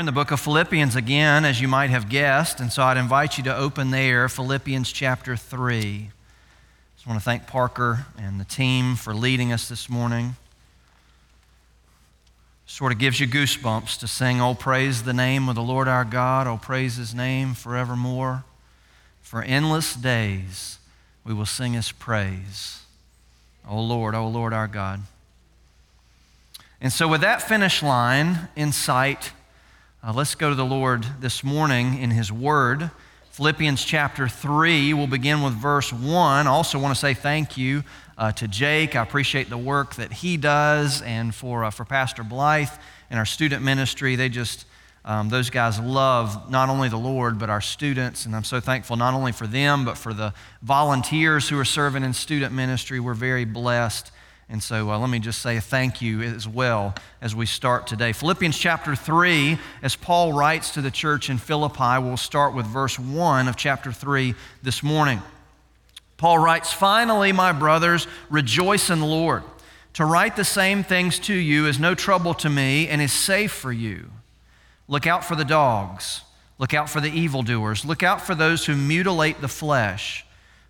In 0.00 0.06
the 0.06 0.12
book 0.12 0.30
of 0.30 0.40
Philippians 0.40 0.96
again, 0.96 1.44
as 1.44 1.60
you 1.60 1.68
might 1.68 1.90
have 1.90 2.08
guessed, 2.08 2.58
and 2.58 2.72
so 2.72 2.82
I'd 2.82 2.96
invite 2.96 3.36
you 3.36 3.44
to 3.44 3.54
open 3.54 3.90
there, 3.90 4.30
Philippians 4.30 4.90
chapter 4.90 5.36
3. 5.36 6.08
Just 6.96 7.06
want 7.06 7.20
to 7.20 7.22
thank 7.22 7.46
Parker 7.46 8.06
and 8.16 8.40
the 8.40 8.46
team 8.46 8.96
for 8.96 9.12
leading 9.12 9.52
us 9.52 9.68
this 9.68 9.90
morning. 9.90 10.36
Sort 12.64 12.92
of 12.92 12.98
gives 12.98 13.20
you 13.20 13.26
goosebumps 13.26 13.98
to 13.98 14.08
sing, 14.08 14.40
Oh, 14.40 14.54
praise 14.54 15.02
the 15.02 15.12
name 15.12 15.50
of 15.50 15.54
the 15.54 15.62
Lord 15.62 15.86
our 15.86 16.06
God, 16.06 16.46
oh, 16.46 16.56
praise 16.56 16.96
his 16.96 17.14
name 17.14 17.52
forevermore. 17.52 18.44
For 19.20 19.42
endless 19.42 19.94
days 19.94 20.78
we 21.26 21.34
will 21.34 21.44
sing 21.44 21.74
his 21.74 21.92
praise. 21.92 22.84
Oh, 23.68 23.82
Lord, 23.82 24.14
oh, 24.14 24.28
Lord 24.28 24.54
our 24.54 24.66
God. 24.66 25.00
And 26.80 26.90
so, 26.90 27.06
with 27.06 27.20
that 27.20 27.42
finish 27.42 27.82
line 27.82 28.48
in 28.56 28.72
sight, 28.72 29.32
uh, 30.02 30.12
let's 30.14 30.34
go 30.34 30.48
to 30.48 30.54
the 30.54 30.64
Lord 30.64 31.04
this 31.20 31.44
morning 31.44 31.98
in 31.98 32.10
His 32.10 32.32
Word. 32.32 32.90
Philippians 33.32 33.84
chapter 33.84 34.28
3, 34.28 34.94
we'll 34.94 35.06
begin 35.06 35.42
with 35.42 35.52
verse 35.52 35.92
1. 35.92 36.46
I 36.46 36.50
also 36.50 36.78
want 36.78 36.94
to 36.94 36.98
say 36.98 37.12
thank 37.12 37.58
you 37.58 37.84
uh, 38.16 38.32
to 38.32 38.48
Jake. 38.48 38.96
I 38.96 39.02
appreciate 39.02 39.50
the 39.50 39.58
work 39.58 39.96
that 39.96 40.10
he 40.10 40.38
does, 40.38 41.02
and 41.02 41.34
for, 41.34 41.64
uh, 41.64 41.70
for 41.70 41.84
Pastor 41.84 42.22
Blythe 42.22 42.70
and 43.10 43.18
our 43.18 43.26
student 43.26 43.62
ministry. 43.62 44.16
They 44.16 44.30
just, 44.30 44.64
um, 45.04 45.28
those 45.28 45.50
guys 45.50 45.78
love 45.78 46.50
not 46.50 46.70
only 46.70 46.88
the 46.88 46.96
Lord, 46.96 47.38
but 47.38 47.50
our 47.50 47.60
students, 47.60 48.24
and 48.24 48.34
I'm 48.34 48.44
so 48.44 48.58
thankful 48.58 48.96
not 48.96 49.12
only 49.12 49.32
for 49.32 49.46
them, 49.46 49.84
but 49.84 49.98
for 49.98 50.14
the 50.14 50.32
volunteers 50.62 51.46
who 51.50 51.58
are 51.58 51.64
serving 51.64 52.04
in 52.04 52.14
student 52.14 52.54
ministry. 52.54 53.00
We're 53.00 53.12
very 53.12 53.44
blessed 53.44 54.12
and 54.50 54.60
so 54.60 54.90
uh, 54.90 54.98
let 54.98 55.08
me 55.08 55.20
just 55.20 55.42
say 55.42 55.60
thank 55.60 56.02
you 56.02 56.22
as 56.22 56.48
well 56.48 56.94
as 57.22 57.36
we 57.36 57.46
start 57.46 57.86
today. 57.86 58.12
Philippians 58.12 58.58
chapter 58.58 58.96
3, 58.96 59.56
as 59.80 59.94
Paul 59.94 60.32
writes 60.32 60.74
to 60.74 60.82
the 60.82 60.90
church 60.90 61.30
in 61.30 61.38
Philippi, 61.38 62.02
we'll 62.02 62.16
start 62.16 62.52
with 62.52 62.66
verse 62.66 62.98
1 62.98 63.46
of 63.46 63.54
chapter 63.54 63.92
3 63.92 64.34
this 64.60 64.82
morning. 64.82 65.22
Paul 66.16 66.40
writes, 66.40 66.72
Finally, 66.72 67.30
my 67.30 67.52
brothers, 67.52 68.08
rejoice 68.28 68.90
in 68.90 68.98
the 68.98 69.06
Lord. 69.06 69.44
To 69.94 70.04
write 70.04 70.34
the 70.34 70.44
same 70.44 70.82
things 70.82 71.20
to 71.20 71.34
you 71.34 71.66
is 71.66 71.78
no 71.78 71.94
trouble 71.94 72.34
to 72.34 72.50
me 72.50 72.88
and 72.88 73.00
is 73.00 73.12
safe 73.12 73.52
for 73.52 73.72
you. 73.72 74.10
Look 74.88 75.06
out 75.06 75.24
for 75.24 75.36
the 75.36 75.44
dogs. 75.44 76.22
Look 76.58 76.74
out 76.74 76.90
for 76.90 77.00
the 77.00 77.08
evildoers. 77.08 77.84
Look 77.84 78.02
out 78.02 78.20
for 78.20 78.34
those 78.34 78.66
who 78.66 78.74
mutilate 78.74 79.40
the 79.40 79.48
flesh. 79.48 80.26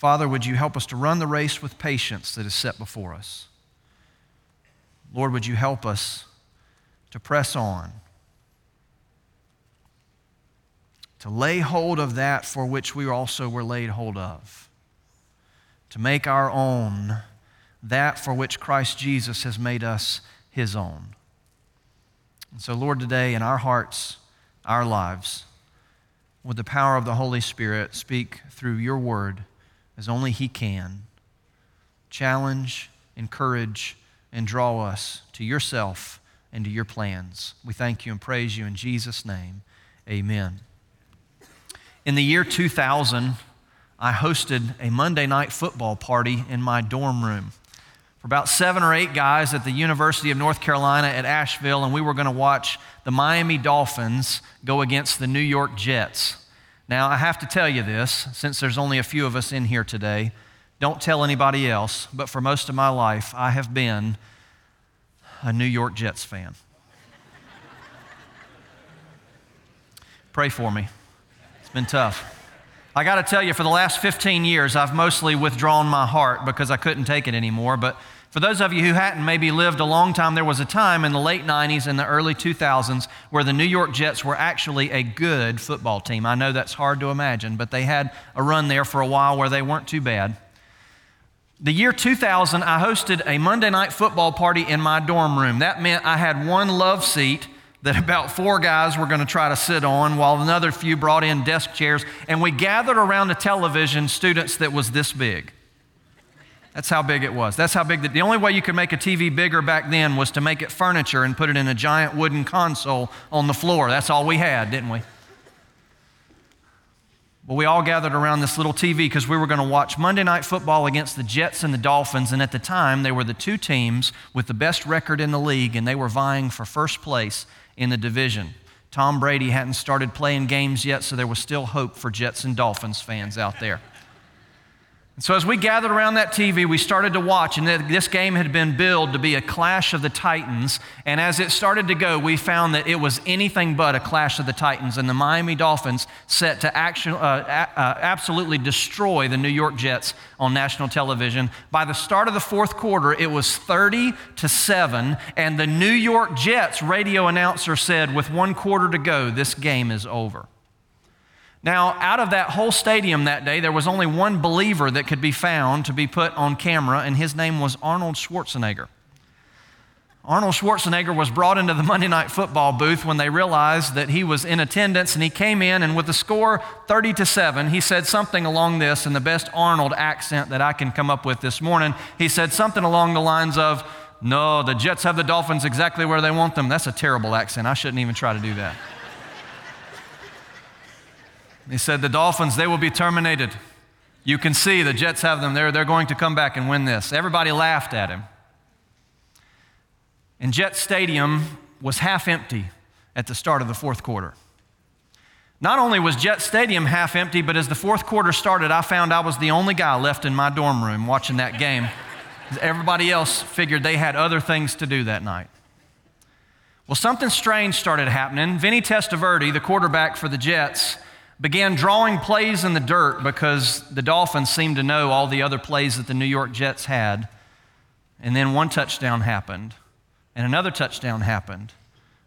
Father, 0.00 0.26
would 0.26 0.46
you 0.46 0.54
help 0.54 0.78
us 0.78 0.86
to 0.86 0.96
run 0.96 1.18
the 1.18 1.26
race 1.26 1.60
with 1.60 1.78
patience 1.78 2.34
that 2.34 2.46
is 2.46 2.54
set 2.54 2.78
before 2.78 3.12
us? 3.12 3.48
Lord, 5.12 5.30
would 5.30 5.44
you 5.44 5.56
help 5.56 5.84
us 5.84 6.24
to 7.10 7.20
press 7.20 7.54
on, 7.54 7.92
to 11.18 11.28
lay 11.28 11.58
hold 11.58 12.00
of 12.00 12.14
that 12.14 12.46
for 12.46 12.64
which 12.64 12.96
we 12.96 13.06
also 13.10 13.46
were 13.46 13.62
laid 13.62 13.90
hold 13.90 14.16
of, 14.16 14.70
to 15.90 15.98
make 15.98 16.26
our 16.26 16.50
own 16.50 17.18
that 17.82 18.18
for 18.18 18.32
which 18.32 18.58
Christ 18.58 18.96
Jesus 18.96 19.42
has 19.42 19.58
made 19.58 19.84
us 19.84 20.22
his 20.50 20.74
own. 20.74 21.14
And 22.52 22.62
so, 22.62 22.72
Lord, 22.72 23.00
today 23.00 23.34
in 23.34 23.42
our 23.42 23.58
hearts, 23.58 24.16
our 24.64 24.86
lives, 24.86 25.44
with 26.42 26.56
the 26.56 26.64
power 26.64 26.96
of 26.96 27.04
the 27.04 27.16
Holy 27.16 27.42
Spirit, 27.42 27.94
speak 27.94 28.40
through 28.50 28.76
your 28.76 28.96
word 28.96 29.44
as 30.00 30.08
only 30.08 30.30
He 30.30 30.48
can. 30.48 31.02
Challenge, 32.08 32.88
encourage, 33.16 33.98
and 34.32 34.46
draw 34.46 34.80
us 34.80 35.20
to 35.34 35.44
yourself 35.44 36.20
and 36.50 36.64
to 36.64 36.70
your 36.70 36.86
plans. 36.86 37.52
We 37.62 37.74
thank 37.74 38.06
you 38.06 38.12
and 38.12 38.20
praise 38.20 38.56
you 38.56 38.64
in 38.64 38.74
Jesus' 38.74 39.26
name. 39.26 39.60
Amen. 40.08 40.60
In 42.06 42.14
the 42.14 42.22
year 42.22 42.44
2000, 42.44 43.34
I 43.98 44.12
hosted 44.12 44.74
a 44.80 44.90
Monday 44.90 45.26
night 45.26 45.52
football 45.52 45.96
party 45.96 46.44
in 46.48 46.62
my 46.62 46.80
dorm 46.80 47.22
room 47.22 47.52
for 48.20 48.26
about 48.26 48.48
seven 48.48 48.82
or 48.82 48.94
eight 48.94 49.12
guys 49.12 49.52
at 49.52 49.64
the 49.64 49.70
University 49.70 50.30
of 50.30 50.38
North 50.38 50.62
Carolina 50.62 51.08
at 51.08 51.26
Asheville, 51.26 51.84
and 51.84 51.92
we 51.92 52.00
were 52.00 52.14
going 52.14 52.24
to 52.24 52.30
watch 52.30 52.78
the 53.04 53.10
Miami 53.10 53.58
Dolphins 53.58 54.40
go 54.64 54.80
against 54.80 55.18
the 55.18 55.26
New 55.26 55.40
York 55.40 55.76
Jets. 55.76 56.38
Now, 56.90 57.08
I 57.08 57.18
have 57.18 57.38
to 57.38 57.46
tell 57.46 57.68
you 57.68 57.84
this, 57.84 58.26
since 58.32 58.58
there's 58.58 58.76
only 58.76 58.98
a 58.98 59.04
few 59.04 59.24
of 59.24 59.36
us 59.36 59.52
in 59.52 59.66
here 59.66 59.84
today. 59.84 60.32
Don't 60.80 61.00
tell 61.00 61.22
anybody 61.22 61.70
else, 61.70 62.08
but 62.12 62.28
for 62.28 62.40
most 62.40 62.68
of 62.68 62.74
my 62.74 62.88
life, 62.88 63.32
I 63.36 63.50
have 63.50 63.72
been 63.72 64.16
a 65.40 65.52
New 65.52 65.64
York 65.64 65.94
Jets 65.94 66.24
fan. 66.24 66.56
Pray 70.32 70.48
for 70.48 70.72
me. 70.72 70.88
It's 71.60 71.70
been 71.70 71.86
tough. 71.86 72.36
I 72.96 73.04
got 73.04 73.24
to 73.24 73.30
tell 73.30 73.44
you, 73.44 73.54
for 73.54 73.62
the 73.62 73.68
last 73.68 74.00
15 74.00 74.44
years, 74.44 74.74
I've 74.74 74.92
mostly 74.92 75.36
withdrawn 75.36 75.86
my 75.86 76.06
heart 76.06 76.44
because 76.44 76.72
I 76.72 76.76
couldn't 76.76 77.04
take 77.04 77.28
it 77.28 77.34
anymore. 77.34 77.76
But 77.76 77.96
for 78.30 78.38
those 78.38 78.60
of 78.60 78.72
you 78.72 78.84
who 78.84 78.92
hadn't 78.92 79.24
maybe 79.24 79.50
lived 79.50 79.80
a 79.80 79.84
long 79.84 80.12
time, 80.12 80.36
there 80.36 80.44
was 80.44 80.60
a 80.60 80.64
time 80.64 81.04
in 81.04 81.12
the 81.12 81.18
late 81.18 81.44
90s 81.44 81.88
and 81.88 81.98
the 81.98 82.06
early 82.06 82.32
2000s 82.32 83.08
where 83.30 83.42
the 83.42 83.52
New 83.52 83.64
York 83.64 83.92
Jets 83.92 84.24
were 84.24 84.36
actually 84.36 84.92
a 84.92 85.02
good 85.02 85.60
football 85.60 86.00
team. 86.00 86.24
I 86.24 86.36
know 86.36 86.52
that's 86.52 86.74
hard 86.74 87.00
to 87.00 87.10
imagine, 87.10 87.56
but 87.56 87.72
they 87.72 87.82
had 87.82 88.12
a 88.36 88.42
run 88.42 88.68
there 88.68 88.84
for 88.84 89.00
a 89.00 89.06
while 89.06 89.36
where 89.36 89.48
they 89.48 89.62
weren't 89.62 89.88
too 89.88 90.00
bad. 90.00 90.36
The 91.58 91.72
year 91.72 91.92
2000, 91.92 92.62
I 92.62 92.80
hosted 92.80 93.20
a 93.26 93.36
Monday 93.38 93.68
night 93.68 93.92
football 93.92 94.30
party 94.30 94.62
in 94.62 94.80
my 94.80 95.00
dorm 95.00 95.36
room. 95.36 95.58
That 95.58 95.82
meant 95.82 96.06
I 96.06 96.16
had 96.16 96.46
one 96.46 96.68
love 96.68 97.04
seat 97.04 97.48
that 97.82 97.98
about 97.98 98.30
four 98.30 98.60
guys 98.60 98.96
were 98.96 99.06
going 99.06 99.20
to 99.20 99.26
try 99.26 99.48
to 99.48 99.56
sit 99.56 99.84
on, 99.84 100.16
while 100.16 100.40
another 100.40 100.70
few 100.70 100.96
brought 100.96 101.24
in 101.24 101.42
desk 101.42 101.74
chairs, 101.74 102.04
and 102.28 102.40
we 102.40 102.50
gathered 102.50 102.96
around 102.96 103.30
a 103.30 103.34
television, 103.34 104.06
students 104.06 104.56
that 104.58 104.72
was 104.72 104.92
this 104.92 105.12
big. 105.12 105.52
That's 106.74 106.88
how 106.88 107.02
big 107.02 107.24
it 107.24 107.34
was. 107.34 107.56
That's 107.56 107.74
how 107.74 107.82
big 107.82 108.02
the, 108.02 108.08
the 108.08 108.22
only 108.22 108.38
way 108.38 108.52
you 108.52 108.62
could 108.62 108.76
make 108.76 108.92
a 108.92 108.96
TV 108.96 109.34
bigger 109.34 109.60
back 109.60 109.90
then 109.90 110.16
was 110.16 110.30
to 110.32 110.40
make 110.40 110.62
it 110.62 110.70
furniture 110.70 111.24
and 111.24 111.36
put 111.36 111.50
it 111.50 111.56
in 111.56 111.66
a 111.66 111.74
giant 111.74 112.14
wooden 112.14 112.44
console 112.44 113.10
on 113.32 113.48
the 113.48 113.54
floor. 113.54 113.88
That's 113.88 114.08
all 114.08 114.24
we 114.24 114.36
had, 114.36 114.70
didn't 114.70 114.88
we? 114.88 115.02
Well, 117.46 117.56
we 117.56 117.64
all 117.64 117.82
gathered 117.82 118.14
around 118.14 118.40
this 118.40 118.56
little 118.56 118.72
TV 118.72 118.98
because 118.98 119.26
we 119.26 119.36
were 119.36 119.48
going 119.48 119.58
to 119.58 119.66
watch 119.66 119.98
Monday 119.98 120.22
Night 120.22 120.44
Football 120.44 120.86
against 120.86 121.16
the 121.16 121.24
Jets 121.24 121.64
and 121.64 121.74
the 121.74 121.78
Dolphins. 121.78 122.30
And 122.30 122.40
at 122.40 122.52
the 122.52 122.60
time, 122.60 123.02
they 123.02 123.10
were 123.10 123.24
the 123.24 123.34
two 123.34 123.56
teams 123.56 124.12
with 124.32 124.46
the 124.46 124.54
best 124.54 124.86
record 124.86 125.20
in 125.20 125.32
the 125.32 125.40
league, 125.40 125.74
and 125.74 125.88
they 125.88 125.96
were 125.96 126.08
vying 126.08 126.50
for 126.50 126.64
first 126.64 127.02
place 127.02 127.46
in 127.76 127.90
the 127.90 127.96
division. 127.96 128.50
Tom 128.92 129.18
Brady 129.18 129.50
hadn't 129.50 129.74
started 129.74 130.14
playing 130.14 130.46
games 130.46 130.84
yet, 130.84 131.02
so 131.02 131.16
there 131.16 131.26
was 131.26 131.40
still 131.40 131.66
hope 131.66 131.96
for 131.96 132.10
Jets 132.10 132.44
and 132.44 132.54
Dolphins 132.54 133.00
fans 133.00 133.36
out 133.36 133.58
there. 133.58 133.80
So, 135.22 135.34
as 135.34 135.44
we 135.44 135.58
gathered 135.58 135.90
around 135.90 136.14
that 136.14 136.32
TV, 136.32 136.66
we 136.66 136.78
started 136.78 137.12
to 137.12 137.20
watch, 137.20 137.58
and 137.58 137.68
this 137.68 138.08
game 138.08 138.36
had 138.36 138.52
been 138.52 138.74
billed 138.74 139.12
to 139.12 139.18
be 139.18 139.34
a 139.34 139.42
clash 139.42 139.92
of 139.92 140.00
the 140.00 140.08
Titans. 140.08 140.80
And 141.04 141.20
as 141.20 141.40
it 141.40 141.50
started 141.50 141.88
to 141.88 141.94
go, 141.94 142.18
we 142.18 142.38
found 142.38 142.74
that 142.74 142.86
it 142.86 142.94
was 142.94 143.20
anything 143.26 143.74
but 143.74 143.94
a 143.94 144.00
clash 144.00 144.38
of 144.38 144.46
the 144.46 144.54
Titans, 144.54 144.96
and 144.96 145.06
the 145.06 145.12
Miami 145.12 145.54
Dolphins 145.54 146.06
set 146.26 146.62
to 146.62 146.74
action, 146.74 147.12
uh, 147.12 147.16
uh, 147.16 147.94
absolutely 148.00 148.56
destroy 148.56 149.28
the 149.28 149.36
New 149.36 149.50
York 149.50 149.76
Jets 149.76 150.14
on 150.38 150.54
national 150.54 150.88
television. 150.88 151.50
By 151.70 151.84
the 151.84 151.92
start 151.92 152.26
of 152.26 152.32
the 152.32 152.40
fourth 152.40 152.76
quarter, 152.76 153.12
it 153.12 153.30
was 153.30 153.58
30 153.58 154.14
to 154.36 154.48
7, 154.48 155.18
and 155.36 155.60
the 155.60 155.66
New 155.66 155.92
York 155.92 156.34
Jets 156.34 156.82
radio 156.82 157.26
announcer 157.26 157.76
said, 157.76 158.14
with 158.14 158.30
one 158.30 158.54
quarter 158.54 158.88
to 158.88 158.98
go, 158.98 159.30
this 159.30 159.52
game 159.52 159.90
is 159.90 160.06
over. 160.06 160.48
Now, 161.62 161.94
out 161.98 162.20
of 162.20 162.30
that 162.30 162.50
whole 162.50 162.72
stadium 162.72 163.24
that 163.24 163.44
day, 163.44 163.60
there 163.60 163.72
was 163.72 163.86
only 163.86 164.06
one 164.06 164.40
believer 164.40 164.90
that 164.90 165.06
could 165.06 165.20
be 165.20 165.32
found 165.32 165.84
to 165.86 165.92
be 165.92 166.06
put 166.06 166.32
on 166.34 166.56
camera, 166.56 167.00
and 167.00 167.16
his 167.16 167.36
name 167.36 167.60
was 167.60 167.76
Arnold 167.82 168.14
Schwarzenegger. 168.14 168.88
Arnold 170.24 170.54
Schwarzenegger 170.54 171.14
was 171.14 171.30
brought 171.30 171.58
into 171.58 171.74
the 171.74 171.82
Monday 171.82 172.08
Night 172.08 172.30
Football 172.30 172.72
booth 172.72 173.04
when 173.04 173.18
they 173.18 173.28
realized 173.28 173.94
that 173.94 174.08
he 174.08 174.24
was 174.24 174.44
in 174.44 174.58
attendance, 174.58 175.14
and 175.14 175.22
he 175.22 175.28
came 175.28 175.60
in, 175.60 175.82
and 175.82 175.94
with 175.94 176.06
the 176.06 176.14
score 176.14 176.62
30 176.88 177.12
to 177.14 177.26
7, 177.26 177.68
he 177.68 177.80
said 177.80 178.06
something 178.06 178.46
along 178.46 178.78
this 178.78 179.04
in 179.04 179.12
the 179.12 179.20
best 179.20 179.50
Arnold 179.52 179.92
accent 179.94 180.48
that 180.48 180.62
I 180.62 180.72
can 180.72 180.92
come 180.92 181.10
up 181.10 181.26
with 181.26 181.40
this 181.40 181.60
morning. 181.60 181.94
He 182.16 182.28
said 182.28 182.54
something 182.54 182.84
along 182.84 183.12
the 183.12 183.20
lines 183.20 183.58
of, 183.58 183.82
No, 184.22 184.62
the 184.62 184.74
Jets 184.74 185.02
have 185.02 185.16
the 185.16 185.24
Dolphins 185.24 185.66
exactly 185.66 186.06
where 186.06 186.22
they 186.22 186.30
want 186.30 186.54
them. 186.54 186.70
That's 186.70 186.86
a 186.86 186.92
terrible 186.92 187.34
accent. 187.34 187.66
I 187.66 187.74
shouldn't 187.74 188.00
even 188.00 188.14
try 188.14 188.32
to 188.32 188.40
do 188.40 188.54
that. 188.54 188.76
He 191.70 191.78
said, 191.78 192.02
The 192.02 192.08
Dolphins, 192.08 192.56
they 192.56 192.66
will 192.66 192.78
be 192.78 192.90
terminated. 192.90 193.54
You 194.24 194.36
can 194.36 194.52
see 194.52 194.82
the 194.82 194.92
Jets 194.92 195.22
have 195.22 195.40
them. 195.40 195.54
They're, 195.54 195.72
they're 195.72 195.84
going 195.84 196.08
to 196.08 196.14
come 196.14 196.34
back 196.34 196.56
and 196.56 196.68
win 196.68 196.84
this. 196.84 197.12
Everybody 197.12 197.52
laughed 197.52 197.94
at 197.94 198.10
him. 198.10 198.24
And 200.38 200.52
Jet 200.52 200.76
Stadium 200.76 201.58
was 201.80 201.98
half 201.98 202.28
empty 202.28 202.66
at 203.16 203.26
the 203.26 203.34
start 203.34 203.62
of 203.62 203.68
the 203.68 203.74
fourth 203.74 204.02
quarter. 204.02 204.34
Not 205.60 205.78
only 205.78 206.00
was 206.00 206.16
Jet 206.16 206.40
Stadium 206.40 206.86
half 206.86 207.14
empty, 207.14 207.42
but 207.42 207.56
as 207.56 207.68
the 207.68 207.74
fourth 207.74 208.06
quarter 208.06 208.32
started, 208.32 208.70
I 208.70 208.80
found 208.80 209.12
I 209.12 209.20
was 209.20 209.36
the 209.38 209.50
only 209.50 209.74
guy 209.74 209.94
left 210.00 210.24
in 210.24 210.34
my 210.34 210.48
dorm 210.48 210.82
room 210.82 211.06
watching 211.06 211.36
that 211.36 211.58
game. 211.58 211.86
Everybody 212.60 213.10
else 213.10 213.42
figured 213.42 213.82
they 213.82 213.96
had 213.96 214.16
other 214.16 214.40
things 214.40 214.74
to 214.76 214.86
do 214.86 215.04
that 215.04 215.22
night. 215.22 215.48
Well, 216.86 216.96
something 216.96 217.28
strange 217.28 217.76
started 217.76 218.08
happening. 218.08 218.58
Vinny 218.58 218.80
Testaverde, 218.80 219.52
the 219.52 219.60
quarterback 219.60 220.16
for 220.16 220.28
the 220.28 220.38
Jets, 220.38 220.96
began 221.40 221.74
drawing 221.74 222.18
plays 222.18 222.64
in 222.64 222.74
the 222.74 222.80
dirt 222.80 223.22
because 223.22 223.80
the 223.90 224.02
Dolphins 224.02 224.50
seemed 224.50 224.76
to 224.76 224.82
know 224.82 225.10
all 225.10 225.26
the 225.26 225.42
other 225.42 225.58
plays 225.58 225.96
that 225.96 226.06
the 226.06 226.14
New 226.14 226.26
York 226.26 226.52
Jets 226.52 226.84
had. 226.84 227.28
And 228.20 228.36
then 228.36 228.52
one 228.52 228.68
touchdown 228.68 229.22
happened, 229.22 229.74
and 230.34 230.44
another 230.44 230.70
touchdown 230.70 231.22
happened, 231.22 231.72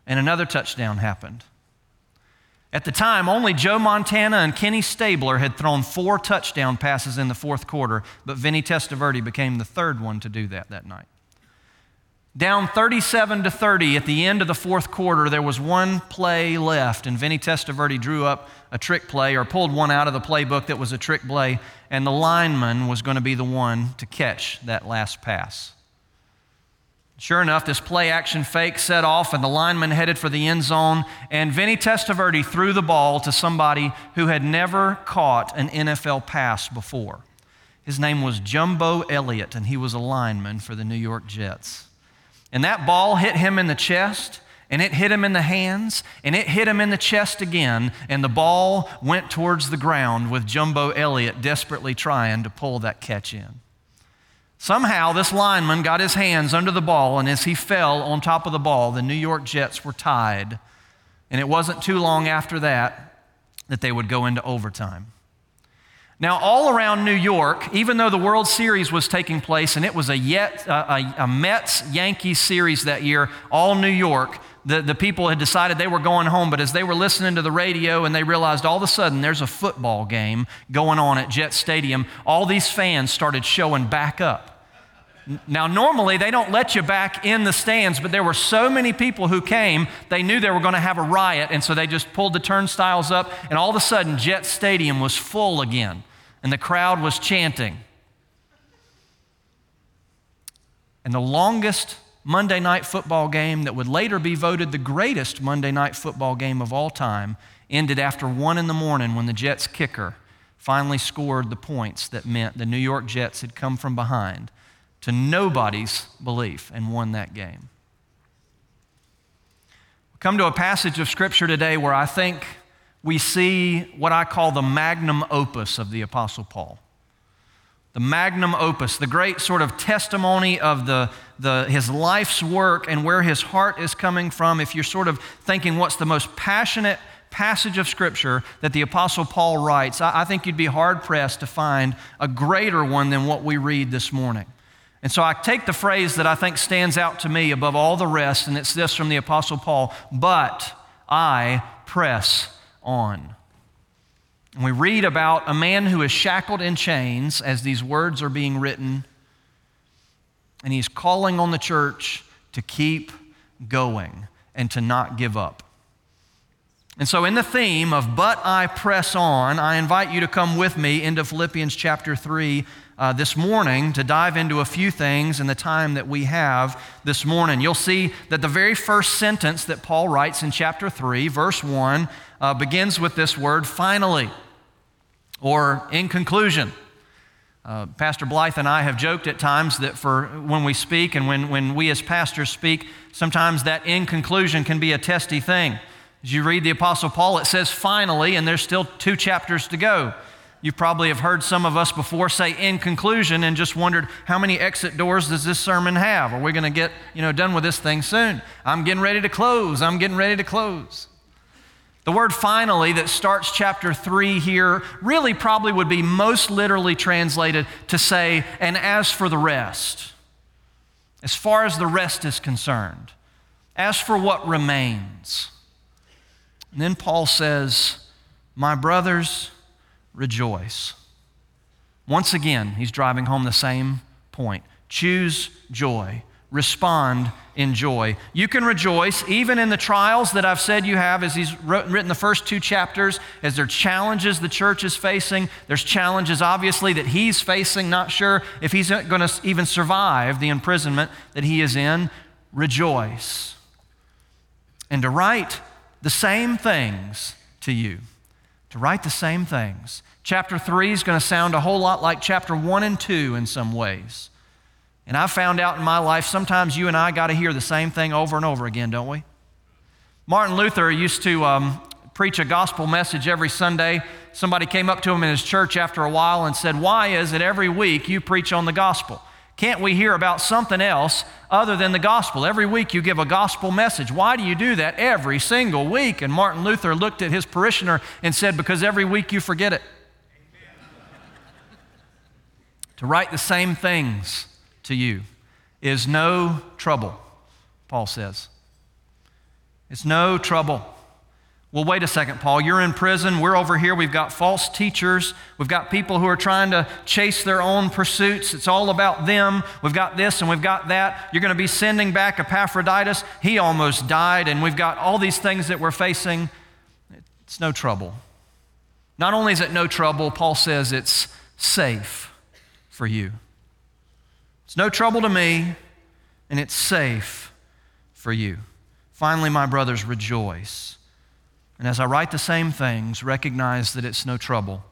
and 0.08 0.20
another 0.20 0.46
touchdown 0.46 0.98
happened. 0.98 1.44
At 2.74 2.86
the 2.86 2.92
time, 2.92 3.30
only 3.30 3.54
Joe 3.54 3.78
Montana 3.78 4.38
and 4.38 4.56
Kenny 4.56 4.82
Stabler 4.82 5.38
had 5.38 5.56
thrown 5.56 5.84
four 5.84 6.18
touchdown 6.18 6.78
passes 6.78 7.20
in 7.20 7.28
the 7.28 7.36
fourth 7.36 7.68
quarter, 7.68 8.02
but 8.26 8.36
Vinny 8.36 8.64
Testaverde 8.64 9.24
became 9.24 9.60
the 9.60 9.66
third 9.66 10.02
one 10.02 10.20
to 10.22 10.30
do 10.30 10.48
that 10.48 10.72
that 10.72 10.88
night. 10.88 11.06
Down 12.36 12.68
37 12.68 13.44
to 13.44 13.52
30 13.52 13.96
at 13.96 14.08
the 14.08 14.26
end 14.26 14.42
of 14.42 14.48
the 14.48 14.56
fourth 14.56 14.90
quarter, 14.90 15.30
there 15.30 15.42
was 15.42 15.60
one 15.60 16.00
play 16.00 16.58
left, 16.58 17.06
and 17.06 17.16
Vinny 17.16 17.38
Testaverde 17.38 18.02
drew 18.02 18.26
up 18.26 18.50
a 18.72 18.80
trick 18.80 19.08
play 19.08 19.36
or 19.36 19.46
pulled 19.46 19.72
one 19.72 19.92
out 19.92 20.08
of 20.08 20.14
the 20.14 20.20
playbook 20.20 20.66
that 20.66 20.80
was 20.80 20.92
a 20.92 20.98
trick 20.98 21.22
play, 21.22 21.60
and 21.92 22.08
the 22.08 22.12
lineman 22.12 22.88
was 22.88 23.04
going 23.04 23.16
to 23.16 23.22
be 23.22 23.36
the 23.36 23.44
one 23.44 23.90
to 24.00 24.08
catch 24.08 24.60
that 24.66 24.88
last 24.88 25.22
pass. 25.22 25.74
Sure 27.20 27.40
enough, 27.40 27.68
this 27.68 27.80
play 27.80 28.10
action 28.10 28.44
fake 28.44 28.80
set 28.80 29.04
off, 29.04 29.36
and 29.36 29.44
the 29.44 29.48
lineman 29.48 29.92
headed 29.92 30.18
for 30.18 30.28
the 30.28 30.48
end 30.48 30.64
zone, 30.64 31.06
and 31.30 31.52
Vinny 31.52 31.78
Testaverde 31.78 32.44
threw 32.44 32.74
the 32.74 32.82
ball 32.82 33.20
to 33.20 33.32
somebody 33.32 33.94
who 34.16 34.26
had 34.26 34.44
never 34.44 34.98
caught 35.06 35.56
an 35.56 35.70
NFL 35.70 36.26
pass 36.26 36.68
before. 36.68 37.20
His 37.84 38.00
name 38.00 38.24
was 38.24 38.40
Jumbo 38.40 39.02
Elliott, 39.02 39.54
and 39.54 39.68
he 39.68 39.78
was 39.78 39.94
a 39.94 40.00
lineman 40.00 40.60
for 40.60 40.74
the 40.74 40.84
New 40.84 40.96
York 40.96 41.28
Jets. 41.28 41.90
And 42.54 42.64
that 42.64 42.86
ball 42.86 43.18
hit 43.18 43.36
him 43.36 43.58
in 43.58 43.66
the 43.66 43.76
chest, 43.76 44.40
and 44.70 44.80
it 44.80 44.94
hit 44.94 45.12
him 45.12 45.26
in 45.26 45.34
the 45.34 45.42
hands, 45.42 46.04
and 46.24 46.36
it 46.36 46.48
hit 46.48 46.68
him 46.68 46.80
in 46.80 46.92
the 46.92 46.98
chest 46.98 47.42
again, 47.42 47.92
and 48.08 48.24
the 48.24 48.30
ball 48.30 48.90
went 49.02 49.32
towards 49.32 49.72
the 49.72 49.78
ground 49.78 50.32
with 50.32 50.46
Jumbo 50.46 50.92
Elliott 50.92 51.42
desperately 51.42 51.96
trying 51.96 52.44
to 52.44 52.52
pull 52.52 52.78
that 52.80 53.02
catch 53.02 53.34
in. 53.34 53.60
Somehow, 54.60 55.14
this 55.14 55.34
lineman 55.34 55.82
got 55.82 56.00
his 56.00 56.14
hands 56.14 56.54
under 56.54 56.72
the 56.72 56.80
ball, 56.80 57.18
and 57.20 57.28
as 57.28 57.44
he 57.44 57.56
fell 57.56 58.04
on 58.04 58.22
top 58.22 58.46
of 58.46 58.52
the 58.52 58.60
ball, 58.60 58.92
the 58.92 59.02
New 59.02 59.14
York 59.16 59.44
Jets 59.44 59.84
were 59.84 59.92
tied. 59.92 60.60
And 61.32 61.42
it 61.42 61.50
wasn't 61.50 61.82
too 61.82 62.00
long 62.00 62.28
after 62.28 62.60
that 62.60 63.26
that 63.68 63.82
they 63.82 63.92
would 63.92 64.08
go 64.08 64.28
into 64.28 64.44
overtime. 64.44 65.13
Now, 66.20 66.40
all 66.40 66.70
around 66.70 67.06
New 67.06 67.16
York, 67.16 67.74
even 67.74 67.98
though 67.98 68.10
the 68.10 68.18
World 68.18 68.48
Series 68.48 68.92
was 68.92 69.08
taking 69.08 69.42
place 69.42 69.76
and 69.76 69.84
it 69.84 69.94
was 69.94 70.10
a, 70.10 70.18
yet, 70.18 70.66
a, 70.68 71.14
a 71.18 71.28
Mets 71.28 71.84
Yankees 71.92 72.40
series 72.40 72.86
that 72.86 73.04
year, 73.04 73.30
all 73.52 73.76
New 73.76 73.88
York, 73.88 74.38
the, 74.66 74.82
the 74.82 74.96
people 74.96 75.28
had 75.28 75.40
decided 75.40 75.78
they 75.78 75.88
were 75.88 76.00
going 76.00 76.28
home, 76.28 76.50
but 76.50 76.62
as 76.62 76.72
they 76.72 76.84
were 76.84 76.96
listening 76.96 77.36
to 77.36 77.42
the 77.42 77.52
radio 77.52 78.06
and 78.06 78.16
they 78.16 78.24
realized 78.24 78.66
all 78.66 78.78
of 78.78 78.84
a 78.84 78.88
sudden 78.88 79.22
there's 79.22 79.42
a 79.42 79.48
football 79.48 80.06
game 80.06 80.48
going 80.72 81.00
on 81.00 81.18
at 81.18 81.30
Jet 81.30 81.54
Stadium, 81.54 82.06
all 82.26 82.46
these 82.46 82.70
fans 82.70 83.12
started 83.12 83.44
showing 83.44 83.88
back 83.88 84.22
up. 84.22 84.53
Now, 85.48 85.68
normally 85.68 86.18
they 86.18 86.32
don't 86.32 86.52
let 86.52 86.76
you 86.76 86.82
back 86.82 87.26
in 87.26 87.44
the 87.44 87.54
stands, 87.54 88.00
but 88.00 88.12
there 88.12 88.24
were 88.24 88.34
so 88.34 88.70
many 88.70 88.92
people 88.92 89.28
who 89.28 89.42
came, 89.42 89.88
they 90.10 90.22
knew 90.22 90.40
they 90.40 90.50
were 90.50 90.60
going 90.60 90.74
to 90.74 90.80
have 90.80 90.98
a 90.98 91.04
riot, 91.04 91.50
and 91.52 91.64
so 91.64 91.74
they 91.74 91.88
just 91.88 92.12
pulled 92.14 92.34
the 92.34 92.40
turnstiles 92.40 93.10
up, 93.12 93.32
and 93.50 93.58
all 93.58 93.70
of 93.70 93.76
a 93.76 93.80
sudden 93.80 94.18
Jet 94.18 94.46
Stadium 94.46 95.00
was 95.00 95.16
full 95.16 95.62
again 95.62 96.04
and 96.44 96.52
the 96.52 96.58
crowd 96.58 97.02
was 97.02 97.18
chanting. 97.18 97.78
And 101.06 101.14
the 101.14 101.22
longest 101.22 101.98
Monday 102.24 102.60
night 102.60 102.86
football 102.86 103.30
game 103.30 103.64
that 103.64 103.76
would 103.76 103.88
later 103.88 104.20
be 104.20 104.36
voted 104.36 104.72
the 104.72 104.78
greatest 104.78 105.42
Monday 105.42 105.72
night 105.72 105.96
football 105.96 106.36
game 106.36 106.62
of 106.62 106.72
all 106.72 106.90
time 106.90 107.38
ended 107.70 107.98
after 107.98 108.28
one 108.28 108.58
in 108.58 108.68
the 108.68 108.74
morning 108.74 109.16
when 109.16 109.26
the 109.26 109.34
Jets 109.34 109.68
kicker 109.68 110.16
finally 110.58 110.98
scored 110.98 111.50
the 111.50 111.56
points 111.56 112.08
that 112.10 112.26
meant 112.26 112.58
the 112.58 112.66
New 112.66 112.78
York 112.78 113.06
Jets 113.06 113.42
had 113.42 113.56
come 113.56 113.76
from 113.76 113.96
behind 113.96 114.52
to 115.04 115.12
nobody's 115.12 116.06
belief 116.24 116.72
and 116.74 116.94
won 116.94 117.12
that 117.12 117.34
game. 117.34 117.70
We 120.14 120.18
come 120.20 120.38
to 120.38 120.46
a 120.46 120.52
passage 120.52 120.98
of 120.98 121.10
Scripture 121.10 121.46
today 121.46 121.76
where 121.76 121.94
I 121.94 122.06
think 122.06 122.46
we 123.04 123.18
see 123.18 123.82
what 123.98 124.14
I 124.14 124.24
call 124.24 124.54
the 124.54 124.62
magnum 124.62 125.26
opus 125.30 125.78
of 125.78 125.92
the 125.92 126.02
Apostle 126.02 126.46
Paul. 126.46 126.80
The 127.92 128.00
magnum 128.00 128.56
opus, 128.56 128.96
the 128.96 129.06
great 129.06 129.42
sort 129.42 129.62
of 129.62 129.76
testimony 129.76 130.58
of 130.60 130.86
the, 130.86 131.12
the, 131.38 131.66
his 131.66 131.90
life's 131.90 132.42
work 132.42 132.86
and 132.88 133.04
where 133.04 133.22
his 133.22 133.42
heart 133.42 133.80
is 133.80 133.94
coming 133.94 134.32
from. 134.32 134.62
If 134.62 134.74
you're 134.74 134.86
sort 134.86 135.10
of 135.10 135.20
thinking 135.20 135.78
what's 135.78 135.98
the 135.98 136.06
most 136.06 136.34
passionate 136.38 136.98
passage 137.30 137.78
of 137.78 137.90
Scripture 137.90 138.42
that 138.62 138.72
the 138.72 138.82
Apostle 138.82 139.26
Paul 139.26 139.58
writes, 139.58 140.00
I, 140.00 140.22
I 140.22 140.24
think 140.24 140.46
you'd 140.46 140.56
be 140.56 140.66
hard 140.68 141.04
pressed 141.04 141.42
to 141.42 141.46
find 141.46 141.98
a 142.22 142.28
greater 142.30 142.86
one 142.86 143.10
than 143.10 143.26
what 143.26 143.44
we 143.44 143.58
read 143.58 143.92
this 143.92 144.14
morning. 144.14 144.46
And 145.04 145.12
so 145.12 145.22
I 145.22 145.34
take 145.34 145.66
the 145.66 145.74
phrase 145.74 146.16
that 146.16 146.26
I 146.26 146.34
think 146.34 146.58
stands 146.58 146.98
out 146.98 147.20
to 147.20 147.30
me 147.30 147.52
above 147.52 147.76
all 147.76 147.98
the 147.98 148.08
rest, 148.08 148.48
and 148.48 148.58
it's 148.58 148.74
this 148.74 148.96
from 148.96 149.10
the 149.10 149.18
Apostle 149.18 149.58
Paul 149.58 149.94
But 150.14 150.74
I 151.10 151.62
press 151.86 152.48
on. 152.82 153.36
And 154.56 154.64
we 154.64 154.72
read 154.72 155.04
about 155.04 155.44
a 155.46 155.54
man 155.54 155.88
who 155.88 156.02
is 156.04 156.12
shackled 156.12 156.62
in 156.62 156.78
chains 156.78 157.42
as 157.42 157.64
these 157.64 157.84
words 157.84 158.22
are 158.22 158.30
being 158.30 158.60
written, 158.60 159.04
and 160.64 160.72
he's 160.72 160.88
calling 160.88 161.38
on 161.38 161.52
the 161.52 161.58
church 161.58 162.24
to 162.54 162.62
keep 162.62 163.12
going 163.68 164.30
and 164.56 164.72
to 164.72 164.80
not 164.80 165.18
give 165.18 165.36
up. 165.36 165.64
And 166.98 167.10
so, 167.10 167.26
in 167.26 167.34
the 167.34 167.44
theme 167.44 167.92
of 167.92 168.16
But 168.16 168.40
I 168.46 168.68
Press 168.68 169.16
On, 169.16 169.60
I 169.60 169.76
invite 169.78 170.12
you 170.12 170.22
to 170.22 170.28
come 170.28 170.56
with 170.56 170.78
me 170.78 171.04
into 171.04 171.26
Philippians 171.26 171.76
chapter 171.76 172.16
3 172.16 172.64
uh, 172.98 173.14
this 173.14 173.36
morning 173.36 173.94
to 173.94 174.04
dive 174.04 174.38
into 174.38 174.60
a 174.60 174.66
few 174.66 174.92
things 174.92 175.40
in 175.40 175.48
the 175.48 175.56
time 175.56 175.96
that 175.96 176.08
we 176.08 176.26
have 176.26 176.82
this 177.04 177.26
morning. 177.26 177.62
You'll 177.62 177.74
see 177.74 178.14
that 178.30 178.42
the 178.42 178.48
very 178.48 178.76
first 178.76 179.16
sentence 179.16 179.66
that 179.66 179.82
Paul 179.82 180.10
writes 180.10 180.44
in 180.44 180.52
chapter 180.52 180.90
3, 180.90 181.28
verse 181.28 181.64
1, 181.64 182.08
uh, 182.40 182.54
begins 182.54 183.00
with 183.00 183.16
this 183.16 183.38
word 183.38 183.66
finally, 183.66 184.30
or 185.42 185.88
in 185.92 186.10
conclusion. 186.10 186.72
Uh, 187.66 187.86
Pastor 187.86 188.26
Blythe 188.26 188.58
and 188.58 188.68
I 188.68 188.82
have 188.82 188.98
joked 188.98 189.26
at 189.26 189.40
times 189.40 189.78
that 189.80 189.98
for 189.98 190.26
when 190.26 190.66
we 190.66 190.74
speak 190.74 191.16
and 191.16 191.28
when, 191.28 191.48
when 191.48 191.76
we 191.76 191.90
as 191.90 192.02
pastors 192.02 192.50
speak, 192.50 192.88
sometimes 193.14 193.64
that 193.64 193.86
in 193.86 194.06
conclusion 194.06 194.66
can 194.66 194.80
be 194.80 194.92
a 194.92 194.98
testy 194.98 195.40
thing. 195.40 195.80
As 196.24 196.34
you 196.34 196.44
read 196.44 196.64
the 196.66 196.72
Apostle 196.72 197.10
Paul, 197.10 197.38
it 197.38 197.46
says 197.46 197.72
finally, 197.72 198.36
and 198.36 198.48
there's 198.48 198.62
still 198.62 198.86
two 198.98 199.16
chapters 199.16 199.68
to 199.70 199.78
go. 199.78 200.14
You 200.64 200.72
probably 200.72 201.10
have 201.10 201.20
heard 201.20 201.44
some 201.44 201.66
of 201.66 201.76
us 201.76 201.92
before 201.92 202.30
say 202.30 202.52
in 202.52 202.80
conclusion 202.80 203.44
and 203.44 203.58
just 203.58 203.76
wondered 203.76 204.08
how 204.24 204.40
many 204.40 204.58
exit 204.58 204.96
doors 204.96 205.28
does 205.28 205.44
this 205.44 205.60
sermon 205.60 205.98
have? 205.98 206.34
Are 206.34 206.42
we 206.42 206.54
going 206.54 206.64
to 206.64 206.70
get, 206.70 206.94
you 207.14 207.22
know, 207.22 207.34
done 207.34 207.54
with 207.54 207.66
this 207.66 207.78
thing 207.78 208.02
soon? 208.02 208.42
I'm 208.64 208.86
getting 208.86 209.04
ready 209.04 209.20
to 209.20 209.28
close. 209.28 209.82
I'm 209.82 209.98
getting 209.98 210.16
ready 210.16 210.38
to 210.38 210.44
close. 210.46 211.08
The 212.06 212.14
word 212.14 212.34
finally 212.34 212.94
that 212.94 213.10
starts 213.10 213.52
chapter 213.52 213.94
3 213.94 214.40
here 214.40 214.84
really 215.02 215.34
probably 215.34 215.74
would 215.74 215.90
be 215.90 216.02
most 216.02 216.50
literally 216.50 216.96
translated 216.96 217.68
to 217.88 217.98
say, 217.98 218.46
and 218.62 218.78
as 218.78 219.12
for 219.12 219.28
the 219.28 219.38
rest, 219.38 220.14
as 221.24 221.36
far 221.36 221.66
as 221.66 221.78
the 221.78 221.88
rest 221.88 222.24
is 222.24 222.40
concerned, 222.40 223.12
as 223.76 224.00
for 224.00 224.18
what 224.18 224.48
remains. 224.48 225.50
And 226.72 226.80
then 226.80 226.96
Paul 226.96 227.26
says, 227.26 227.98
My 228.56 228.76
brothers, 228.76 229.52
rejoice. 230.14 230.94
Once 232.08 232.34
again, 232.34 232.70
he's 232.72 232.92
driving 232.92 233.26
home 233.26 233.44
the 233.44 233.52
same 233.52 234.02
point. 234.32 234.64
Choose 234.90 235.50
joy. 235.72 236.24
Respond 236.52 237.32
in 237.56 237.74
joy. 237.74 238.16
You 238.32 238.48
can 238.48 238.64
rejoice 238.64 239.28
even 239.28 239.58
in 239.58 239.70
the 239.70 239.78
trials 239.78 240.34
that 240.34 240.46
I've 240.46 240.60
said 240.60 240.86
you 240.86 240.98
have, 240.98 241.24
as 241.24 241.34
he's 241.34 241.60
written 241.64 242.08
the 242.08 242.16
first 242.16 242.46
two 242.46 242.60
chapters, 242.60 243.20
as 243.42 243.56
there 243.56 243.66
are 243.66 243.68
challenges 243.68 244.40
the 244.40 244.50
church 244.50 244.84
is 244.84 244.96
facing. 244.96 245.50
There's 245.68 245.84
challenges, 245.84 246.42
obviously, 246.42 246.94
that 246.94 247.08
he's 247.08 247.42
facing, 247.42 247.90
not 247.90 248.12
sure 248.12 248.44
if 248.62 248.72
he's 248.72 248.90
going 248.90 249.28
to 249.28 249.32
even 249.44 249.66
survive 249.66 250.40
the 250.40 250.50
imprisonment 250.50 251.10
that 251.34 251.44
he 251.44 251.62
is 251.62 251.76
in. 251.76 252.12
Rejoice. 252.52 253.56
And 254.92 255.02
to 255.02 255.10
write 255.10 255.60
the 256.04 256.12
same 256.12 256.58
things 256.58 257.34
to 257.62 257.72
you, 257.72 257.98
to 258.74 258.80
write 258.80 259.04
the 259.04 259.10
same 259.12 259.46
things. 259.46 260.02
Chapter 260.24 260.58
3 260.58 260.92
is 260.92 261.04
going 261.04 261.20
to 261.20 261.24
sound 261.24 261.54
a 261.54 261.62
whole 261.62 261.78
lot 261.78 262.02
like 262.02 262.22
chapter 262.22 262.56
1 262.56 262.82
and 262.82 263.00
2 263.00 263.36
in 263.36 263.46
some 263.46 263.72
ways. 263.72 264.32
And 265.06 265.16
I 265.16 265.28
found 265.28 265.60
out 265.60 265.78
in 265.78 265.84
my 265.84 266.00
life 266.00 266.26
sometimes 266.26 266.76
you 266.76 266.88
and 266.88 266.98
I 266.98 267.12
got 267.12 267.28
to 267.28 267.36
hear 267.36 267.54
the 267.54 267.62
same 267.62 267.92
thing 267.92 268.14
over 268.14 268.36
and 268.36 268.44
over 268.44 268.66
again, 268.66 268.90
don't 268.90 269.08
we? 269.08 269.24
Martin 270.26 270.56
Luther 270.58 270.90
used 270.90 271.22
to 271.22 271.46
um, 271.46 271.84
preach 272.16 272.40
a 272.40 272.46
gospel 272.46 272.88
message 272.88 273.28
every 273.28 273.48
Sunday. 273.48 274.02
Somebody 274.32 274.66
came 274.66 274.90
up 274.90 275.02
to 275.02 275.12
him 275.12 275.22
in 275.22 275.30
his 275.30 275.44
church 275.44 275.78
after 275.78 276.04
a 276.04 276.10
while 276.10 276.48
and 276.48 276.56
said, 276.56 276.82
Why 276.82 277.10
is 277.10 277.32
it 277.32 277.44
every 277.44 277.70
week 277.70 278.10
you 278.10 278.22
preach 278.22 278.52
on 278.52 278.66
the 278.66 278.74
gospel? 278.74 279.22
Can't 279.64 279.80
we 279.80 279.96
hear 279.96 280.14
about 280.14 280.42
something 280.42 280.82
else 280.82 281.24
other 281.50 281.78
than 281.78 281.94
the 281.94 281.98
gospel? 281.98 282.46
Every 282.46 282.66
week 282.66 282.94
you 282.94 283.02
give 283.02 283.18
a 283.18 283.24
gospel 283.24 283.72
message. 283.72 284.12
Why 284.12 284.36
do 284.36 284.44
you 284.44 284.56
do 284.56 284.76
that 284.76 284.96
every 285.00 285.40
single 285.40 285.88
week? 285.88 286.22
And 286.22 286.34
Martin 286.34 286.66
Luther 286.66 286.94
looked 286.94 287.22
at 287.22 287.32
his 287.32 287.46
parishioner 287.46 288.02
and 288.22 288.36
said, 288.36 288.58
Because 288.58 288.84
every 288.84 289.06
week 289.06 289.32
you 289.32 289.40
forget 289.40 289.72
it. 289.72 289.82
to 292.98 293.06
write 293.06 293.32
the 293.32 293.38
same 293.38 293.74
things 293.74 294.48
to 294.84 294.96
you 294.96 295.22
is 295.82 296.10
no 296.10 296.62
trouble, 296.76 297.18
Paul 297.88 298.06
says. 298.06 298.50
It's 299.90 300.04
no 300.04 300.38
trouble. 300.38 300.84
Well, 301.74 301.86
wait 301.86 302.04
a 302.04 302.08
second, 302.08 302.40
Paul. 302.40 302.62
You're 302.62 302.82
in 302.82 302.94
prison. 302.94 303.40
We're 303.40 303.58
over 303.58 303.80
here. 303.80 303.96
We've 303.96 304.12
got 304.12 304.32
false 304.32 304.70
teachers. 304.70 305.34
We've 305.58 305.68
got 305.68 305.90
people 305.90 306.20
who 306.20 306.28
are 306.28 306.36
trying 306.36 306.70
to 306.70 306.88
chase 307.04 307.44
their 307.44 307.64
own 307.64 307.90
pursuits. 307.90 308.54
It's 308.54 308.68
all 308.68 308.92
about 308.92 309.26
them. 309.26 309.64
We've 309.82 309.92
got 309.92 310.16
this 310.16 310.42
and 310.42 310.50
we've 310.52 310.62
got 310.62 310.90
that. 310.90 311.30
You're 311.34 311.42
going 311.42 311.50
to 311.50 311.56
be 311.56 311.66
sending 311.66 312.12
back 312.12 312.40
Epaphroditus. 312.40 313.24
He 313.42 313.58
almost 313.58 314.08
died, 314.08 314.48
and 314.48 314.62
we've 314.62 314.76
got 314.76 315.00
all 315.00 315.18
these 315.18 315.40
things 315.40 315.70
that 315.70 315.80
we're 315.80 315.90
facing. 315.90 316.52
It's 317.42 317.60
no 317.60 317.72
trouble. 317.72 318.14
Not 319.18 319.34
only 319.34 319.52
is 319.52 319.60
it 319.60 319.72
no 319.72 319.88
trouble, 319.88 320.30
Paul 320.30 320.54
says 320.54 320.92
it's 320.92 321.28
safe 321.58 322.32
for 322.88 323.08
you. 323.08 323.32
It's 324.66 324.78
no 324.78 324.92
trouble 324.92 325.22
to 325.22 325.30
me, 325.30 325.74
and 326.52 326.60
it's 326.60 326.76
safe 326.76 327.52
for 328.14 328.32
you. 328.32 328.58
Finally, 329.12 329.50
my 329.50 329.66
brothers, 329.66 330.06
rejoice. 330.06 331.00
And 331.80 331.88
as 331.88 332.00
I 332.00 332.06
write 332.06 332.32
the 332.32 332.38
same 332.38 332.72
things, 332.72 333.24
recognize 333.24 333.94
that 333.94 334.06
it's 334.06 334.26
no 334.26 334.38
trouble 334.38 334.84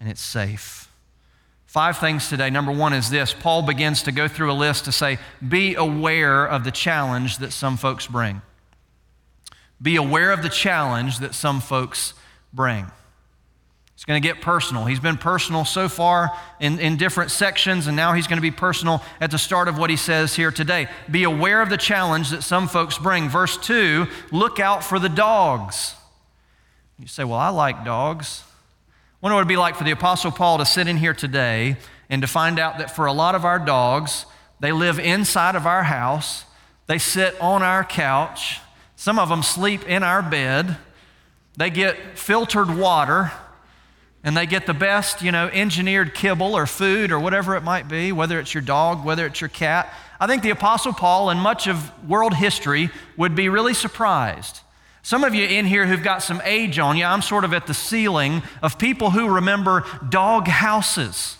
and 0.00 0.08
it's 0.08 0.20
safe. 0.20 0.90
Five 1.66 1.98
things 1.98 2.28
today. 2.28 2.48
Number 2.48 2.72
one 2.72 2.92
is 2.92 3.10
this 3.10 3.34
Paul 3.34 3.62
begins 3.62 4.02
to 4.04 4.12
go 4.12 4.28
through 4.28 4.50
a 4.50 4.54
list 4.54 4.86
to 4.86 4.92
say, 4.92 5.18
be 5.46 5.74
aware 5.74 6.46
of 6.46 6.64
the 6.64 6.70
challenge 6.70 7.38
that 7.38 7.52
some 7.52 7.76
folks 7.76 8.06
bring. 8.06 8.40
Be 9.80 9.96
aware 9.96 10.32
of 10.32 10.42
the 10.42 10.48
challenge 10.48 11.18
that 11.18 11.34
some 11.34 11.60
folks 11.60 12.14
bring. 12.52 12.86
It's 13.96 14.04
going 14.04 14.20
to 14.20 14.28
get 14.28 14.42
personal. 14.42 14.84
He's 14.84 15.00
been 15.00 15.16
personal 15.16 15.64
so 15.64 15.88
far 15.88 16.30
in, 16.60 16.78
in 16.80 16.98
different 16.98 17.30
sections, 17.30 17.86
and 17.86 17.96
now 17.96 18.12
he's 18.12 18.26
going 18.26 18.36
to 18.36 18.42
be 18.42 18.50
personal 18.50 19.02
at 19.22 19.30
the 19.30 19.38
start 19.38 19.68
of 19.68 19.78
what 19.78 19.88
he 19.88 19.96
says 19.96 20.36
here 20.36 20.50
today. 20.50 20.88
Be 21.10 21.24
aware 21.24 21.62
of 21.62 21.70
the 21.70 21.78
challenge 21.78 22.28
that 22.28 22.42
some 22.42 22.68
folks 22.68 22.98
bring. 22.98 23.30
Verse 23.30 23.56
2 23.56 24.06
look 24.32 24.60
out 24.60 24.84
for 24.84 24.98
the 24.98 25.08
dogs. 25.08 25.94
You 26.98 27.06
say, 27.06 27.24
Well, 27.24 27.38
I 27.38 27.48
like 27.48 27.86
dogs. 27.86 28.44
I 28.86 28.92
wonder 29.22 29.36
what 29.36 29.40
it'd 29.40 29.48
be 29.48 29.56
like 29.56 29.76
for 29.76 29.84
the 29.84 29.92
Apostle 29.92 30.30
Paul 30.30 30.58
to 30.58 30.66
sit 30.66 30.88
in 30.88 30.98
here 30.98 31.14
today 31.14 31.78
and 32.10 32.20
to 32.20 32.28
find 32.28 32.58
out 32.58 32.76
that 32.76 32.94
for 32.94 33.06
a 33.06 33.14
lot 33.14 33.34
of 33.34 33.46
our 33.46 33.58
dogs, 33.58 34.26
they 34.60 34.72
live 34.72 34.98
inside 34.98 35.56
of 35.56 35.66
our 35.66 35.84
house, 35.84 36.44
they 36.86 36.98
sit 36.98 37.34
on 37.40 37.62
our 37.62 37.82
couch, 37.82 38.60
some 38.94 39.18
of 39.18 39.30
them 39.30 39.42
sleep 39.42 39.88
in 39.88 40.02
our 40.02 40.20
bed, 40.20 40.76
they 41.56 41.70
get 41.70 42.18
filtered 42.18 42.76
water 42.76 43.32
and 44.26 44.36
they 44.36 44.44
get 44.44 44.66
the 44.66 44.74
best, 44.74 45.22
you 45.22 45.30
know, 45.30 45.46
engineered 45.52 46.12
kibble 46.12 46.56
or 46.56 46.66
food 46.66 47.12
or 47.12 47.20
whatever 47.20 47.54
it 47.54 47.62
might 47.62 47.86
be, 47.86 48.10
whether 48.10 48.40
it's 48.40 48.52
your 48.52 48.60
dog, 48.60 49.04
whether 49.04 49.24
it's 49.24 49.40
your 49.40 49.48
cat. 49.48 49.94
I 50.18 50.26
think 50.26 50.42
the 50.42 50.50
Apostle 50.50 50.92
Paul 50.92 51.30
and 51.30 51.40
much 51.40 51.68
of 51.68 51.92
world 52.08 52.34
history 52.34 52.90
would 53.16 53.36
be 53.36 53.48
really 53.48 53.72
surprised. 53.72 54.62
Some 55.02 55.22
of 55.22 55.32
you 55.32 55.46
in 55.46 55.64
here 55.64 55.86
who've 55.86 56.02
got 56.02 56.24
some 56.24 56.42
age 56.44 56.80
on 56.80 56.96
you, 56.96 57.04
I'm 57.04 57.22
sort 57.22 57.44
of 57.44 57.54
at 57.54 57.68
the 57.68 57.72
ceiling 57.72 58.42
of 58.62 58.80
people 58.80 59.12
who 59.12 59.32
remember 59.32 59.84
dog 60.08 60.48
houses. 60.48 61.36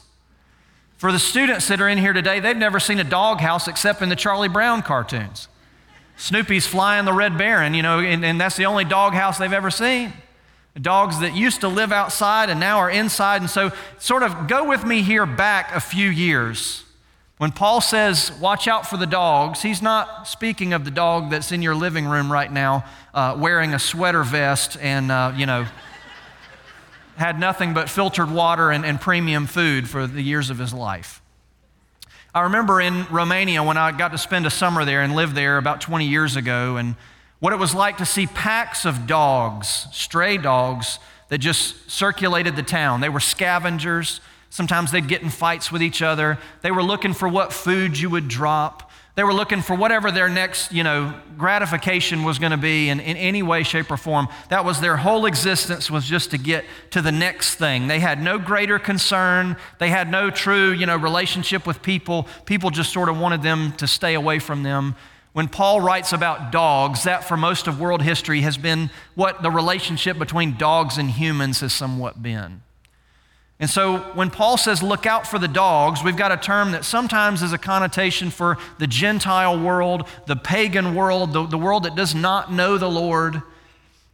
For 0.97 1.11
the 1.11 1.19
students 1.19 1.67
that 1.67 1.81
are 1.81 1.89
in 1.89 1.99
here 1.99 2.13
today, 2.13 2.39
they've 2.39 2.57
never 2.57 2.79
seen 2.79 3.01
a 3.01 3.05
dog 3.05 3.41
house 3.41 3.67
except 3.67 4.01
in 4.01 4.11
the 4.11 4.17
Charlie 4.17 4.49
Brown 4.49 4.83
cartoons. 4.83 5.49
Snoopy's 6.17 6.69
flying 6.69 7.05
the 7.05 7.13
Red 7.13 7.37
Baron, 7.37 7.75
you 7.75 7.83
know, 7.83 7.99
and, 7.99 8.25
and 8.25 8.41
that's 8.41 8.55
the 8.55 8.67
only 8.67 8.85
dog 8.85 9.13
house 9.13 9.39
they've 9.39 9.53
ever 9.53 9.73
seen 9.73 10.13
dogs 10.81 11.21
that 11.21 11.35
used 11.35 11.63
to 11.63 11.69
live 11.69 11.93
outside 11.93 12.51
and 12.51 12.61
now 12.61 12.79
are 12.79 12.91
inside. 12.91 13.41
And 13.41 13.51
so, 13.51 13.73
sort 13.99 14.23
of 14.23 14.49
go 14.49 14.69
with 14.69 14.85
me 14.85 15.03
here 15.03 15.27
back 15.27 15.75
a 15.75 15.81
few 15.81 16.09
years. 16.09 16.85
When 17.39 17.53
Paul 17.53 17.83
says, 17.83 18.33
watch 18.41 18.67
out 18.67 18.87
for 18.87 18.97
the 18.97 19.07
dogs, 19.07 19.61
he's 19.61 19.83
not 19.83 20.27
speaking 20.27 20.73
of 20.73 20.87
the 20.87 20.91
dog 20.91 21.31
that's 21.31 21.53
in 21.53 21.61
your 21.61 21.75
living 21.75 22.07
room 22.07 22.33
right 22.33 22.51
now 22.51 22.87
uh, 23.13 23.37
wearing 23.39 23.75
a 23.75 23.79
sweater 23.79 24.23
vest 24.23 24.79
and, 24.81 25.13
uh, 25.13 25.35
you 25.37 25.45
know, 25.45 25.67
had 27.17 27.39
nothing 27.39 27.75
but 27.75 27.91
filtered 27.91 28.31
water 28.31 28.71
and, 28.71 28.87
and 28.87 29.01
premium 29.01 29.47
food 29.47 29.87
for 29.89 30.07
the 30.07 30.23
years 30.23 30.49
of 30.49 30.59
his 30.59 30.73
life. 30.73 31.21
I 32.35 32.43
remember 32.43 32.81
in 32.81 33.07
Romania 33.11 33.63
when 33.63 33.77
I 33.77 33.93
got 33.93 34.13
to 34.13 34.19
spend 34.19 34.47
a 34.47 34.51
summer 34.51 34.85
there 34.85 35.03
and 35.03 35.15
live 35.15 35.35
there 35.35 35.59
about 35.59 35.81
20 35.81 36.07
years 36.07 36.37
ago, 36.37 36.77
and 36.77 36.95
what 37.39 37.53
it 37.53 37.57
was 37.57 37.75
like 37.75 37.99
to 37.99 38.07
see 38.07 38.27
packs 38.27 38.85
of 38.85 39.07
dogs, 39.07 39.87
stray 39.93 40.39
dogs, 40.39 40.99
that 41.29 41.39
just 41.39 41.91
circulated 41.91 42.57
the 42.57 42.63
town. 42.63 43.01
They 43.01 43.09
were 43.09 43.21
scavengers. 43.21 44.21
Sometimes 44.49 44.93
they'd 44.93 45.09
get 45.09 45.23
in 45.23 45.31
fights 45.31 45.73
with 45.73 45.83
each 45.83 46.01
other. 46.03 46.39
They 46.63 46.71
were 46.71 46.83
looking 46.83 47.13
for 47.13 47.29
what 47.29 47.53
food 47.53 47.99
you 47.99 48.09
would 48.11 48.29
drop. 48.29 48.91
They 49.17 49.25
were 49.25 49.33
looking 49.33 49.63
for 49.63 49.75
whatever 49.75 50.11
their 50.11 50.29
next, 50.29 50.73
you 50.73 50.85
know, 50.85 51.15
gratification 51.39 52.23
was 52.23 52.39
going 52.39 52.51
to 52.53 52.59
be 52.59 52.91
in, 52.91 53.01
in 53.01 53.17
any 53.17 53.43
way, 53.43 53.63
shape, 53.63 53.91
or 53.91 53.97
form. 53.97 54.29
That 54.51 54.67
was 54.67 54.81
their 54.81 54.99
whole 54.99 55.25
existence 55.25 55.91
was 55.91 56.05
just 56.05 56.33
to 56.33 56.39
get 56.39 56.67
to 56.91 57.01
the 57.01 57.13
next 57.13 57.55
thing. 57.55 57.87
They 57.87 57.99
had 57.99 58.23
no 58.23 58.39
greater 58.39 58.79
concern. 58.79 59.57
They 59.79 59.89
had 59.89 60.11
no 60.11 60.29
true, 60.29 60.71
you 60.71 60.85
know, 60.85 60.97
relationship 60.97 61.67
with 61.67 61.81
people. 61.81 62.29
People 62.45 62.69
just 62.69 62.93
sort 62.93 63.09
of 63.09 63.19
wanted 63.19 63.43
them 63.43 63.73
to 63.79 63.87
stay 63.87 64.13
away 64.13 64.39
from 64.39 64.63
them. 64.63 64.95
When 65.37 65.49
Paul 65.49 65.83
writes 65.83 66.15
about 66.15 66.51
dogs, 66.51 67.03
that 67.03 67.23
for 67.23 67.37
most 67.37 67.67
of 67.67 67.79
world 67.79 68.01
history 68.01 68.41
has 68.41 68.57
been 68.57 68.89
what 69.15 69.43
the 69.43 69.51
relationship 69.51 70.19
between 70.19 70.57
dogs 70.57 70.97
and 70.97 71.11
humans 71.11 71.61
has 71.61 71.75
somewhat 71.75 72.23
been. 72.23 72.63
And 73.61 73.69
so 73.69 73.99
when 74.15 74.31
Paul 74.31 74.57
says, 74.57 74.83
look 74.83 75.05
out 75.05 75.27
for 75.27 75.39
the 75.39 75.47
dogs, 75.47 76.03
we've 76.03 76.17
got 76.17 76.33
a 76.33 76.39
term 76.39 76.73
that 76.73 76.87
sometimes 76.87 77.43
is 77.43 77.53
a 77.53 77.59
connotation 77.59 78.31
for 78.31 78.57
the 78.79 78.87
Gentile 78.87 79.61
world, 79.61 80.09
the 80.25 80.37
pagan 80.37 80.95
world, 80.95 81.35
the, 81.35 81.45
the 81.45 81.59
world 81.59 81.83
that 81.83 81.95
does 81.95 82.15
not 82.15 82.51
know 82.51 82.79
the 82.79 82.89
Lord. 82.89 83.43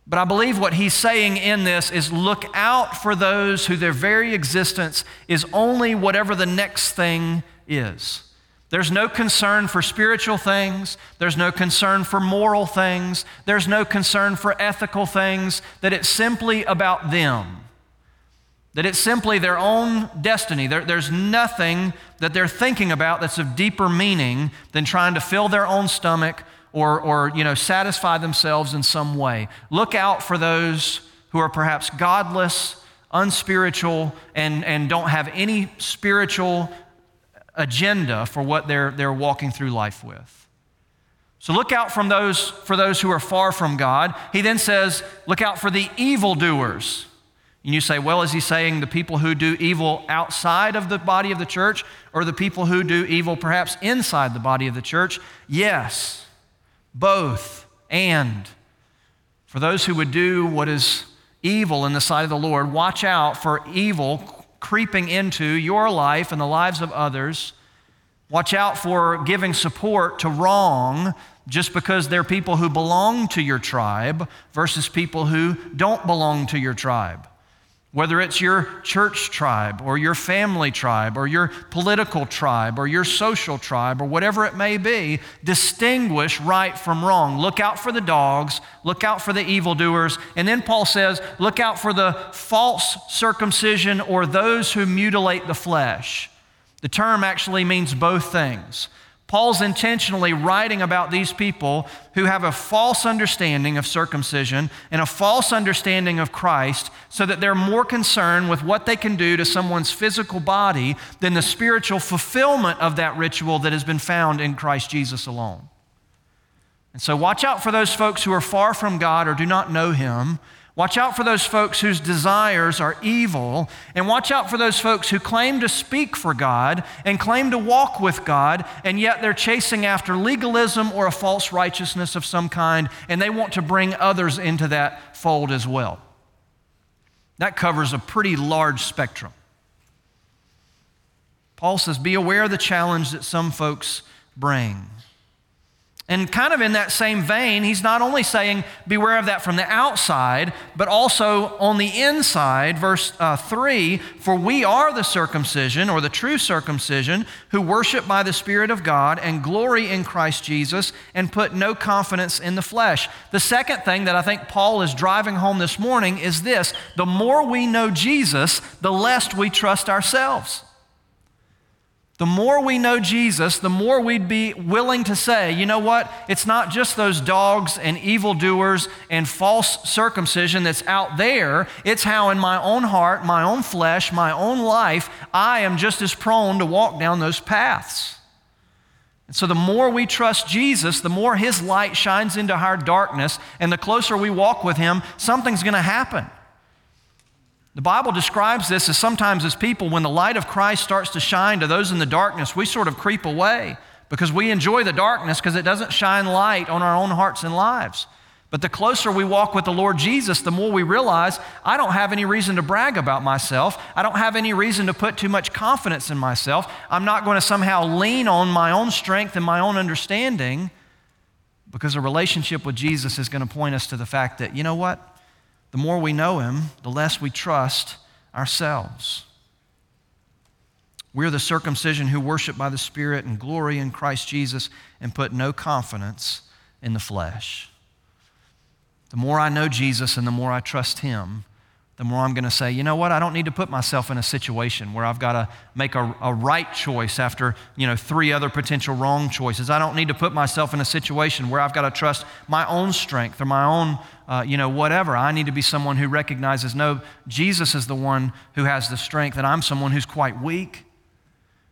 But 0.08 0.18
I 0.18 0.24
believe 0.24 0.58
what 0.58 0.74
he's 0.74 0.92
saying 0.92 1.36
in 1.36 1.62
this 1.62 1.92
is 1.92 2.12
look 2.12 2.46
out 2.52 2.96
for 2.96 3.14
those 3.14 3.66
who 3.66 3.76
their 3.76 3.92
very 3.92 4.34
existence 4.34 5.04
is 5.28 5.46
only 5.52 5.94
whatever 5.94 6.34
the 6.34 6.46
next 6.46 6.94
thing 6.94 7.44
is. 7.68 8.24
There's 8.72 8.90
no 8.90 9.06
concern 9.06 9.68
for 9.68 9.82
spiritual 9.82 10.38
things. 10.38 10.96
There's 11.18 11.36
no 11.36 11.52
concern 11.52 12.04
for 12.04 12.20
moral 12.20 12.64
things. 12.64 13.26
There's 13.44 13.68
no 13.68 13.84
concern 13.84 14.34
for 14.34 14.60
ethical 14.60 15.04
things. 15.04 15.60
That 15.82 15.92
it's 15.92 16.08
simply 16.08 16.64
about 16.64 17.10
them. 17.10 17.64
That 18.72 18.86
it's 18.86 18.98
simply 18.98 19.38
their 19.38 19.58
own 19.58 20.08
destiny. 20.22 20.68
There, 20.68 20.86
there's 20.86 21.10
nothing 21.10 21.92
that 22.20 22.32
they're 22.32 22.48
thinking 22.48 22.90
about 22.90 23.20
that's 23.20 23.36
of 23.36 23.56
deeper 23.56 23.90
meaning 23.90 24.50
than 24.72 24.86
trying 24.86 25.12
to 25.12 25.20
fill 25.20 25.50
their 25.50 25.66
own 25.66 25.86
stomach 25.86 26.42
or, 26.72 26.98
or 26.98 27.30
you 27.34 27.44
know, 27.44 27.54
satisfy 27.54 28.16
themselves 28.16 28.72
in 28.72 28.82
some 28.82 29.18
way. 29.18 29.48
Look 29.68 29.94
out 29.94 30.22
for 30.22 30.38
those 30.38 31.02
who 31.32 31.38
are 31.40 31.50
perhaps 31.50 31.90
godless, 31.90 32.82
unspiritual, 33.10 34.14
and, 34.34 34.64
and 34.64 34.88
don't 34.88 35.10
have 35.10 35.28
any 35.34 35.70
spiritual 35.76 36.72
agenda 37.54 38.26
for 38.26 38.42
what 38.42 38.66
they're, 38.66 38.90
they're 38.90 39.12
walking 39.12 39.50
through 39.50 39.70
life 39.70 40.02
with. 40.02 40.46
So 41.38 41.52
look 41.52 41.72
out 41.72 41.90
from 41.90 42.08
those, 42.08 42.48
for 42.48 42.76
those 42.76 43.00
who 43.00 43.10
are 43.10 43.18
far 43.18 43.50
from 43.50 43.76
God. 43.76 44.14
He 44.32 44.42
then 44.42 44.58
says, 44.58 45.02
look 45.26 45.42
out 45.42 45.58
for 45.58 45.70
the 45.70 45.88
evildoers. 45.96 47.06
And 47.64 47.74
you 47.74 47.80
say, 47.80 47.98
well, 47.98 48.22
is 48.22 48.32
he 48.32 48.40
saying 48.40 48.80
the 48.80 48.86
people 48.86 49.18
who 49.18 49.34
do 49.34 49.56
evil 49.58 50.04
outside 50.08 50.76
of 50.76 50.88
the 50.88 50.98
body 50.98 51.32
of 51.32 51.38
the 51.38 51.46
church 51.46 51.84
or 52.12 52.24
the 52.24 52.32
people 52.32 52.66
who 52.66 52.82
do 52.82 53.04
evil 53.04 53.36
perhaps 53.36 53.76
inside 53.82 54.34
the 54.34 54.40
body 54.40 54.66
of 54.66 54.74
the 54.74 54.82
church? 54.82 55.20
Yes, 55.48 56.26
both 56.94 57.66
and. 57.90 58.48
For 59.46 59.60
those 59.60 59.84
who 59.84 59.94
would 59.96 60.10
do 60.10 60.46
what 60.46 60.68
is 60.68 61.04
evil 61.42 61.86
in 61.86 61.92
the 61.92 62.00
sight 62.00 62.22
of 62.22 62.30
the 62.30 62.36
Lord, 62.36 62.72
watch 62.72 63.04
out 63.04 63.36
for 63.36 63.60
evil 63.72 64.41
creeping 64.62 65.08
into 65.08 65.44
your 65.44 65.90
life 65.90 66.32
and 66.32 66.40
the 66.40 66.46
lives 66.46 66.80
of 66.80 66.90
others. 66.92 67.52
Watch 68.30 68.54
out 68.54 68.78
for 68.78 69.22
giving 69.24 69.52
support 69.52 70.20
to 70.20 70.30
wrong 70.30 71.12
just 71.48 71.74
because 71.74 72.08
they're 72.08 72.24
people 72.24 72.56
who 72.56 72.70
belong 72.70 73.28
to 73.28 73.42
your 73.42 73.58
tribe 73.58 74.28
versus 74.52 74.88
people 74.88 75.26
who 75.26 75.56
don't 75.76 76.06
belong 76.06 76.46
to 76.46 76.58
your 76.58 76.72
tribe. 76.72 77.26
Whether 77.92 78.22
it's 78.22 78.40
your 78.40 78.80
church 78.82 79.30
tribe 79.30 79.82
or 79.84 79.98
your 79.98 80.14
family 80.14 80.70
tribe 80.70 81.18
or 81.18 81.26
your 81.26 81.48
political 81.68 82.24
tribe 82.24 82.78
or 82.78 82.86
your 82.86 83.04
social 83.04 83.58
tribe 83.58 84.00
or 84.00 84.06
whatever 84.06 84.46
it 84.46 84.56
may 84.56 84.78
be, 84.78 85.20
distinguish 85.44 86.40
right 86.40 86.78
from 86.78 87.04
wrong. 87.04 87.38
Look 87.38 87.60
out 87.60 87.78
for 87.78 87.92
the 87.92 88.00
dogs, 88.00 88.62
look 88.82 89.04
out 89.04 89.20
for 89.20 89.34
the 89.34 89.46
evildoers. 89.46 90.18
And 90.36 90.48
then 90.48 90.62
Paul 90.62 90.86
says, 90.86 91.20
look 91.38 91.60
out 91.60 91.78
for 91.78 91.92
the 91.92 92.14
false 92.32 92.96
circumcision 93.10 94.00
or 94.00 94.24
those 94.24 94.72
who 94.72 94.86
mutilate 94.86 95.46
the 95.46 95.54
flesh. 95.54 96.30
The 96.80 96.88
term 96.88 97.22
actually 97.22 97.64
means 97.64 97.92
both 97.92 98.32
things. 98.32 98.88
Paul's 99.32 99.62
intentionally 99.62 100.34
writing 100.34 100.82
about 100.82 101.10
these 101.10 101.32
people 101.32 101.86
who 102.12 102.26
have 102.26 102.44
a 102.44 102.52
false 102.52 103.06
understanding 103.06 103.78
of 103.78 103.86
circumcision 103.86 104.68
and 104.90 105.00
a 105.00 105.06
false 105.06 105.54
understanding 105.54 106.18
of 106.18 106.32
Christ 106.32 106.90
so 107.08 107.24
that 107.24 107.40
they're 107.40 107.54
more 107.54 107.86
concerned 107.86 108.50
with 108.50 108.62
what 108.62 108.84
they 108.84 108.94
can 108.94 109.16
do 109.16 109.38
to 109.38 109.46
someone's 109.46 109.90
physical 109.90 110.38
body 110.38 110.96
than 111.20 111.32
the 111.32 111.40
spiritual 111.40 111.98
fulfillment 111.98 112.78
of 112.78 112.96
that 112.96 113.16
ritual 113.16 113.58
that 113.60 113.72
has 113.72 113.84
been 113.84 113.98
found 113.98 114.38
in 114.38 114.52
Christ 114.54 114.90
Jesus 114.90 115.26
alone. 115.26 115.70
And 116.92 117.00
so, 117.00 117.16
watch 117.16 117.42
out 117.42 117.62
for 117.62 117.72
those 117.72 117.94
folks 117.94 118.22
who 118.24 118.32
are 118.32 118.42
far 118.42 118.74
from 118.74 118.98
God 118.98 119.26
or 119.26 119.32
do 119.32 119.46
not 119.46 119.72
know 119.72 119.92
Him 119.92 120.40
Watch 120.74 120.96
out 120.96 121.16
for 121.16 121.22
those 121.22 121.44
folks 121.44 121.80
whose 121.82 122.00
desires 122.00 122.80
are 122.80 122.96
evil, 123.02 123.68
and 123.94 124.08
watch 124.08 124.30
out 124.30 124.48
for 124.48 124.56
those 124.56 124.80
folks 124.80 125.10
who 125.10 125.18
claim 125.18 125.60
to 125.60 125.68
speak 125.68 126.16
for 126.16 126.32
God 126.32 126.82
and 127.04 127.20
claim 127.20 127.50
to 127.50 127.58
walk 127.58 128.00
with 128.00 128.24
God, 128.24 128.64
and 128.82 128.98
yet 128.98 129.20
they're 129.20 129.34
chasing 129.34 129.84
after 129.84 130.16
legalism 130.16 130.90
or 130.92 131.06
a 131.06 131.12
false 131.12 131.52
righteousness 131.52 132.16
of 132.16 132.24
some 132.24 132.48
kind, 132.48 132.88
and 133.10 133.20
they 133.20 133.28
want 133.28 133.52
to 133.52 133.62
bring 133.62 133.94
others 133.94 134.38
into 134.38 134.66
that 134.68 135.14
fold 135.14 135.52
as 135.52 135.66
well. 135.66 136.00
That 137.36 137.54
covers 137.54 137.92
a 137.92 137.98
pretty 137.98 138.36
large 138.36 138.82
spectrum. 138.82 139.32
Paul 141.56 141.76
says, 141.76 141.98
Be 141.98 142.14
aware 142.14 142.44
of 142.44 142.50
the 142.50 142.56
challenge 142.58 143.10
that 143.10 143.24
some 143.24 143.50
folks 143.50 144.02
bring. 144.38 144.86
And 146.12 146.30
kind 146.30 146.52
of 146.52 146.60
in 146.60 146.72
that 146.72 146.92
same 146.92 147.22
vein, 147.22 147.62
he's 147.62 147.82
not 147.82 148.02
only 148.02 148.22
saying, 148.22 148.64
beware 148.86 149.16
of 149.16 149.24
that 149.24 149.40
from 149.40 149.56
the 149.56 149.64
outside, 149.64 150.52
but 150.76 150.86
also 150.86 151.56
on 151.56 151.78
the 151.78 152.02
inside. 152.02 152.78
Verse 152.78 153.14
uh, 153.18 153.34
3 153.34 153.96
For 153.96 154.36
we 154.36 154.62
are 154.62 154.92
the 154.92 155.04
circumcision, 155.04 155.88
or 155.88 156.02
the 156.02 156.10
true 156.10 156.36
circumcision, 156.36 157.24
who 157.48 157.62
worship 157.62 158.06
by 158.06 158.22
the 158.22 158.34
Spirit 158.34 158.70
of 158.70 158.82
God 158.82 159.20
and 159.20 159.42
glory 159.42 159.88
in 159.88 160.04
Christ 160.04 160.44
Jesus 160.44 160.92
and 161.14 161.32
put 161.32 161.54
no 161.54 161.74
confidence 161.74 162.38
in 162.38 162.56
the 162.56 162.60
flesh. 162.60 163.08
The 163.30 163.40
second 163.40 163.80
thing 163.84 164.04
that 164.04 164.14
I 164.14 164.20
think 164.20 164.48
Paul 164.48 164.82
is 164.82 164.92
driving 164.92 165.36
home 165.36 165.60
this 165.60 165.78
morning 165.78 166.18
is 166.18 166.42
this 166.42 166.74
the 166.94 167.06
more 167.06 167.46
we 167.46 167.66
know 167.66 167.90
Jesus, 167.90 168.60
the 168.82 168.92
less 168.92 169.34
we 169.34 169.48
trust 169.48 169.88
ourselves. 169.88 170.62
The 172.22 172.26
more 172.26 172.62
we 172.62 172.78
know 172.78 173.00
Jesus, 173.00 173.58
the 173.58 173.68
more 173.68 174.00
we'd 174.00 174.28
be 174.28 174.54
willing 174.54 175.02
to 175.02 175.16
say, 175.16 175.50
you 175.50 175.66
know 175.66 175.80
what? 175.80 176.08
It's 176.28 176.46
not 176.46 176.70
just 176.70 176.96
those 176.96 177.20
dogs 177.20 177.78
and 177.78 177.98
evildoers 177.98 178.88
and 179.10 179.28
false 179.28 179.90
circumcision 179.90 180.62
that's 180.62 180.86
out 180.86 181.16
there. 181.16 181.66
It's 181.84 182.04
how 182.04 182.30
in 182.30 182.38
my 182.38 182.62
own 182.62 182.84
heart, 182.84 183.24
my 183.24 183.42
own 183.42 183.64
flesh, 183.64 184.12
my 184.12 184.30
own 184.30 184.60
life, 184.60 185.10
I 185.34 185.62
am 185.62 185.76
just 185.76 186.00
as 186.00 186.14
prone 186.14 186.60
to 186.60 186.64
walk 186.64 187.00
down 187.00 187.18
those 187.18 187.40
paths. 187.40 188.14
And 189.26 189.34
so 189.34 189.48
the 189.48 189.56
more 189.56 189.90
we 189.90 190.06
trust 190.06 190.46
Jesus, 190.46 191.00
the 191.00 191.08
more 191.08 191.34
his 191.34 191.60
light 191.60 191.96
shines 191.96 192.36
into 192.36 192.54
our 192.54 192.76
darkness, 192.76 193.40
and 193.58 193.72
the 193.72 193.76
closer 193.76 194.16
we 194.16 194.30
walk 194.30 194.62
with 194.62 194.76
him, 194.76 195.02
something's 195.16 195.64
going 195.64 195.74
to 195.74 195.82
happen. 195.82 196.26
The 197.74 197.82
Bible 197.82 198.12
describes 198.12 198.68
this 198.68 198.88
as 198.88 198.98
sometimes 198.98 199.44
as 199.44 199.54
people, 199.54 199.88
when 199.88 200.02
the 200.02 200.10
light 200.10 200.36
of 200.36 200.46
Christ 200.46 200.84
starts 200.84 201.10
to 201.10 201.20
shine 201.20 201.60
to 201.60 201.66
those 201.66 201.90
in 201.90 201.98
the 201.98 202.06
darkness, 202.06 202.54
we 202.54 202.66
sort 202.66 202.86
of 202.86 202.98
creep 202.98 203.24
away 203.24 203.78
because 204.10 204.30
we 204.30 204.50
enjoy 204.50 204.84
the 204.84 204.92
darkness 204.92 205.40
because 205.40 205.56
it 205.56 205.62
doesn't 205.62 205.92
shine 205.92 206.26
light 206.26 206.68
on 206.68 206.82
our 206.82 206.94
own 206.94 207.10
hearts 207.10 207.44
and 207.44 207.56
lives. 207.56 208.06
But 208.50 208.60
the 208.60 208.68
closer 208.68 209.10
we 209.10 209.24
walk 209.24 209.54
with 209.54 209.64
the 209.64 209.72
Lord 209.72 209.96
Jesus, 209.96 210.42
the 210.42 210.50
more 210.50 210.70
we 210.70 210.82
realize 210.82 211.40
I 211.64 211.78
don't 211.78 211.92
have 211.92 212.12
any 212.12 212.26
reason 212.26 212.56
to 212.56 212.62
brag 212.62 212.98
about 212.98 213.22
myself. 213.22 213.82
I 213.96 214.02
don't 214.02 214.18
have 214.18 214.36
any 214.36 214.52
reason 214.52 214.84
to 214.88 214.92
put 214.92 215.16
too 215.16 215.30
much 215.30 215.54
confidence 215.54 216.10
in 216.10 216.18
myself. 216.18 216.70
I'm 216.90 217.06
not 217.06 217.24
going 217.24 217.36
to 217.36 217.40
somehow 217.40 217.86
lean 217.86 218.28
on 218.28 218.48
my 218.48 218.72
own 218.72 218.90
strength 218.90 219.36
and 219.36 219.44
my 219.44 219.60
own 219.60 219.78
understanding 219.78 220.70
because 221.70 221.94
a 221.94 222.02
relationship 222.02 222.66
with 222.66 222.76
Jesus 222.76 223.18
is 223.18 223.30
going 223.30 223.40
to 223.40 223.52
point 223.52 223.74
us 223.74 223.86
to 223.86 223.96
the 223.96 224.04
fact 224.04 224.40
that, 224.40 224.54
you 224.54 224.62
know 224.62 224.74
what? 224.74 225.11
The 225.72 225.78
more 225.78 225.98
we 225.98 226.12
know 226.12 226.38
Him, 226.38 226.70
the 226.82 226.90
less 226.90 227.20
we 227.20 227.30
trust 227.30 227.96
ourselves. 228.34 229.24
We're 231.14 231.30
the 231.30 231.38
circumcision 231.38 232.08
who 232.08 232.20
worship 232.20 232.56
by 232.56 232.68
the 232.68 232.78
Spirit 232.78 233.24
and 233.24 233.38
glory 233.38 233.78
in 233.78 233.90
Christ 233.90 234.28
Jesus 234.28 234.70
and 235.00 235.14
put 235.14 235.32
no 235.32 235.52
confidence 235.52 236.42
in 236.80 236.94
the 236.94 237.00
flesh. 237.00 237.70
The 239.10 239.16
more 239.16 239.38
I 239.38 239.50
know 239.50 239.68
Jesus 239.68 240.16
and 240.16 240.26
the 240.26 240.30
more 240.30 240.52
I 240.52 240.60
trust 240.60 241.00
Him, 241.00 241.44
the 242.02 242.08
more 242.08 242.24
I'm 242.24 242.34
going 242.34 242.42
to 242.42 242.50
say, 242.50 242.72
you 242.72 242.82
know 242.82 242.96
what, 242.96 243.12
I 243.12 243.20
don't 243.20 243.32
need 243.32 243.44
to 243.44 243.52
put 243.52 243.70
myself 243.70 244.10
in 244.10 244.18
a 244.18 244.24
situation 244.24 244.92
where 244.92 245.04
I've 245.04 245.20
got 245.20 245.34
to 245.34 245.48
make 245.76 245.94
a, 245.94 246.12
a, 246.20 246.34
right 246.34 246.66
choice 246.74 247.20
after, 247.20 247.54
you 247.76 247.86
know, 247.86 247.94
three 247.94 248.32
other 248.32 248.48
potential 248.48 248.96
wrong 248.96 249.30
choices. 249.30 249.70
I 249.70 249.78
don't 249.78 249.94
need 249.94 250.08
to 250.08 250.14
put 250.14 250.32
myself 250.32 250.74
in 250.74 250.80
a 250.80 250.84
situation 250.84 251.48
where 251.48 251.60
I've 251.60 251.72
got 251.72 251.82
to 251.82 251.92
trust 251.92 252.26
my 252.48 252.66
own 252.66 252.92
strength 252.92 253.40
or 253.40 253.44
my 253.44 253.62
own, 253.62 254.00
uh, 254.26 254.42
you 254.44 254.56
know, 254.56 254.68
whatever. 254.68 255.16
I 255.16 255.30
need 255.30 255.46
to 255.46 255.52
be 255.52 255.62
someone 255.62 255.96
who 255.96 256.08
recognizes, 256.08 256.74
no, 256.74 257.02
Jesus 257.28 257.72
is 257.72 257.86
the 257.86 257.94
one 257.94 258.32
who 258.56 258.64
has 258.64 258.88
the 258.88 258.96
strength, 258.96 259.38
and 259.38 259.46
I'm 259.46 259.62
someone 259.62 259.92
who's 259.92 260.04
quite 260.04 260.42
weak. 260.42 260.84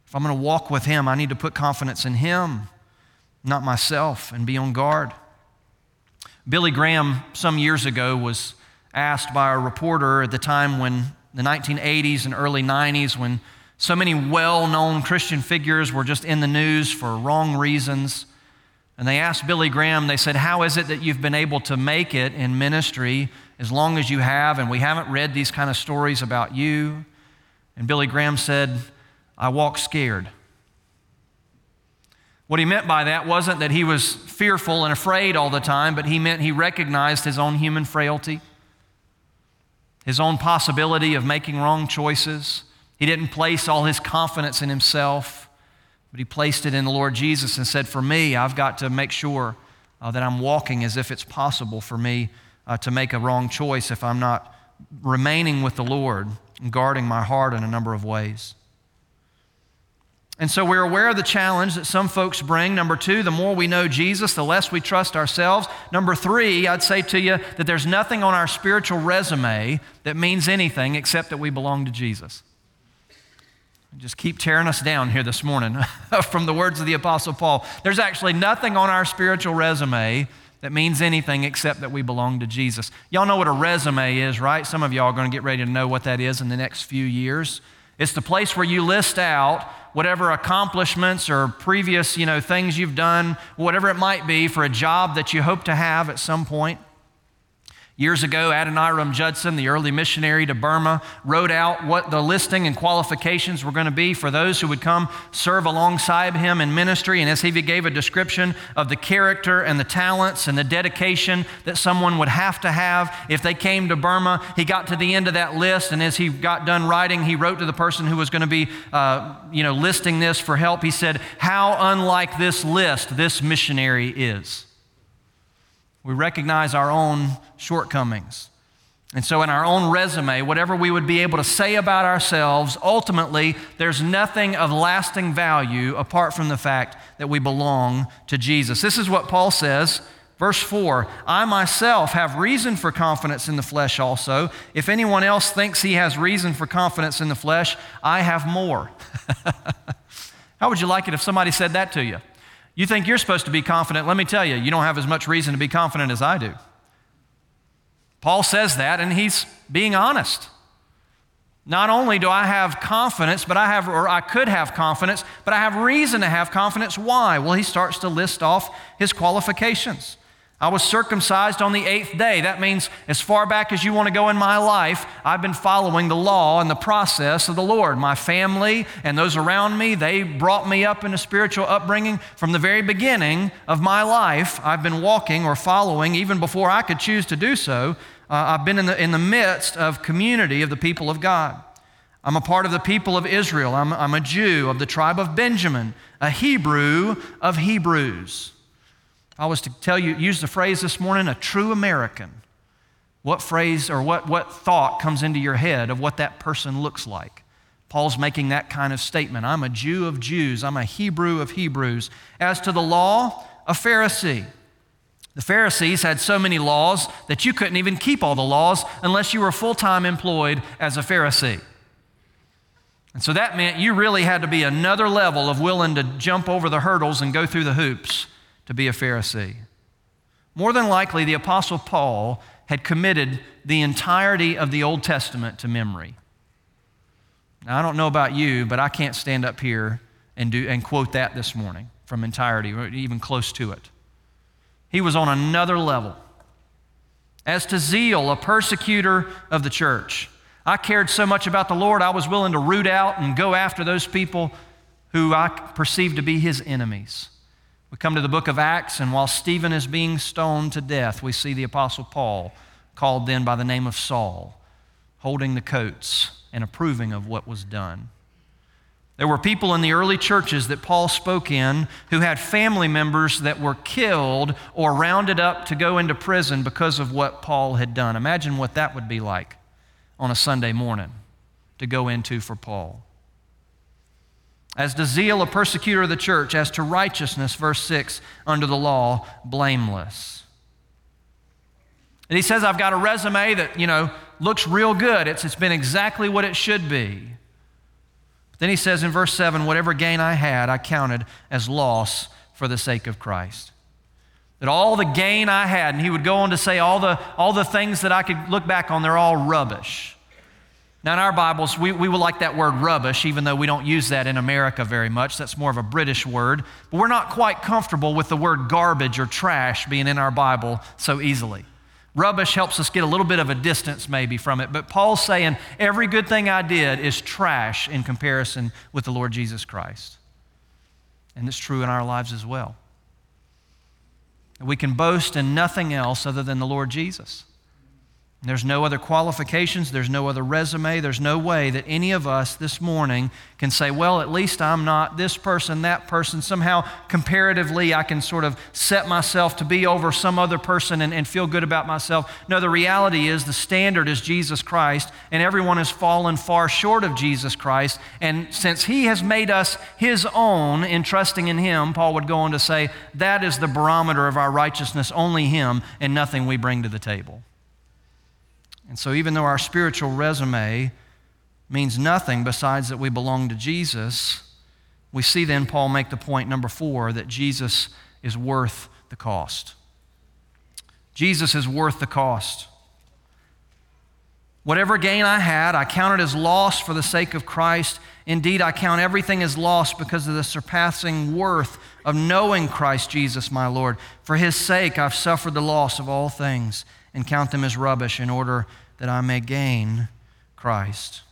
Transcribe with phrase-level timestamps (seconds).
[0.07, 2.69] If I'm going to walk with Him, I need to put confidence in Him,
[3.43, 5.13] not myself, and be on guard.
[6.49, 8.55] Billy Graham, some years ago, was
[8.93, 13.41] asked by a reporter at the time when the 1980s and early 90s, when
[13.77, 18.27] so many well known Christian figures were just in the news for wrong reasons.
[18.99, 21.77] And they asked Billy Graham, they said, How is it that you've been able to
[21.77, 25.71] make it in ministry as long as you have, and we haven't read these kind
[25.71, 27.07] of stories about you?
[27.77, 28.79] And Billy Graham said,
[29.39, 30.29] I walk scared.
[32.47, 35.95] What he meant by that wasn't that he was fearful and afraid all the time,
[35.95, 38.41] but he meant he recognized his own human frailty,
[40.05, 42.65] his own possibility of making wrong choices.
[42.99, 45.49] He didn't place all his confidence in himself,
[46.11, 48.91] but he placed it in the Lord Jesus and said, For me, I've got to
[48.91, 49.57] make sure
[50.01, 52.31] uh, that I'm walking as if it's possible for me
[52.67, 54.55] uh, to make a wrong choice if I'm not
[55.03, 56.29] remaining with the Lord
[56.61, 58.55] and guarding my heart in a number of ways.
[60.41, 62.75] And so we're aware of the challenge that some folks bring.
[62.75, 65.69] Number two, the more we know Jesus, the less we trust ourselves.
[65.93, 70.49] Number three, I'd say to you that there's nothing on our spiritual resume that means
[70.49, 72.43] anything except that we belong to Jesus.
[73.99, 75.77] Just keep tearing us down here this morning
[76.31, 77.67] from the words of the Apostle Paul.
[77.85, 80.27] There's actually nothing on our spiritual resume
[80.63, 82.91] that means anything except that we belong to Jesus.
[83.11, 84.67] Y'all know what a resume is, right?
[84.67, 86.57] Some of y'all are going to get ready to know what that is in the
[86.57, 87.61] next few years.
[87.99, 92.95] It's the place where you list out whatever accomplishments or previous, you know, things you've
[92.95, 96.45] done, whatever it might be for a job that you hope to have at some
[96.45, 96.79] point.
[98.01, 102.75] Years ago, Adoniram Judson, the early missionary to Burma, wrote out what the listing and
[102.75, 107.21] qualifications were going to be for those who would come serve alongside him in ministry.
[107.21, 111.45] And as he gave a description of the character and the talents and the dedication
[111.67, 115.15] that someone would have to have if they came to Burma, he got to the
[115.15, 115.93] end of that list.
[115.93, 118.47] And as he got done writing, he wrote to the person who was going to
[118.47, 120.83] be, uh, you know, listing this for help.
[120.83, 124.65] He said, How unlike this list this missionary is.
[126.03, 128.49] We recognize our own shortcomings.
[129.13, 132.79] And so, in our own resume, whatever we would be able to say about ourselves,
[132.81, 138.81] ultimately, there's nothing of lasting value apart from the fact that we belong to Jesus.
[138.81, 140.01] This is what Paul says,
[140.39, 144.51] verse 4 I myself have reason for confidence in the flesh also.
[144.75, 148.93] If anyone else thinks he has reason for confidence in the flesh, I have more.
[150.61, 152.19] How would you like it if somebody said that to you?
[152.75, 154.07] You think you're supposed to be confident.
[154.07, 156.39] Let me tell you, you don't have as much reason to be confident as I
[156.39, 156.55] do.
[158.21, 160.49] Paul says that, and he's being honest.
[161.67, 165.55] Not only do I have confidence, but I have, or I could have confidence, but
[165.55, 166.99] I have reason to have confidence.
[166.99, 167.39] Why?
[167.39, 170.17] Well, he starts to list off his qualifications.
[170.61, 172.43] I was circumcised on the eighth day.
[172.43, 175.55] That means, as far back as you want to go in my life, I've been
[175.55, 177.97] following the law and the process of the Lord.
[177.97, 182.53] My family and those around me, they brought me up in a spiritual upbringing from
[182.53, 184.61] the very beginning of my life.
[184.63, 187.97] I've been walking or following, even before I could choose to do so.
[188.29, 191.57] Uh, I've been in the, in the midst of community of the people of God.
[192.23, 193.75] I'm a part of the people of Israel.
[193.75, 198.53] I'm, I'm a Jew of the tribe of Benjamin, a Hebrew of Hebrews.
[199.41, 202.43] I was to tell you, use the phrase this morning, a true American.
[203.23, 207.07] What phrase or what, what thought comes into your head of what that person looks
[207.07, 207.43] like?
[207.89, 209.47] Paul's making that kind of statement.
[209.47, 212.11] I'm a Jew of Jews, I'm a Hebrew of Hebrews.
[212.39, 214.45] As to the law, a Pharisee.
[215.35, 219.33] The Pharisees had so many laws that you couldn't even keep all the laws unless
[219.33, 221.63] you were full time employed as a Pharisee.
[223.15, 226.47] And so that meant you really had to be another level of willing to jump
[226.47, 228.27] over the hurdles and go through the hoops
[228.71, 229.57] to be a Pharisee.
[230.55, 235.67] More than likely, the Apostle Paul had committed the entirety of the Old Testament to
[235.67, 236.15] memory.
[237.67, 240.01] Now, I don't know about you, but I can't stand up here
[240.37, 243.91] and, do, and quote that this morning from entirety, or even close to it.
[244.89, 246.15] He was on another level.
[247.45, 250.31] As to zeal, a persecutor of the church.
[250.65, 253.57] I cared so much about the Lord, I was willing to root out and go
[253.57, 254.53] after those people
[255.09, 257.30] who I perceived to be his enemies.
[257.91, 261.23] We come to the book of Acts, and while Stephen is being stoned to death,
[261.23, 262.53] we see the Apostle Paul,
[262.95, 264.61] called then by the name of Saul,
[265.19, 268.11] holding the coats and approving of what was done.
[269.17, 273.41] There were people in the early churches that Paul spoke in who had family members
[273.41, 277.93] that were killed or rounded up to go into prison because of what Paul had
[277.93, 278.17] done.
[278.17, 279.57] Imagine what that would be like
[280.19, 281.11] on a Sunday morning
[281.79, 283.03] to go into for Paul.
[284.77, 288.77] As to zeal, a persecutor of the church, as to righteousness, verse 6, under the
[288.77, 290.45] law, blameless.
[292.29, 295.27] And he says, I've got a resume that, you know, looks real good.
[295.27, 297.21] It's, it's been exactly what it should be.
[298.53, 302.29] But then he says in verse 7, whatever gain I had, I counted as loss
[302.55, 303.73] for the sake of Christ.
[304.61, 307.19] That all the gain I had, and he would go on to say all the,
[307.37, 310.17] all the things that I could look back on, they're all rubbish.
[311.03, 313.87] Now, in our Bibles, we, we will like that word rubbish, even though we don't
[313.87, 315.39] use that in America very much.
[315.39, 316.63] That's more of a British word.
[316.91, 320.81] But we're not quite comfortable with the word garbage or trash being in our Bible
[320.99, 321.65] so easily.
[322.15, 324.73] Rubbish helps us get a little bit of a distance maybe from it.
[324.73, 329.33] But Paul's saying every good thing I did is trash in comparison with the Lord
[329.33, 330.19] Jesus Christ.
[331.35, 332.77] And it's true in our lives as well.
[334.61, 337.45] We can boast in nothing else other than the Lord Jesus.
[338.43, 342.57] There's no other qualifications, there's no other resume, there's no way that any of us
[342.57, 346.41] this morning can say, well, at least I'm not this person, that person.
[346.41, 351.13] Somehow, comparatively, I can sort of set myself to be over some other person and,
[351.13, 352.35] and feel good about myself.
[352.49, 357.05] No, the reality is the standard is Jesus Christ, and everyone has fallen far short
[357.05, 358.01] of Jesus Christ.
[358.23, 362.39] And since He has made us His own in trusting in Him, Paul would go
[362.39, 366.57] on to say, that is the barometer of our righteousness, only Him and nothing we
[366.57, 367.43] bring to the table.
[368.91, 370.91] And so, even though our spiritual resume
[371.71, 374.43] means nothing besides that we belong to Jesus,
[375.13, 377.91] we see then Paul make the point number four that Jesus
[378.25, 379.75] is worth the cost.
[381.15, 382.67] Jesus is worth the cost.
[384.65, 388.01] Whatever gain I had, I counted as loss for the sake of Christ.
[388.27, 393.53] Indeed, I count everything as loss because of the surpassing worth of knowing Christ Jesus,
[393.53, 393.99] my Lord.
[394.25, 398.21] For his sake, I've suffered the loss of all things and count them as rubbish
[398.21, 398.67] in order
[398.99, 400.09] that I may gain
[400.57, 401.23] Christ.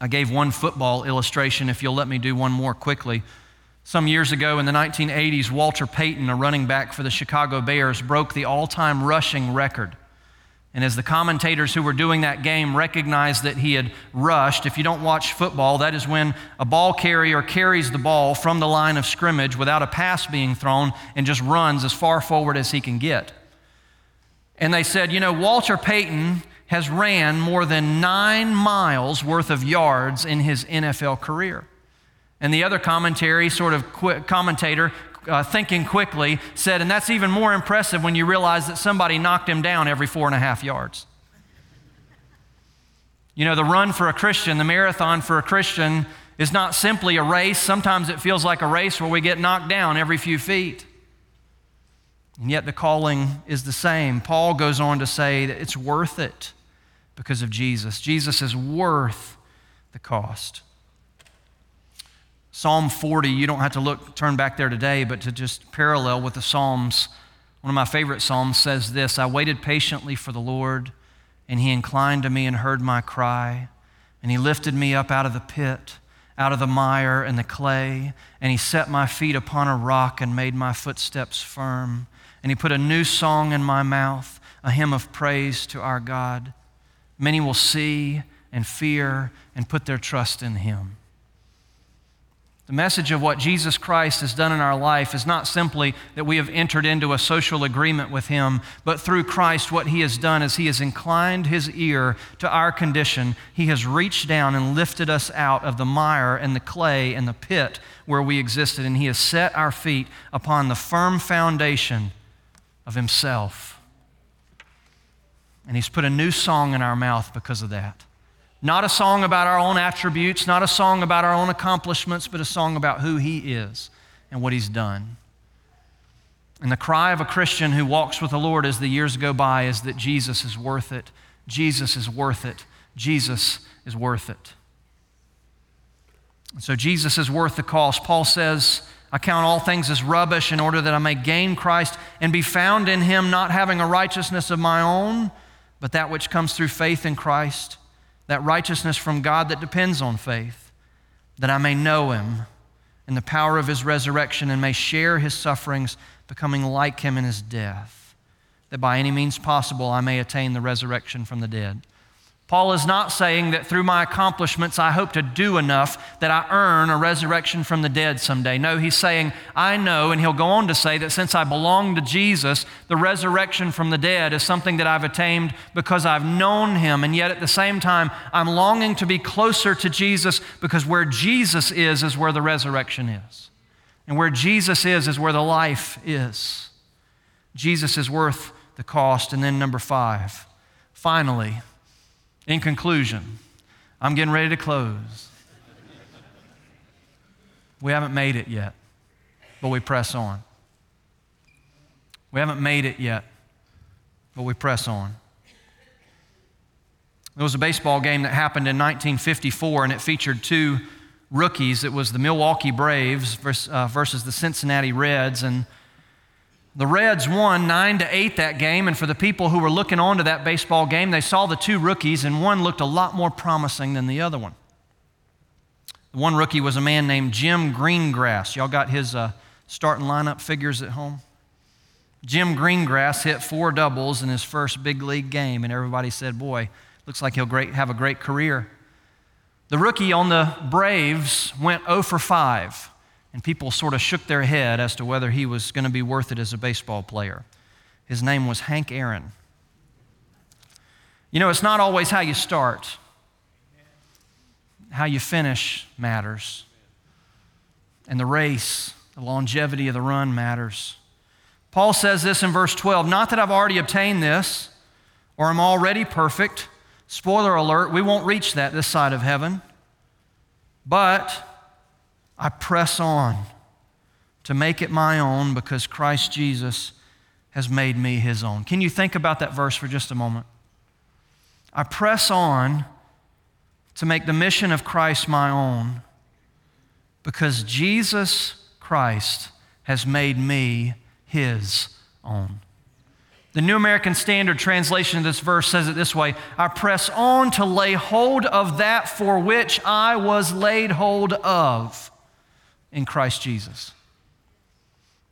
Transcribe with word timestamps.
I 0.00 0.08
gave 0.08 0.30
one 0.30 0.50
football 0.50 1.04
illustration, 1.04 1.68
if 1.68 1.82
you'll 1.82 1.94
let 1.94 2.08
me 2.08 2.18
do 2.18 2.34
one 2.34 2.52
more 2.52 2.74
quickly. 2.74 3.22
Some 3.84 4.06
years 4.06 4.32
ago 4.32 4.58
in 4.58 4.66
the 4.66 4.72
1980s, 4.72 5.50
Walter 5.50 5.86
Payton, 5.86 6.28
a 6.28 6.36
running 6.36 6.66
back 6.66 6.92
for 6.92 7.02
the 7.02 7.10
Chicago 7.10 7.60
Bears, 7.60 8.02
broke 8.02 8.34
the 8.34 8.44
all 8.44 8.66
time 8.66 9.02
rushing 9.02 9.52
record. 9.52 9.96
And 10.74 10.82
as 10.82 10.96
the 10.96 11.04
commentators 11.04 11.72
who 11.72 11.82
were 11.82 11.92
doing 11.92 12.22
that 12.22 12.42
game 12.42 12.76
recognized 12.76 13.44
that 13.44 13.56
he 13.56 13.74
had 13.74 13.92
rushed, 14.12 14.66
if 14.66 14.76
you 14.76 14.82
don't 14.82 15.04
watch 15.04 15.32
football, 15.32 15.78
that 15.78 15.94
is 15.94 16.08
when 16.08 16.34
a 16.58 16.64
ball 16.64 16.92
carrier 16.92 17.42
carries 17.42 17.92
the 17.92 17.98
ball 17.98 18.34
from 18.34 18.58
the 18.58 18.66
line 18.66 18.96
of 18.96 19.06
scrimmage 19.06 19.56
without 19.56 19.82
a 19.82 19.86
pass 19.86 20.26
being 20.26 20.56
thrown 20.56 20.92
and 21.14 21.26
just 21.26 21.40
runs 21.42 21.84
as 21.84 21.92
far 21.92 22.20
forward 22.20 22.56
as 22.56 22.72
he 22.72 22.80
can 22.80 22.98
get. 22.98 23.32
And 24.58 24.72
they 24.72 24.82
said, 24.82 25.12
you 25.12 25.20
know, 25.20 25.32
Walter 25.32 25.76
Payton 25.76 26.42
has 26.66 26.88
ran 26.88 27.40
more 27.40 27.66
than 27.66 28.00
nine 28.00 28.54
miles 28.54 29.22
worth 29.22 29.50
of 29.50 29.62
yards 29.62 30.24
in 30.24 30.40
his 30.40 30.64
NFL 30.64 31.20
career. 31.20 31.66
And 32.40 32.52
the 32.52 32.64
other 32.64 32.78
commentary, 32.78 33.48
sort 33.50 33.74
of 33.74 33.92
qu- 33.92 34.20
commentator, 34.20 34.92
uh, 35.28 35.42
thinking 35.42 35.84
quickly, 35.84 36.38
said, 36.54 36.80
and 36.80 36.90
that's 36.90 37.10
even 37.10 37.30
more 37.30 37.52
impressive 37.52 38.02
when 38.02 38.14
you 38.14 38.26
realize 38.26 38.66
that 38.66 38.78
somebody 38.78 39.18
knocked 39.18 39.48
him 39.48 39.62
down 39.62 39.88
every 39.88 40.06
four 40.06 40.26
and 40.26 40.34
a 40.34 40.38
half 40.38 40.62
yards. 40.62 41.06
You 43.34 43.44
know, 43.44 43.54
the 43.54 43.64
run 43.64 43.92
for 43.92 44.08
a 44.08 44.12
Christian, 44.12 44.58
the 44.58 44.64
marathon 44.64 45.20
for 45.20 45.38
a 45.38 45.42
Christian, 45.42 46.06
is 46.38 46.52
not 46.52 46.74
simply 46.74 47.16
a 47.16 47.22
race. 47.22 47.58
Sometimes 47.58 48.08
it 48.08 48.20
feels 48.20 48.44
like 48.44 48.62
a 48.62 48.66
race 48.66 49.00
where 49.00 49.10
we 49.10 49.20
get 49.20 49.38
knocked 49.38 49.68
down 49.68 49.96
every 49.96 50.18
few 50.18 50.38
feet. 50.38 50.86
And 52.40 52.50
yet 52.50 52.66
the 52.66 52.72
calling 52.72 53.42
is 53.46 53.64
the 53.64 53.72
same. 53.72 54.20
Paul 54.20 54.54
goes 54.54 54.80
on 54.80 54.98
to 54.98 55.06
say 55.06 55.46
that 55.46 55.60
it's 55.60 55.76
worth 55.76 56.18
it 56.18 56.52
because 57.16 57.42
of 57.42 57.50
Jesus. 57.50 58.00
Jesus 58.00 58.42
is 58.42 58.56
worth 58.56 59.36
the 59.92 59.98
cost. 59.98 60.62
Psalm 62.50 62.88
40, 62.88 63.28
you 63.28 63.46
don't 63.46 63.60
have 63.60 63.72
to 63.72 63.80
look, 63.80 64.14
turn 64.14 64.36
back 64.36 64.56
there 64.56 64.68
today, 64.68 65.04
but 65.04 65.20
to 65.22 65.32
just 65.32 65.70
parallel 65.72 66.20
with 66.20 66.34
the 66.34 66.42
Psalms, 66.42 67.08
one 67.60 67.70
of 67.70 67.74
my 67.74 67.84
favorite 67.84 68.22
Psalms 68.22 68.56
says 68.56 68.92
this 68.92 69.18
I 69.18 69.26
waited 69.26 69.62
patiently 69.62 70.14
for 70.14 70.32
the 70.32 70.40
Lord, 70.40 70.92
and 71.48 71.60
he 71.60 71.70
inclined 71.70 72.22
to 72.24 72.30
me 72.30 72.46
and 72.46 72.56
heard 72.56 72.80
my 72.80 73.00
cry, 73.00 73.68
and 74.22 74.30
he 74.30 74.38
lifted 74.38 74.74
me 74.74 74.94
up 74.94 75.10
out 75.10 75.26
of 75.26 75.32
the 75.32 75.40
pit 75.40 75.98
out 76.36 76.52
of 76.52 76.58
the 76.58 76.66
mire 76.66 77.22
and 77.22 77.38
the 77.38 77.44
clay, 77.44 78.12
and 78.40 78.50
he 78.50 78.56
set 78.56 78.90
my 78.90 79.06
feet 79.06 79.36
upon 79.36 79.68
a 79.68 79.76
rock 79.76 80.20
and 80.20 80.34
made 80.34 80.54
my 80.54 80.72
footsteps 80.72 81.40
firm 81.40 82.06
and 82.44 82.50
he 82.50 82.54
put 82.54 82.72
a 82.72 82.78
new 82.78 83.04
song 83.04 83.52
in 83.52 83.64
my 83.64 83.82
mouth, 83.82 84.38
a 84.62 84.70
hymn 84.70 84.92
of 84.92 85.10
praise 85.12 85.66
to 85.66 85.80
our 85.80 85.98
God. 85.98 86.52
Many 87.18 87.40
will 87.40 87.54
see 87.54 88.22
and 88.52 88.66
fear 88.66 89.32
and 89.56 89.66
put 89.66 89.86
their 89.86 89.96
trust 89.96 90.42
in 90.42 90.56
him. 90.56 90.98
The 92.66 92.74
message 92.74 93.10
of 93.12 93.22
what 93.22 93.38
Jesus 93.38 93.78
Christ 93.78 94.20
has 94.20 94.34
done 94.34 94.52
in 94.52 94.60
our 94.60 94.76
life 94.76 95.14
is 95.14 95.26
not 95.26 95.46
simply 95.46 95.94
that 96.16 96.24
we 96.24 96.36
have 96.36 96.50
entered 96.50 96.84
into 96.84 97.14
a 97.14 97.18
social 97.18 97.64
agreement 97.64 98.10
with 98.10 98.28
Him, 98.28 98.62
but 98.84 99.00
through 99.00 99.24
Christ, 99.24 99.70
what 99.70 99.88
He 99.88 100.00
has 100.00 100.16
done 100.16 100.40
is 100.40 100.56
He 100.56 100.64
has 100.66 100.80
inclined 100.80 101.46
His 101.46 101.68
ear 101.70 102.16
to 102.38 102.48
our 102.48 102.72
condition. 102.72 103.36
He 103.52 103.66
has 103.66 103.86
reached 103.86 104.28
down 104.28 104.54
and 104.54 104.74
lifted 104.74 105.10
us 105.10 105.30
out 105.32 105.62
of 105.62 105.76
the 105.76 105.84
mire 105.84 106.36
and 106.36 106.56
the 106.56 106.60
clay 106.60 107.14
and 107.14 107.28
the 107.28 107.34
pit 107.34 107.80
where 108.06 108.22
we 108.22 108.38
existed, 108.38 108.86
and 108.86 108.96
He 108.96 109.06
has 109.06 109.18
set 109.18 109.54
our 109.54 109.72
feet 109.72 110.06
upon 110.32 110.68
the 110.68 110.74
firm 110.74 111.18
foundation 111.18 112.12
of 112.86 112.94
himself. 112.94 113.80
And 115.66 115.76
he's 115.76 115.88
put 115.88 116.04
a 116.04 116.10
new 116.10 116.30
song 116.30 116.74
in 116.74 116.82
our 116.82 116.96
mouth 116.96 117.32
because 117.32 117.62
of 117.62 117.70
that. 117.70 118.04
Not 118.60 118.84
a 118.84 118.88
song 118.88 119.24
about 119.24 119.46
our 119.46 119.58
own 119.58 119.76
attributes, 119.76 120.46
not 120.46 120.62
a 120.62 120.68
song 120.68 121.02
about 121.02 121.24
our 121.24 121.34
own 121.34 121.48
accomplishments, 121.48 122.28
but 122.28 122.40
a 122.40 122.44
song 122.44 122.76
about 122.76 123.00
who 123.00 123.16
he 123.16 123.52
is 123.52 123.90
and 124.30 124.40
what 124.40 124.52
he's 124.52 124.68
done. 124.68 125.16
And 126.60 126.72
the 126.72 126.76
cry 126.76 127.12
of 127.12 127.20
a 127.20 127.26
Christian 127.26 127.72
who 127.72 127.84
walks 127.84 128.22
with 128.22 128.30
the 128.30 128.38
Lord 128.38 128.64
as 128.64 128.78
the 128.78 128.88
years 128.88 129.16
go 129.16 129.32
by 129.32 129.64
is 129.64 129.82
that 129.82 129.96
Jesus 129.96 130.44
is 130.44 130.56
worth 130.56 130.92
it. 130.92 131.10
Jesus 131.46 131.96
is 131.96 132.08
worth 132.08 132.44
it. 132.44 132.64
Jesus 132.96 133.60
is 133.84 133.94
worth 133.94 134.30
it. 134.30 134.54
So 136.60 136.76
Jesus 136.76 137.18
is 137.18 137.30
worth 137.30 137.56
the 137.56 137.62
cost. 137.62 138.04
Paul 138.04 138.24
says, 138.24 138.82
I 139.14 139.18
count 139.18 139.46
all 139.46 139.60
things 139.60 139.90
as 139.90 140.02
rubbish 140.02 140.50
in 140.50 140.58
order 140.58 140.80
that 140.80 140.92
I 140.92 140.98
may 140.98 141.14
gain 141.14 141.54
Christ 141.54 141.96
and 142.20 142.32
be 142.32 142.42
found 142.42 142.88
in 142.88 143.00
him, 143.00 143.30
not 143.30 143.52
having 143.52 143.80
a 143.80 143.86
righteousness 143.86 144.50
of 144.50 144.58
my 144.58 144.80
own, 144.80 145.30
but 145.78 145.92
that 145.92 146.10
which 146.10 146.30
comes 146.30 146.52
through 146.52 146.66
faith 146.66 147.06
in 147.06 147.14
Christ, 147.14 147.76
that 148.26 148.42
righteousness 148.42 148.96
from 148.96 149.22
God 149.22 149.50
that 149.50 149.60
depends 149.60 150.02
on 150.02 150.16
faith, 150.16 150.72
that 151.38 151.48
I 151.48 151.58
may 151.58 151.76
know 151.76 152.10
him 152.10 152.46
in 153.06 153.14
the 153.14 153.22
power 153.22 153.56
of 153.56 153.68
his 153.68 153.84
resurrection 153.84 154.50
and 154.50 154.60
may 154.60 154.72
share 154.72 155.20
his 155.20 155.32
sufferings, 155.32 155.96
becoming 156.26 156.64
like 156.64 156.98
him 156.98 157.16
in 157.16 157.22
his 157.22 157.40
death, 157.40 158.16
that 158.70 158.78
by 158.78 158.98
any 158.98 159.12
means 159.12 159.38
possible 159.38 159.88
I 159.88 160.00
may 160.00 160.18
attain 160.18 160.54
the 160.54 160.60
resurrection 160.60 161.24
from 161.24 161.38
the 161.38 161.46
dead. 161.46 161.82
Paul 162.46 162.74
is 162.74 162.86
not 162.86 163.10
saying 163.10 163.52
that 163.52 163.66
through 163.66 163.84
my 163.84 164.02
accomplishments 164.02 164.78
I 164.78 164.90
hope 164.90 165.12
to 165.12 165.22
do 165.22 165.56
enough 165.56 166.20
that 166.20 166.30
I 166.30 166.46
earn 166.50 166.90
a 166.90 166.96
resurrection 166.96 167.64
from 167.64 167.80
the 167.80 167.88
dead 167.88 168.20
someday. 168.20 168.58
No, 168.58 168.76
he's 168.76 168.96
saying, 168.96 169.32
I 169.56 169.78
know, 169.78 170.10
and 170.10 170.20
he'll 170.20 170.34
go 170.34 170.44
on 170.44 170.68
to 170.68 170.74
say 170.74 170.98
that 170.98 171.10
since 171.10 171.34
I 171.34 171.44
belong 171.44 171.94
to 171.94 172.02
Jesus, 172.02 172.66
the 172.88 172.96
resurrection 172.96 173.72
from 173.72 173.88
the 173.88 173.96
dead 173.96 174.34
is 174.34 174.42
something 174.42 174.76
that 174.76 174.86
I've 174.86 175.04
attained 175.04 175.54
because 175.74 176.04
I've 176.04 176.24
known 176.24 176.76
him. 176.76 177.02
And 177.02 177.16
yet 177.16 177.30
at 177.30 177.40
the 177.40 177.48
same 177.48 177.80
time, 177.80 178.10
I'm 178.30 178.48
longing 178.48 178.94
to 178.96 179.06
be 179.06 179.18
closer 179.18 179.74
to 179.76 179.88
Jesus 179.88 180.42
because 180.60 180.84
where 180.84 181.06
Jesus 181.06 181.70
is, 181.70 182.02
is 182.02 182.18
where 182.18 182.32
the 182.32 182.42
resurrection 182.42 183.08
is. 183.08 183.50
And 184.06 184.18
where 184.18 184.28
Jesus 184.28 184.84
is, 184.84 185.08
is 185.08 185.18
where 185.18 185.32
the 185.32 185.42
life 185.42 185.98
is. 186.04 186.68
Jesus 187.54 187.96
is 187.96 188.10
worth 188.10 188.52
the 188.76 188.84
cost. 188.84 189.32
And 189.32 189.42
then, 189.42 189.58
number 189.58 189.78
five, 189.78 190.46
finally, 190.92 191.62
in 192.46 192.60
conclusion, 192.60 193.38
I'm 194.00 194.14
getting 194.14 194.32
ready 194.32 194.50
to 194.50 194.56
close. 194.56 195.30
We 197.80 197.92
haven't 197.92 198.14
made 198.14 198.36
it 198.36 198.48
yet, 198.48 198.74
but 199.60 199.68
we 199.68 199.80
press 199.80 200.14
on. 200.14 200.42
We 202.32 202.40
haven't 202.40 202.60
made 202.60 202.84
it 202.84 202.98
yet, 202.98 203.24
but 204.34 204.42
we 204.42 204.54
press 204.54 204.88
on. 204.88 205.14
There 207.36 207.42
was 207.42 207.54
a 207.54 207.58
baseball 207.58 208.00
game 208.00 208.22
that 208.22 208.32
happened 208.32 208.68
in 208.68 208.78
1954, 208.78 209.84
and 209.84 209.92
it 209.92 210.00
featured 210.00 210.42
two 210.42 210.78
rookies. 211.30 211.82
It 211.82 211.92
was 211.92 212.12
the 212.12 212.18
Milwaukee 212.18 212.70
Braves 212.70 213.36
uh, 213.68 213.88
versus 213.88 214.24
the 214.24 214.32
Cincinnati 214.32 214.92
Reds, 214.92 215.42
and 215.42 215.66
the 216.76 216.86
Reds 216.86 217.28
won 217.28 217.68
9 217.68 217.98
to 217.98 218.14
8 218.14 218.36
that 218.36 218.58
game, 218.58 218.88
and 218.88 218.98
for 218.98 219.06
the 219.06 219.14
people 219.14 219.48
who 219.48 219.60
were 219.60 219.70
looking 219.70 220.00
on 220.00 220.16
to 220.16 220.24
that 220.24 220.44
baseball 220.44 220.86
game, 220.86 221.12
they 221.12 221.20
saw 221.20 221.46
the 221.46 221.56
two 221.56 221.78
rookies, 221.78 222.24
and 222.24 222.42
one 222.42 222.64
looked 222.64 222.80
a 222.80 222.86
lot 222.86 223.14
more 223.14 223.30
promising 223.30 223.94
than 223.94 224.06
the 224.08 224.20
other 224.20 224.38
one. 224.38 224.54
The 226.12 226.18
one 226.18 226.34
rookie 226.34 226.60
was 226.60 226.76
a 226.76 226.80
man 226.80 227.06
named 227.06 227.32
Jim 227.32 227.72
Greengrass. 227.72 228.56
Y'all 228.56 228.68
got 228.68 228.90
his 228.90 229.14
uh, 229.14 229.32
starting 229.66 230.06
lineup 230.06 230.40
figures 230.40 230.82
at 230.82 230.90
home? 230.90 231.20
Jim 232.24 232.54
Greengrass 232.54 233.22
hit 233.22 233.42
four 233.42 233.70
doubles 233.70 234.22
in 234.22 234.28
his 234.28 234.42
first 234.42 234.82
big 234.82 235.02
league 235.02 235.30
game, 235.30 235.62
and 235.62 235.72
everybody 235.72 236.10
said, 236.10 236.38
Boy, 236.38 236.70
looks 237.06 237.20
like 237.20 237.34
he'll 237.34 237.46
great, 237.46 237.74
have 237.74 237.90
a 237.90 237.94
great 237.94 238.18
career. 238.18 238.68
The 239.68 239.78
rookie 239.78 240.12
on 240.12 240.28
the 240.28 240.54
Braves 240.70 241.52
went 241.60 241.84
0 241.84 242.02
for 242.02 242.18
5, 242.18 242.90
and 243.34 243.44
people 243.44 243.70
sort 243.70 243.92
of 243.92 244.00
shook 244.00 244.26
their 244.26 244.44
head 244.44 244.80
as 244.80 244.96
to 244.96 245.04
whether 245.04 245.30
he 245.30 245.44
was 245.44 245.72
going 245.72 245.84
to 245.84 245.90
be 245.90 246.00
worth 246.00 246.32
it 246.32 246.38
as 246.38 246.54
a 246.54 246.56
baseball 246.56 247.02
player. 247.02 247.44
His 248.06 248.22
name 248.22 248.46
was 248.46 248.60
Hank 248.60 248.90
Aaron. 248.90 249.32
You 251.30 251.40
know, 251.40 251.50
it's 251.50 251.62
not 251.62 251.80
always 251.80 252.08
how 252.08 252.20
you 252.20 252.32
start, 252.32 252.96
how 254.90 255.04
you 255.04 255.20
finish 255.20 255.86
matters. 255.98 256.64
And 258.08 258.18
the 258.18 258.26
race, 258.26 258.94
the 259.14 259.20
longevity 259.20 259.88
of 259.88 259.94
the 259.94 260.00
run 260.00 260.34
matters. 260.34 260.96
Paul 261.70 261.92
says 261.92 262.22
this 262.22 262.42
in 262.42 262.52
verse 262.52 262.74
12 262.74 263.06
Not 263.06 263.28
that 263.30 263.38
I've 263.38 263.50
already 263.50 263.76
obtained 263.76 264.22
this 264.22 264.70
or 265.36 265.50
am 265.50 265.60
already 265.60 266.06
perfect 266.06 266.68
Spoiler 267.06 267.54
alert, 267.54 267.92
we 267.92 268.02
won't 268.02 268.26
reach 268.26 268.54
that 268.54 268.72
this 268.72 268.86
side 268.86 269.12
of 269.12 269.22
heaven. 269.22 269.62
But 270.86 271.53
I 272.38 272.48
press 272.48 273.00
on 273.00 273.36
to 274.44 274.54
make 274.54 274.82
it 274.82 274.90
my 274.90 275.18
own 275.18 275.54
because 275.54 275.86
Christ 275.86 276.32
Jesus 276.32 276.92
has 277.50 277.68
made 277.68 277.96
me 277.96 278.16
his 278.16 278.42
own. 278.42 278.64
Can 278.64 278.80
you 278.80 278.90
think 278.90 279.14
about 279.14 279.38
that 279.38 279.54
verse 279.54 279.76
for 279.76 279.86
just 279.86 280.10
a 280.10 280.14
moment? 280.14 280.46
I 281.72 281.84
press 281.84 282.30
on 282.30 282.84
to 283.96 284.06
make 284.06 284.26
the 284.26 284.32
mission 284.32 284.72
of 284.72 284.84
Christ 284.84 285.28
my 285.28 285.50
own 285.50 286.02
because 287.22 287.62
Jesus 287.62 288.56
Christ 288.80 289.50
has 289.84 290.06
made 290.06 290.38
me 290.38 290.94
his 291.26 291.88
own. 292.24 292.60
The 293.52 293.62
New 293.62 293.76
American 293.76 294.16
Standard 294.16 294.58
translation 294.58 295.18
of 295.18 295.24
this 295.24 295.38
verse 295.38 295.68
says 295.68 295.88
it 295.88 295.94
this 295.94 296.14
way 296.14 296.34
I 296.58 296.68
press 296.68 297.08
on 297.08 297.52
to 297.52 297.64
lay 297.64 297.92
hold 297.92 298.46
of 298.46 298.78
that 298.78 299.08
for 299.08 299.38
which 299.38 299.80
I 299.84 300.16
was 300.16 300.52
laid 300.52 300.90
hold 300.90 301.32
of 301.34 302.10
in 302.94 303.04
Christ 303.04 303.42
Jesus. 303.42 303.92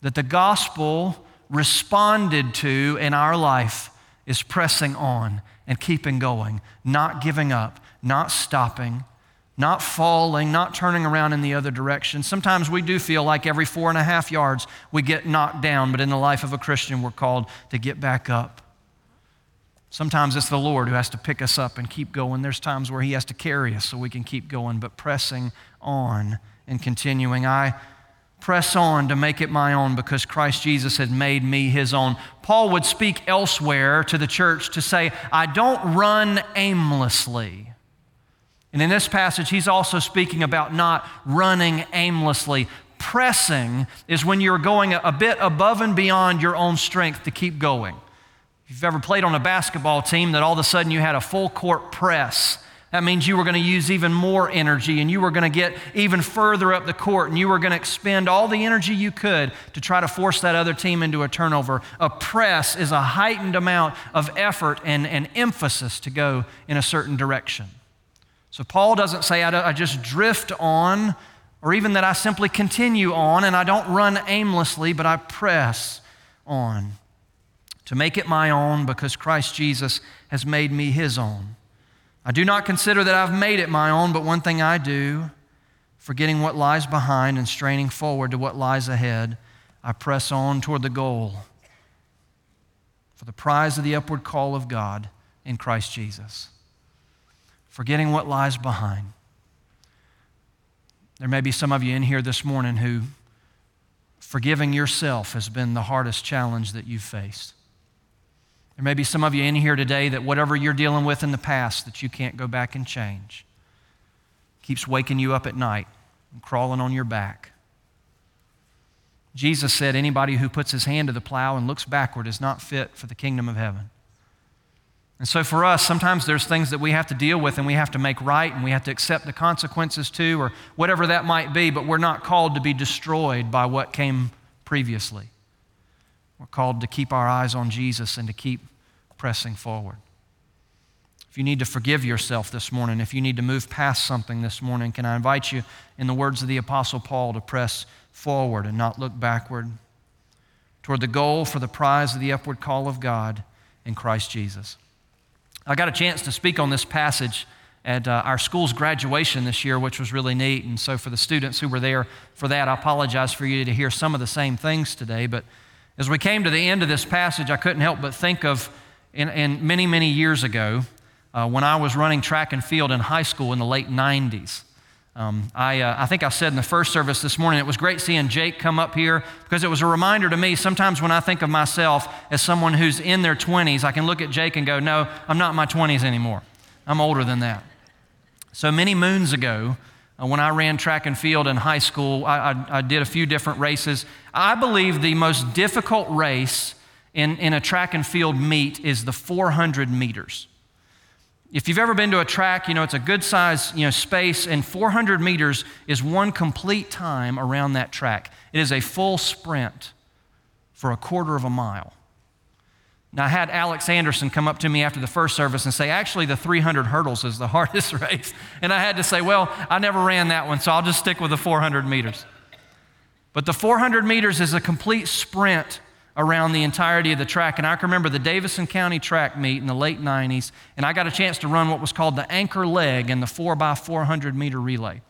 That 0.03 0.15
the 0.15 0.23
gospel 0.23 1.25
responded 1.49 2.55
to 2.55 2.99
in 3.01 3.15
our 3.15 3.37
life 3.37 3.91
is 4.27 4.43
pressing 4.43 4.97
on 4.97 5.41
and 5.67 5.81
keeping 5.81 6.19
going, 6.19 6.61
not 6.85 7.23
giving 7.23 7.53
up, 7.53 7.81
not 8.03 8.31
stopping, 8.31 9.05
not 9.57 9.81
falling, 9.81 10.51
not 10.51 10.75
turning 10.75 11.07
around 11.07 11.33
in 11.33 11.41
the 11.41 11.55
other 11.55 11.71
direction. 11.71 12.23
Sometimes 12.23 12.69
we 12.69 12.83
do 12.83 12.99
feel 12.99 13.23
like 13.23 13.47
every 13.47 13.65
four 13.65 13.91
and 13.91 13.99
a 13.99 14.03
half 14.03 14.33
yards 14.33 14.67
we 14.91 15.03
get 15.03 15.27
knocked 15.27 15.63
down, 15.63 15.93
but 15.93 16.01
in 16.01 16.09
the 16.09 16.17
life 16.17 16.43
of 16.43 16.53
a 16.53 16.59
Christian, 16.59 17.01
we're 17.01 17.11
called 17.11 17.47
to 17.71 17.79
get 17.79 18.01
back 18.01 18.29
up. 18.29 18.61
Sometimes 19.91 20.37
it's 20.37 20.49
the 20.49 20.59
Lord 20.59 20.89
who 20.89 20.95
has 20.95 21.11
to 21.11 21.19
pick 21.19 21.43
us 21.43 21.59
up 21.59 21.77
and 21.77 21.89
keep 21.89 22.13
going. 22.13 22.41
There's 22.41 22.59
times 22.59 22.91
where 22.91 23.03
He 23.03 23.13
has 23.13 23.27
to 23.27 23.35
carry 23.35 23.75
us 23.75 23.85
so 23.85 23.99
we 23.99 24.09
can 24.09 24.25
keep 24.25 24.49
going, 24.49 24.81
but 24.81 24.97
pressing 24.97 25.53
on 25.83 26.39
and 26.67 26.83
continuing. 26.83 27.47
I 27.47 27.75
press 28.41 28.75
on 28.75 29.09
to 29.09 29.17
make 29.17 29.41
it 29.41 29.51
my 29.51 29.73
own 29.73 29.95
because 29.95 30.27
Christ 30.27 30.63
Jesus 30.63 30.97
had 30.97 31.11
made 31.11 31.45
me 31.45 31.69
His 31.69 31.95
own. 31.95 32.17
Paul 32.43 32.71
would 32.71 32.85
speak 32.85 33.23
elsewhere 33.29 34.03
to 34.05 34.19
the 34.19 34.27
church 34.27 34.71
to 34.73 34.83
say, 34.83 35.13
I 35.31 35.47
don't 35.47 35.95
run 35.95 36.43
aimlessly. 36.57 37.73
And 38.73 38.81
in 38.81 38.91
this 38.91 39.07
passage, 39.07 39.51
he's 39.51 39.69
also 39.69 39.99
speaking 39.99 40.43
about 40.43 40.75
not 40.75 41.07
running 41.25 41.85
aimlessly. 41.93 42.69
Pressing 42.99 43.87
is 44.09 44.25
when 44.25 44.41
you're 44.41 44.59
going 44.59 44.95
a 44.95 45.13
bit 45.13 45.37
above 45.41 45.81
and 45.81 45.95
beyond 45.95 46.41
your 46.41 46.57
own 46.57 46.77
strength 46.77 47.25
to 47.25 47.31
keep 47.31 47.59
going. 47.59 47.95
If 48.65 48.71
you've 48.71 48.85
ever 48.85 48.99
played 48.99 49.25
on 49.25 49.35
a 49.35 49.41
basketball 49.41 50.03
team 50.03 50.33
that 50.33 50.43
all 50.43 50.55
of 50.55 50.59
a 50.59 50.65
sudden 50.65 50.91
you 50.91 51.01
had 51.01 51.15
a 51.15 51.21
full 51.21 51.51
court 51.51 51.93
press, 51.93 52.59
that 52.93 53.03
means 53.03 53.27
you 53.27 53.39
were 53.39 53.45
going 53.45 53.55
to 53.55 53.61
use 53.61 53.91
even 53.91 54.13
more 54.13 54.51
energy 54.51 55.01
and 55.01 55.11
you 55.11 55.19
were 55.19 55.31
going 55.31 55.51
to 55.51 55.59
get 55.59 55.75
even 55.95 56.21
further 56.21 56.75
up 56.75 56.85
the 56.85 56.93
court 56.93 57.31
and 57.31 57.39
you 57.39 57.49
were 57.49 57.59
going 57.59 57.71
to 57.71 57.77
expend 57.77 58.29
all 58.29 58.49
the 58.49 58.67
energy 58.67 58.95
you 58.95 59.11
could 59.11 59.51
to 59.73 59.81
try 59.81 60.03
to 60.03 60.07
force 60.07 60.43
that 60.43 60.55
other 60.55 60.75
team 60.75 61.03
into 61.03 61.23
a 61.23 61.29
turnover. 61.29 61.81
A 61.99 62.11
press 62.11 62.77
is 62.77 62.93
a 62.93 63.01
heightened 63.01 63.57
amount 63.57 63.95
of 64.13 64.31
effort 64.37 64.79
and, 64.85 65.07
and 65.07 65.31
emphasis 65.35 66.01
to 66.01 66.11
go 66.11 66.45
in 66.69 66.77
a 66.77 66.83
certain 66.83 67.17
direction. 67.17 67.67
So 68.51 68.63
Paul 68.63 68.95
doesn't 68.95 69.25
say 69.25 69.43
I, 69.43 69.71
I 69.71 69.73
just 69.73 70.03
drift 70.03 70.53
on 70.61 71.15
or 71.63 71.73
even 71.73 71.95
that 71.95 72.05
I 72.05 72.13
simply 72.13 72.51
continue 72.51 73.15
on 73.15 73.45
and 73.45 73.57
I 73.57 73.65
don't 73.65 73.89
run 73.89 74.21
aimlessly, 74.27 74.93
but 74.93 75.07
I 75.07 75.17
press 75.17 76.03
on 76.47 76.93
to 77.87 77.95
make 77.95 78.19
it 78.19 78.29
my 78.29 78.51
own 78.51 78.85
because 78.85 79.17
Christ 79.17 79.55
Jesus 79.55 80.03
has 80.29 80.45
made 80.45 80.73
me 80.73 80.91
his 80.91 81.17
own. 81.17 81.57
I 82.25 82.33
do 82.33 82.45
not 82.45 82.65
consider 82.65 83.03
that 83.05 83.15
I've 83.15 83.35
made 83.35 83.59
it 83.59 83.69
my 83.69 83.91
own, 83.91 84.13
but 84.13 84.23
one 84.23 84.41
thing 84.41 84.63
I 84.63 84.79
do, 84.79 85.31
forgetting 85.99 86.41
what 86.41 86.55
lies 86.57 86.87
behind 86.87 87.39
and 87.39 87.49
straining 87.49 87.89
forward 87.89 88.31
to 88.31 88.39
what 88.39 88.57
lies 88.57 88.89
ahead, 88.89 89.39
I 89.83 89.93
press 89.93 90.31
on 90.31 90.61
toward 90.61 90.83
the 90.83 90.91
goal 90.91 91.35
for 93.17 93.25
the 93.25 93.33
prize 93.33 93.79
of 93.79 93.85
the 93.85 93.95
upward 93.95 94.23
call 94.23 94.55
of 94.55 94.69
God 94.69 95.09
in 95.45 95.57
Christ 95.57 95.93
Jesus 95.93 96.49
forgetting 97.73 98.13
what 98.13 98.29
lies 98.29 98.59
behind. 98.59 99.15
There 101.19 101.29
may 101.29 101.41
be 101.41 101.51
some 101.51 101.73
of 101.73 101.83
you 101.83 101.97
in 101.97 102.03
here 102.03 102.21
this 102.21 102.45
morning 102.45 102.77
who 102.77 103.01
forgiving 104.21 104.75
yourself 104.75 105.33
has 105.33 105.49
been 105.49 105.73
the 105.73 105.85
hardest 105.85 106.23
challenge 106.23 106.75
that 106.75 106.87
you've 106.87 107.03
faced. 107.03 107.55
There 108.77 108.85
may 108.85 108.95
be 108.95 109.05
some 109.05 109.23
of 109.23 109.35
you 109.35 109.43
in 109.43 109.55
here 109.55 109.77
today 109.77 110.09
that 110.09 110.23
whatever 110.23 110.57
you're 110.57 110.73
dealing 110.73 111.05
with 111.05 111.23
in 111.23 111.31
the 111.31 111.39
past 111.39 111.85
that 111.85 112.03
you 112.03 112.09
can't 112.09 112.37
go 112.37 112.47
back 112.47 112.75
and 112.75 112.87
change 112.87 113.45
keeps 114.63 114.89
waking 114.89 115.19
you 115.19 115.35
up 115.35 115.47
at 115.47 115.57
night 115.57 115.87
and 116.33 116.43
crawling 116.43 116.81
on 116.81 116.93
your 116.93 117.05
back. 117.05 117.53
Jesus 119.35 119.73
said, 119.73 119.97
Anybody 119.97 120.37
who 120.37 120.49
puts 120.49 120.73
his 120.73 120.85
hand 120.85 121.09
to 121.09 121.13
the 121.13 121.21
plow 121.21 121.57
and 121.57 121.67
looks 121.67 121.85
backward 121.85 122.27
is 122.27 122.41
not 122.41 122.63
fit 122.63 122.91
for 122.95 123.07
the 123.07 123.15
kingdom 123.15 123.49
of 123.49 123.57
heaven. 123.57 123.91
And 125.19 125.29
so 125.29 125.45
for 125.45 125.65
us, 125.65 125.87
sometimes 125.87 126.27
there's 126.27 126.45
things 126.45 126.71
that 126.71 126.81
we 126.81 126.91
have 126.91 127.07
to 127.07 127.15
deal 127.15 127.39
with 127.39 127.57
and 127.57 127.67
we 127.67 127.75
have 127.75 127.93
to 127.93 127.99
make 127.99 128.21
right 128.21 128.53
and 128.53 128.65
we 128.65 128.73
have 128.73 128.85
to 128.85 128.91
accept 128.91 129.25
the 129.25 129.33
consequences 129.33 130.11
too, 130.11 130.41
or 130.41 130.53
whatever 130.75 131.07
that 131.07 131.25
might 131.25 131.53
be, 131.53 131.71
but 131.71 131.87
we're 131.87 131.99
not 131.99 132.25
called 132.25 132.57
to 132.57 132.61
be 132.61 132.75
destroyed 132.75 133.51
by 133.51 133.67
what 133.67 133.93
came 133.93 134.33
previously. 134.65 135.29
We're 136.43 136.47
called 136.47 136.81
to 136.81 136.89
keep 136.89 137.13
our 137.13 137.29
eyes 137.29 137.55
on 137.55 137.71
Jesus 137.71 138.19
and 138.19 138.27
to 138.27 138.35
keep 138.35 138.63
pressing 139.17 139.55
forward. 139.55 139.99
If 141.31 141.39
you 141.39 141.45
need 141.45 141.61
to 141.61 141.65
forgive 141.65 142.05
yourself 142.05 142.51
this 142.51 142.73
morning, 142.73 142.99
if 142.99 143.15
you 143.15 143.21
need 143.21 143.37
to 143.37 143.43
move 143.43 143.71
past 143.71 144.05
something 144.05 144.43
this 144.43 144.61
morning, 144.61 144.91
can 144.91 145.05
I 145.05 145.15
invite 145.15 145.53
you, 145.53 145.63
in 145.97 146.09
the 146.09 146.15
words 146.15 146.43
of 146.43 146.49
the 146.49 146.57
Apostle 146.57 146.99
Paul, 146.99 147.33
to 147.35 147.41
press 147.41 147.87
forward 148.11 148.67
and 148.67 148.77
not 148.77 148.99
look 148.99 149.13
backward 149.21 149.71
toward 150.83 151.01
the 151.01 151.07
goal 151.07 151.45
for 151.45 151.61
the 151.61 151.69
prize 151.69 152.17
of 152.17 152.21
the 152.21 152.33
upward 152.33 152.61
call 152.61 152.89
of 152.89 152.99
God 152.99 153.45
in 153.85 153.95
Christ 153.95 154.33
Jesus? 154.33 154.77
I 155.65 155.77
got 155.77 155.87
a 155.87 155.93
chance 155.93 156.23
to 156.23 156.33
speak 156.33 156.59
on 156.59 156.71
this 156.71 156.85
passage 156.85 157.47
at 157.85 158.09
uh, 158.09 158.23
our 158.25 158.37
school's 158.37 158.73
graduation 158.73 159.45
this 159.45 159.65
year, 159.65 159.79
which 159.79 160.01
was 160.01 160.13
really 160.13 160.35
neat. 160.35 160.65
And 160.65 160.81
so, 160.81 160.99
for 160.99 161.09
the 161.09 161.17
students 161.17 161.61
who 161.61 161.69
were 161.69 161.79
there 161.79 162.09
for 162.35 162.49
that, 162.49 162.67
I 162.67 162.75
apologize 162.75 163.33
for 163.33 163.47
you 163.47 163.65
to 163.65 163.73
hear 163.73 163.91
some 163.91 164.13
of 164.13 164.19
the 164.19 164.27
same 164.27 164.57
things 164.57 164.97
today. 164.97 165.29
But 165.29 165.45
as 165.99 166.09
we 166.09 166.19
came 166.19 166.45
to 166.45 166.51
the 166.51 166.69
end 166.69 166.83
of 166.83 166.89
this 166.89 167.05
passage, 167.05 167.51
I 167.51 167.57
couldn't 167.57 167.83
help 167.83 168.01
but 168.01 168.15
think 168.15 168.45
of 168.45 168.71
in, 169.13 169.29
in 169.29 169.67
many, 169.67 169.87
many 169.87 170.09
years 170.09 170.43
ago 170.43 170.83
uh, 171.35 171.49
when 171.49 171.65
I 171.65 171.77
was 171.77 171.97
running 171.97 172.21
track 172.21 172.53
and 172.53 172.65
field 172.65 172.91
in 172.91 173.01
high 173.01 173.23
school 173.23 173.53
in 173.53 173.59
the 173.59 173.65
late 173.67 173.89
90s. 173.89 174.63
Um, 175.15 175.49
I, 175.55 175.83
uh, 175.83 175.95
I 175.99 176.07
think 176.07 176.23
I 176.23 176.31
said 176.31 176.49
in 176.49 176.57
the 176.57 176.63
first 176.63 176.91
service 176.91 177.21
this 177.21 177.39
morning, 177.39 177.61
it 177.61 177.67
was 177.67 177.77
great 177.77 178.01
seeing 178.01 178.29
Jake 178.29 178.59
come 178.59 178.79
up 178.79 178.95
here 178.95 179.23
because 179.45 179.63
it 179.63 179.69
was 179.69 179.83
a 179.83 179.87
reminder 179.87 180.31
to 180.31 180.37
me. 180.39 180.57
Sometimes 180.57 181.03
when 181.03 181.11
I 181.11 181.21
think 181.21 181.43
of 181.43 181.51
myself 181.51 182.09
as 182.31 182.41
someone 182.41 182.73
who's 182.73 182.99
in 182.99 183.21
their 183.21 183.35
20s, 183.35 183.85
I 183.85 183.93
can 183.93 184.07
look 184.07 184.23
at 184.23 184.31
Jake 184.31 184.57
and 184.57 184.67
go, 184.67 184.81
No, 184.81 185.07
I'm 185.29 185.37
not 185.37 185.51
in 185.51 185.57
my 185.57 185.67
20s 185.67 186.03
anymore. 186.03 186.43
I'm 186.87 186.99
older 186.99 187.25
than 187.25 187.41
that. 187.41 187.63
So 188.55 188.73
many 188.73 188.95
moons 188.95 189.35
ago, 189.35 189.77
uh, 190.23 190.27
when 190.27 190.41
I 190.41 190.51
ran 190.51 190.77
track 190.77 191.07
and 191.07 191.19
field 191.19 191.47
in 191.47 191.57
high 191.57 191.79
school, 191.79 192.25
I, 192.25 192.53
I, 192.53 192.79
I 192.79 192.83
did 192.83 193.03
a 193.03 193.05
few 193.05 193.27
different 193.27 193.59
races. 193.59 194.07
I 194.33 194.55
believe 194.55 195.03
the 195.03 195.15
most 195.15 195.53
difficult 195.55 196.07
race 196.11 196.75
in, 197.15 197.37
in 197.39 197.53
a 197.53 197.61
track 197.61 197.95
and 197.95 198.07
field 198.07 198.37
meet 198.37 198.81
is 198.81 199.05
the 199.05 199.13
400 199.13 199.91
meters 199.91 200.47
If 201.53 201.69
you've 201.69 201.79
ever 201.79 201.93
been 201.93 202.11
to 202.13 202.21
a 202.21 202.25
track, 202.25 202.69
you 202.69 202.75
know 202.75 202.83
it's 202.83 202.95
a 202.95 202.99
good 202.99 203.23
size 203.23 203.73
you 203.75 203.85
know, 203.85 203.91
space, 203.91 204.47
and 204.47 204.65
400 204.65 205.21
meters 205.21 205.65
is 205.87 206.03
one 206.03 206.33
complete 206.33 206.91
time 206.91 207.39
around 207.39 207.75
that 207.75 207.93
track. 207.93 208.33
It 208.53 208.61
is 208.61 208.73
a 208.73 208.81
full 208.81 209.19
sprint 209.19 209.93
for 210.73 210.93
a 210.93 210.97
quarter 210.97 211.37
of 211.37 211.45
a 211.45 211.51
mile. 211.51 211.93
Now, 213.15 213.27
I 213.27 213.29
had 213.29 213.51
Alex 213.51 213.91
Anderson 213.91 214.31
come 214.31 214.49
up 214.49 214.59
to 214.61 214.69
me 214.69 214.83
after 214.83 214.99
the 214.99 215.07
first 215.07 215.37
service 215.37 215.67
and 215.67 215.75
say, 215.75 215.91
actually, 215.91 216.25
the 216.25 216.37
300 216.37 216.87
hurdles 216.87 217.25
is 217.25 217.39
the 217.39 217.47
hardest 217.49 217.93
race. 217.93 218.33
And 218.63 218.73
I 218.73 218.79
had 218.79 218.97
to 218.97 219.03
say, 219.03 219.21
well, 219.21 219.53
I 219.69 219.79
never 219.79 220.03
ran 220.03 220.29
that 220.29 220.47
one, 220.47 220.61
so 220.61 220.73
I'll 220.73 220.83
just 220.83 220.99
stick 220.99 221.21
with 221.21 221.31
the 221.31 221.37
400 221.37 221.87
meters. 221.87 222.25
But 223.35 223.45
the 223.47 223.53
400 223.53 224.05
meters 224.05 224.41
is 224.41 224.55
a 224.55 224.61
complete 224.61 225.09
sprint 225.09 225.81
around 226.17 226.53
the 226.53 226.63
entirety 226.63 227.13
of 227.13 227.19
the 227.19 227.25
track. 227.25 227.59
And 227.59 227.67
I 227.67 227.77
can 227.77 227.89
remember 227.89 228.09
the 228.09 228.19
Davidson 228.19 228.67
County 228.67 228.99
track 228.99 229.39
meet 229.39 229.59
in 229.59 229.67
the 229.67 229.75
late 229.75 230.01
90s, 230.01 230.51
and 230.77 230.85
I 230.85 230.93
got 230.93 231.07
a 231.07 231.11
chance 231.11 231.39
to 231.39 231.49
run 231.49 231.69
what 231.69 231.81
was 231.81 231.93
called 231.93 232.17
the 232.17 232.31
anchor 232.31 232.67
leg 232.67 233.11
in 233.11 233.21
the 233.21 233.27
4x400 233.27 234.35
meter 234.35 234.61
relay. 234.61 235.03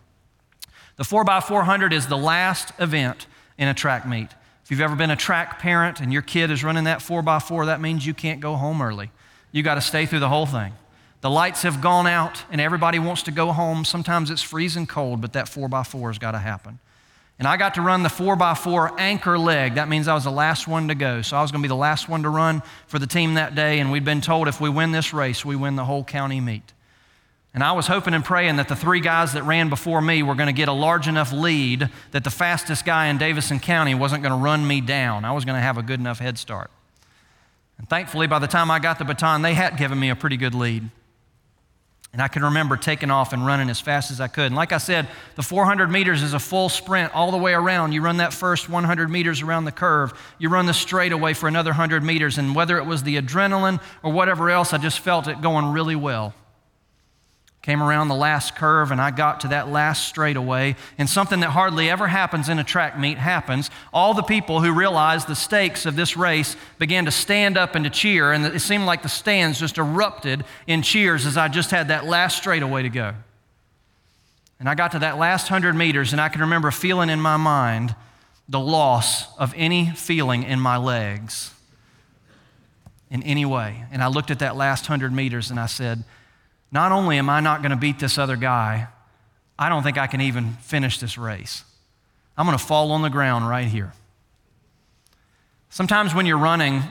The 0.96 1.04
4x400 1.04 1.92
is 1.92 2.06
the 2.06 2.18
last 2.18 2.72
event 2.78 3.26
in 3.58 3.68
a 3.68 3.74
track 3.74 4.06
meet. 4.06 4.28
If 4.64 4.70
you've 4.70 4.80
ever 4.80 4.94
been 4.94 5.10
a 5.10 5.16
track 5.16 5.58
parent 5.58 6.00
and 6.00 6.12
your 6.12 6.22
kid 6.22 6.50
is 6.50 6.62
running 6.62 6.84
that 6.84 7.00
4x4, 7.00 7.66
that 7.66 7.80
means 7.80 8.06
you 8.06 8.14
can't 8.14 8.40
go 8.40 8.54
home 8.56 8.80
early. 8.80 9.10
You 9.50 9.62
got 9.62 9.74
to 9.74 9.80
stay 9.80 10.06
through 10.06 10.20
the 10.20 10.28
whole 10.28 10.46
thing. 10.46 10.72
The 11.20 11.30
lights 11.30 11.62
have 11.62 11.80
gone 11.80 12.06
out 12.06 12.44
and 12.50 12.60
everybody 12.60 12.98
wants 12.98 13.22
to 13.24 13.30
go 13.30 13.52
home. 13.52 13.84
Sometimes 13.84 14.30
it's 14.30 14.42
freezing 14.42 14.86
cold, 14.86 15.20
but 15.20 15.32
that 15.34 15.46
4x4 15.46 16.08
has 16.08 16.18
got 16.18 16.32
to 16.32 16.38
happen. 16.38 16.78
And 17.38 17.48
I 17.48 17.56
got 17.56 17.74
to 17.74 17.82
run 17.82 18.02
the 18.02 18.08
4x4 18.08 18.98
anchor 18.98 19.38
leg. 19.38 19.74
That 19.74 19.88
means 19.88 20.06
I 20.06 20.14
was 20.14 20.24
the 20.24 20.30
last 20.30 20.68
one 20.68 20.88
to 20.88 20.94
go. 20.94 21.22
So 21.22 21.36
I 21.36 21.42
was 21.42 21.50
going 21.50 21.60
to 21.60 21.64
be 21.64 21.68
the 21.68 21.74
last 21.74 22.08
one 22.08 22.22
to 22.22 22.28
run 22.28 22.62
for 22.86 22.98
the 22.98 23.06
team 23.06 23.34
that 23.34 23.54
day. 23.54 23.80
And 23.80 23.90
we'd 23.90 24.04
been 24.04 24.20
told 24.20 24.48
if 24.48 24.60
we 24.60 24.68
win 24.68 24.92
this 24.92 25.12
race, 25.12 25.44
we 25.44 25.56
win 25.56 25.76
the 25.76 25.84
whole 25.84 26.04
county 26.04 26.40
meet. 26.40 26.72
And 27.54 27.62
I 27.62 27.72
was 27.72 27.86
hoping 27.86 28.14
and 28.14 28.24
praying 28.24 28.56
that 28.56 28.68
the 28.68 28.76
three 28.76 29.00
guys 29.00 29.34
that 29.34 29.42
ran 29.42 29.68
before 29.68 30.00
me 30.00 30.22
were 30.22 30.34
going 30.34 30.46
to 30.46 30.54
get 30.54 30.68
a 30.68 30.72
large 30.72 31.06
enough 31.06 31.32
lead 31.32 31.90
that 32.12 32.24
the 32.24 32.30
fastest 32.30 32.86
guy 32.86 33.08
in 33.08 33.18
Davidson 33.18 33.60
County 33.60 33.94
wasn't 33.94 34.22
going 34.22 34.32
to 34.32 34.42
run 34.42 34.66
me 34.66 34.80
down. 34.80 35.26
I 35.26 35.32
was 35.32 35.44
going 35.44 35.56
to 35.56 35.62
have 35.62 35.76
a 35.76 35.82
good 35.82 36.00
enough 36.00 36.18
head 36.18 36.38
start. 36.38 36.70
And 37.76 37.86
thankfully, 37.88 38.26
by 38.26 38.38
the 38.38 38.46
time 38.46 38.70
I 38.70 38.78
got 38.78 38.98
the 38.98 39.04
baton, 39.04 39.42
they 39.42 39.52
had 39.52 39.76
given 39.76 39.98
me 40.00 40.08
a 40.08 40.16
pretty 40.16 40.38
good 40.38 40.54
lead. 40.54 40.88
And 42.14 42.20
I 42.20 42.28
can 42.28 42.44
remember 42.44 42.76
taking 42.76 43.10
off 43.10 43.32
and 43.32 43.44
running 43.44 43.70
as 43.70 43.80
fast 43.80 44.10
as 44.10 44.20
I 44.20 44.28
could. 44.28 44.46
And 44.46 44.54
like 44.54 44.72
I 44.72 44.78
said, 44.78 45.08
the 45.34 45.42
400 45.42 45.90
meters 45.90 46.22
is 46.22 46.34
a 46.34 46.38
full 46.38 46.68
sprint 46.68 47.14
all 47.14 47.30
the 47.30 47.38
way 47.38 47.54
around. 47.54 47.92
You 47.92 48.02
run 48.02 48.18
that 48.18 48.34
first 48.34 48.68
100 48.68 49.10
meters 49.10 49.40
around 49.40 49.64
the 49.64 49.72
curve, 49.72 50.12
you 50.38 50.50
run 50.50 50.66
the 50.66 50.74
straightaway 50.74 51.32
for 51.32 51.48
another 51.48 51.70
100 51.70 52.02
meters. 52.02 52.36
And 52.36 52.54
whether 52.54 52.76
it 52.76 52.84
was 52.84 53.02
the 53.02 53.20
adrenaline 53.20 53.80
or 54.02 54.12
whatever 54.12 54.50
else, 54.50 54.72
I 54.72 54.78
just 54.78 55.00
felt 55.00 55.26
it 55.26 55.40
going 55.40 55.66
really 55.72 55.96
well. 55.96 56.34
Came 57.62 57.80
around 57.80 58.08
the 58.08 58.16
last 58.16 58.56
curve 58.56 58.90
and 58.90 59.00
I 59.00 59.12
got 59.12 59.40
to 59.40 59.48
that 59.48 59.68
last 59.68 60.08
straightaway, 60.08 60.74
and 60.98 61.08
something 61.08 61.40
that 61.40 61.50
hardly 61.50 61.88
ever 61.88 62.08
happens 62.08 62.48
in 62.48 62.58
a 62.58 62.64
track 62.64 62.98
meet 62.98 63.18
happens. 63.18 63.70
All 63.92 64.14
the 64.14 64.22
people 64.22 64.60
who 64.60 64.72
realized 64.72 65.28
the 65.28 65.36
stakes 65.36 65.86
of 65.86 65.94
this 65.94 66.16
race 66.16 66.56
began 66.80 67.04
to 67.04 67.12
stand 67.12 67.56
up 67.56 67.76
and 67.76 67.84
to 67.84 67.90
cheer, 67.90 68.32
and 68.32 68.44
it 68.44 68.60
seemed 68.60 68.84
like 68.84 69.02
the 69.02 69.08
stands 69.08 69.60
just 69.60 69.78
erupted 69.78 70.44
in 70.66 70.82
cheers 70.82 71.24
as 71.24 71.36
I 71.36 71.46
just 71.46 71.70
had 71.70 71.86
that 71.88 72.04
last 72.04 72.36
straightaway 72.36 72.82
to 72.82 72.88
go. 72.88 73.14
And 74.58 74.68
I 74.68 74.74
got 74.74 74.92
to 74.92 74.98
that 74.98 75.16
last 75.16 75.46
hundred 75.46 75.76
meters, 75.76 76.10
and 76.10 76.20
I 76.20 76.28
can 76.28 76.40
remember 76.40 76.72
feeling 76.72 77.10
in 77.10 77.20
my 77.20 77.36
mind 77.36 77.94
the 78.48 78.60
loss 78.60 79.36
of 79.38 79.54
any 79.56 79.90
feeling 79.90 80.42
in 80.42 80.58
my 80.58 80.78
legs 80.78 81.54
in 83.08 83.22
any 83.22 83.44
way. 83.44 83.84
And 83.92 84.02
I 84.02 84.08
looked 84.08 84.32
at 84.32 84.40
that 84.40 84.56
last 84.56 84.86
hundred 84.86 85.12
meters 85.12 85.50
and 85.50 85.60
I 85.60 85.66
said, 85.66 86.02
not 86.72 86.90
only 86.90 87.18
am 87.18 87.28
I 87.28 87.40
not 87.40 87.60
going 87.60 87.70
to 87.70 87.76
beat 87.76 87.98
this 87.98 88.18
other 88.18 88.36
guy, 88.36 88.88
I 89.58 89.68
don't 89.68 89.82
think 89.82 89.98
I 89.98 90.06
can 90.06 90.22
even 90.22 90.54
finish 90.54 90.98
this 90.98 91.18
race. 91.18 91.64
I'm 92.36 92.46
going 92.46 92.58
to 92.58 92.64
fall 92.64 92.90
on 92.92 93.02
the 93.02 93.10
ground 93.10 93.48
right 93.48 93.68
here. 93.68 93.92
Sometimes 95.68 96.14
when 96.14 96.26
you're 96.26 96.38
running, 96.38 96.82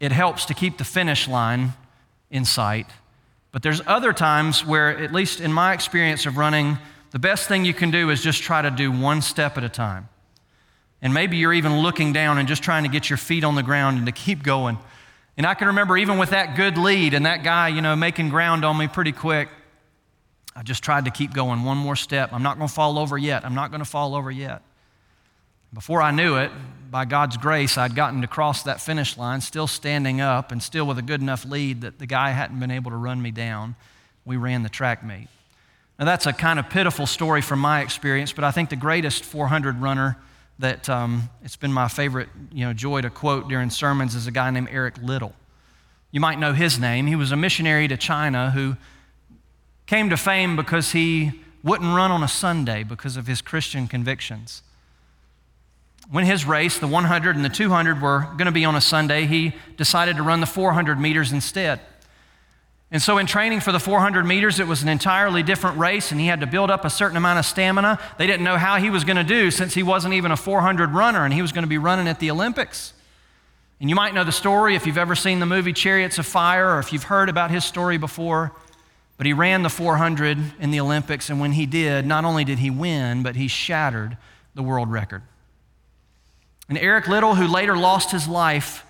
it 0.00 0.12
helps 0.12 0.46
to 0.46 0.54
keep 0.54 0.78
the 0.78 0.84
finish 0.84 1.28
line 1.28 1.74
in 2.30 2.44
sight. 2.44 2.86
But 3.50 3.62
there's 3.62 3.82
other 3.86 4.12
times 4.12 4.64
where, 4.64 4.96
at 4.98 5.12
least 5.12 5.40
in 5.40 5.52
my 5.52 5.72
experience 5.74 6.24
of 6.24 6.36
running, 6.38 6.78
the 7.10 7.18
best 7.18 7.46
thing 7.46 7.64
you 7.64 7.74
can 7.74 7.90
do 7.90 8.08
is 8.10 8.22
just 8.22 8.42
try 8.42 8.62
to 8.62 8.70
do 8.70 8.90
one 8.90 9.20
step 9.20 9.58
at 9.58 9.64
a 9.64 9.68
time. 9.68 10.08
And 11.02 11.12
maybe 11.12 11.36
you're 11.36 11.52
even 11.52 11.80
looking 11.80 12.12
down 12.12 12.38
and 12.38 12.48
just 12.48 12.62
trying 12.62 12.84
to 12.84 12.88
get 12.88 13.10
your 13.10 13.16
feet 13.16 13.44
on 13.44 13.56
the 13.56 13.62
ground 13.62 13.98
and 13.98 14.06
to 14.06 14.12
keep 14.12 14.42
going. 14.42 14.78
And 15.36 15.46
I 15.46 15.54
can 15.54 15.68
remember 15.68 15.96
even 15.96 16.18
with 16.18 16.30
that 16.30 16.56
good 16.56 16.76
lead 16.76 17.14
and 17.14 17.26
that 17.26 17.42
guy, 17.42 17.68
you 17.68 17.80
know, 17.80 17.96
making 17.96 18.28
ground 18.28 18.64
on 18.64 18.76
me 18.76 18.86
pretty 18.86 19.12
quick, 19.12 19.48
I 20.54 20.62
just 20.62 20.82
tried 20.82 21.06
to 21.06 21.10
keep 21.10 21.32
going 21.32 21.62
one 21.64 21.78
more 21.78 21.96
step. 21.96 22.32
I'm 22.32 22.42
not 22.42 22.58
going 22.58 22.68
to 22.68 22.74
fall 22.74 22.98
over 22.98 23.16
yet. 23.16 23.44
I'm 23.44 23.54
not 23.54 23.70
going 23.70 23.80
to 23.80 23.88
fall 23.88 24.14
over 24.14 24.30
yet. 24.30 24.62
Before 25.72 26.02
I 26.02 26.10
knew 26.10 26.36
it, 26.36 26.50
by 26.90 27.06
God's 27.06 27.38
grace, 27.38 27.78
I'd 27.78 27.94
gotten 27.94 28.20
to 28.20 28.26
cross 28.26 28.64
that 28.64 28.78
finish 28.78 29.16
line, 29.16 29.40
still 29.40 29.66
standing 29.66 30.20
up 30.20 30.52
and 30.52 30.62
still 30.62 30.86
with 30.86 30.98
a 30.98 31.02
good 31.02 31.22
enough 31.22 31.46
lead 31.46 31.80
that 31.80 31.98
the 31.98 32.04
guy 32.04 32.30
hadn't 32.30 32.60
been 32.60 32.70
able 32.70 32.90
to 32.90 32.96
run 32.98 33.22
me 33.22 33.30
down. 33.30 33.74
We 34.26 34.36
ran 34.36 34.62
the 34.62 34.68
track 34.68 35.02
meet. 35.02 35.28
Now, 35.98 36.04
that's 36.04 36.26
a 36.26 36.32
kind 36.34 36.58
of 36.58 36.68
pitiful 36.68 37.06
story 37.06 37.40
from 37.40 37.60
my 37.60 37.80
experience, 37.80 38.32
but 38.34 38.44
I 38.44 38.50
think 38.50 38.68
the 38.68 38.76
greatest 38.76 39.24
400 39.24 39.80
runner 39.80 40.18
that 40.58 40.88
um, 40.88 41.28
it's 41.42 41.56
been 41.56 41.72
my 41.72 41.88
favorite 41.88 42.28
you 42.52 42.64
know, 42.64 42.72
joy 42.72 43.00
to 43.00 43.10
quote 43.10 43.48
during 43.48 43.70
sermons 43.70 44.14
is 44.14 44.26
a 44.26 44.30
guy 44.30 44.50
named 44.50 44.68
Eric 44.70 44.96
Liddell. 45.02 45.34
You 46.10 46.20
might 46.20 46.38
know 46.38 46.52
his 46.52 46.78
name. 46.78 47.06
He 47.06 47.16
was 47.16 47.32
a 47.32 47.36
missionary 47.36 47.88
to 47.88 47.96
China 47.96 48.50
who 48.50 48.76
came 49.86 50.10
to 50.10 50.16
fame 50.16 50.56
because 50.56 50.92
he 50.92 51.32
wouldn't 51.62 51.94
run 51.94 52.10
on 52.10 52.22
a 52.22 52.28
Sunday 52.28 52.82
because 52.82 53.16
of 53.16 53.26
his 53.26 53.40
Christian 53.40 53.88
convictions. 53.88 54.62
When 56.10 56.24
his 56.24 56.44
race, 56.44 56.78
the 56.78 56.88
100 56.88 57.36
and 57.36 57.44
the 57.44 57.48
200, 57.48 58.02
were 58.02 58.26
going 58.36 58.46
to 58.46 58.52
be 58.52 58.64
on 58.64 58.74
a 58.74 58.80
Sunday, 58.80 59.26
he 59.26 59.54
decided 59.76 60.16
to 60.16 60.22
run 60.22 60.40
the 60.40 60.46
400 60.46 61.00
meters 61.00 61.32
instead. 61.32 61.80
And 62.92 63.00
so, 63.00 63.16
in 63.16 63.24
training 63.24 63.60
for 63.60 63.72
the 63.72 63.80
400 63.80 64.26
meters, 64.26 64.60
it 64.60 64.66
was 64.66 64.82
an 64.82 64.88
entirely 64.90 65.42
different 65.42 65.78
race, 65.78 66.12
and 66.12 66.20
he 66.20 66.26
had 66.26 66.40
to 66.40 66.46
build 66.46 66.70
up 66.70 66.84
a 66.84 66.90
certain 66.90 67.16
amount 67.16 67.38
of 67.38 67.46
stamina. 67.46 67.98
They 68.18 68.26
didn't 68.26 68.44
know 68.44 68.58
how 68.58 68.76
he 68.76 68.90
was 68.90 69.02
going 69.02 69.16
to 69.16 69.24
do 69.24 69.50
since 69.50 69.72
he 69.72 69.82
wasn't 69.82 70.12
even 70.12 70.30
a 70.30 70.36
400 70.36 70.90
runner, 70.90 71.24
and 71.24 71.32
he 71.32 71.40
was 71.40 71.52
going 71.52 71.62
to 71.62 71.68
be 71.68 71.78
running 71.78 72.06
at 72.06 72.20
the 72.20 72.30
Olympics. 72.30 72.92
And 73.80 73.88
you 73.88 73.96
might 73.96 74.12
know 74.12 74.24
the 74.24 74.30
story 74.30 74.76
if 74.76 74.86
you've 74.86 74.98
ever 74.98 75.14
seen 75.14 75.40
the 75.40 75.46
movie 75.46 75.72
Chariots 75.72 76.18
of 76.18 76.26
Fire 76.26 76.76
or 76.76 76.80
if 76.80 76.92
you've 76.92 77.04
heard 77.04 77.30
about 77.30 77.50
his 77.50 77.64
story 77.64 77.96
before. 77.96 78.52
But 79.16 79.24
he 79.24 79.32
ran 79.32 79.62
the 79.62 79.70
400 79.70 80.38
in 80.60 80.70
the 80.70 80.80
Olympics, 80.80 81.30
and 81.30 81.40
when 81.40 81.52
he 81.52 81.64
did, 81.64 82.04
not 82.04 82.26
only 82.26 82.44
did 82.44 82.58
he 82.58 82.68
win, 82.68 83.22
but 83.22 83.36
he 83.36 83.48
shattered 83.48 84.18
the 84.54 84.62
world 84.62 84.92
record. 84.92 85.22
And 86.68 86.76
Eric 86.76 87.08
Liddell, 87.08 87.36
who 87.36 87.46
later 87.46 87.74
lost 87.74 88.10
his 88.10 88.28
life 88.28 88.84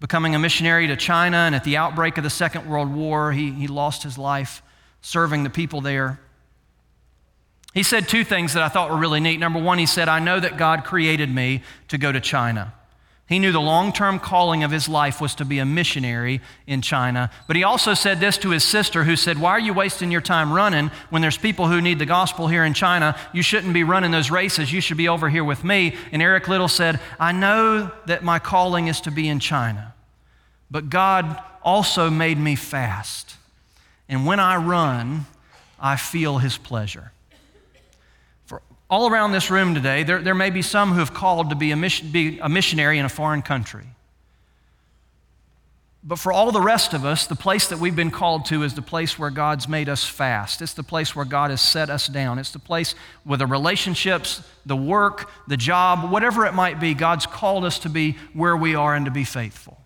becoming 0.00 0.34
a 0.34 0.38
missionary 0.38 0.86
to 0.86 0.96
China, 0.96 1.38
and 1.38 1.54
at 1.54 1.64
the 1.64 1.76
outbreak 1.76 2.18
of 2.18 2.24
the 2.24 2.30
Second 2.30 2.68
World 2.68 2.92
War, 2.92 3.32
he, 3.32 3.50
he 3.52 3.66
lost 3.66 4.02
his 4.02 4.16
life 4.16 4.62
serving 5.00 5.42
the 5.44 5.50
people 5.50 5.80
there. 5.80 6.20
He 7.74 7.82
said 7.82 8.08
two 8.08 8.24
things 8.24 8.54
that 8.54 8.62
I 8.62 8.68
thought 8.68 8.90
were 8.90 8.96
really 8.96 9.20
neat. 9.20 9.38
Number 9.38 9.60
one, 9.60 9.78
he 9.78 9.86
said, 9.86 10.08
I 10.08 10.18
know 10.18 10.40
that 10.40 10.56
God 10.56 10.84
created 10.84 11.32
me 11.32 11.62
to 11.88 11.98
go 11.98 12.10
to 12.10 12.20
China. 12.20 12.74
He 13.28 13.38
knew 13.38 13.52
the 13.52 13.60
long 13.60 13.92
term 13.92 14.18
calling 14.18 14.64
of 14.64 14.70
his 14.70 14.88
life 14.88 15.20
was 15.20 15.34
to 15.34 15.44
be 15.44 15.58
a 15.58 15.66
missionary 15.66 16.40
in 16.66 16.80
China. 16.80 17.30
But 17.46 17.56
he 17.56 17.62
also 17.62 17.92
said 17.92 18.20
this 18.20 18.38
to 18.38 18.50
his 18.50 18.64
sister, 18.64 19.04
who 19.04 19.16
said, 19.16 19.38
Why 19.38 19.50
are 19.50 19.60
you 19.60 19.74
wasting 19.74 20.10
your 20.10 20.22
time 20.22 20.50
running 20.50 20.90
when 21.10 21.20
there's 21.20 21.36
people 21.36 21.68
who 21.68 21.82
need 21.82 21.98
the 21.98 22.06
gospel 22.06 22.48
here 22.48 22.64
in 22.64 22.72
China? 22.72 23.18
You 23.34 23.42
shouldn't 23.42 23.74
be 23.74 23.84
running 23.84 24.12
those 24.12 24.30
races. 24.30 24.72
You 24.72 24.80
should 24.80 24.96
be 24.96 25.08
over 25.08 25.28
here 25.28 25.44
with 25.44 25.62
me. 25.62 25.94
And 26.10 26.22
Eric 26.22 26.48
Liddell 26.48 26.68
said, 26.68 27.00
I 27.20 27.32
know 27.32 27.90
that 28.06 28.24
my 28.24 28.38
calling 28.38 28.88
is 28.88 29.02
to 29.02 29.10
be 29.10 29.28
in 29.28 29.40
China, 29.40 29.94
but 30.70 30.88
God 30.88 31.38
also 31.62 32.08
made 32.08 32.38
me 32.38 32.56
fast. 32.56 33.36
And 34.08 34.24
when 34.24 34.40
I 34.40 34.56
run, 34.56 35.26
I 35.78 35.96
feel 35.96 36.38
his 36.38 36.56
pleasure 36.56 37.12
all 38.90 39.10
around 39.10 39.32
this 39.32 39.50
room 39.50 39.74
today, 39.74 40.02
there, 40.02 40.22
there 40.22 40.34
may 40.34 40.50
be 40.50 40.62
some 40.62 40.92
who 40.92 40.98
have 40.98 41.12
called 41.12 41.50
to 41.50 41.56
be 41.56 41.70
a, 41.72 41.76
mission, 41.76 42.10
be 42.10 42.38
a 42.38 42.48
missionary 42.48 42.98
in 42.98 43.04
a 43.04 43.10
foreign 43.10 43.42
country. 43.42 43.84
But 46.02 46.18
for 46.18 46.32
all 46.32 46.52
the 46.52 46.60
rest 46.60 46.94
of 46.94 47.04
us, 47.04 47.26
the 47.26 47.36
place 47.36 47.68
that 47.68 47.78
we've 47.78 47.96
been 47.96 48.10
called 48.10 48.46
to 48.46 48.62
is 48.62 48.72
the 48.72 48.80
place 48.80 49.18
where 49.18 49.28
God's 49.28 49.68
made 49.68 49.90
us 49.90 50.04
fast. 50.04 50.62
It's 50.62 50.72
the 50.72 50.82
place 50.82 51.14
where 51.14 51.26
God 51.26 51.50
has 51.50 51.60
set 51.60 51.90
us 51.90 52.06
down. 52.06 52.38
It's 52.38 52.52
the 52.52 52.58
place 52.58 52.94
where 53.24 53.36
the 53.36 53.46
relationships, 53.46 54.42
the 54.64 54.76
work, 54.76 55.30
the 55.48 55.56
job, 55.58 56.10
whatever 56.10 56.46
it 56.46 56.54
might 56.54 56.80
be, 56.80 56.94
God's 56.94 57.26
called 57.26 57.64
us 57.64 57.80
to 57.80 57.90
be 57.90 58.16
where 58.32 58.56
we 58.56 58.74
are 58.74 58.94
and 58.94 59.04
to 59.04 59.10
be 59.10 59.24
faithful. 59.24 59.76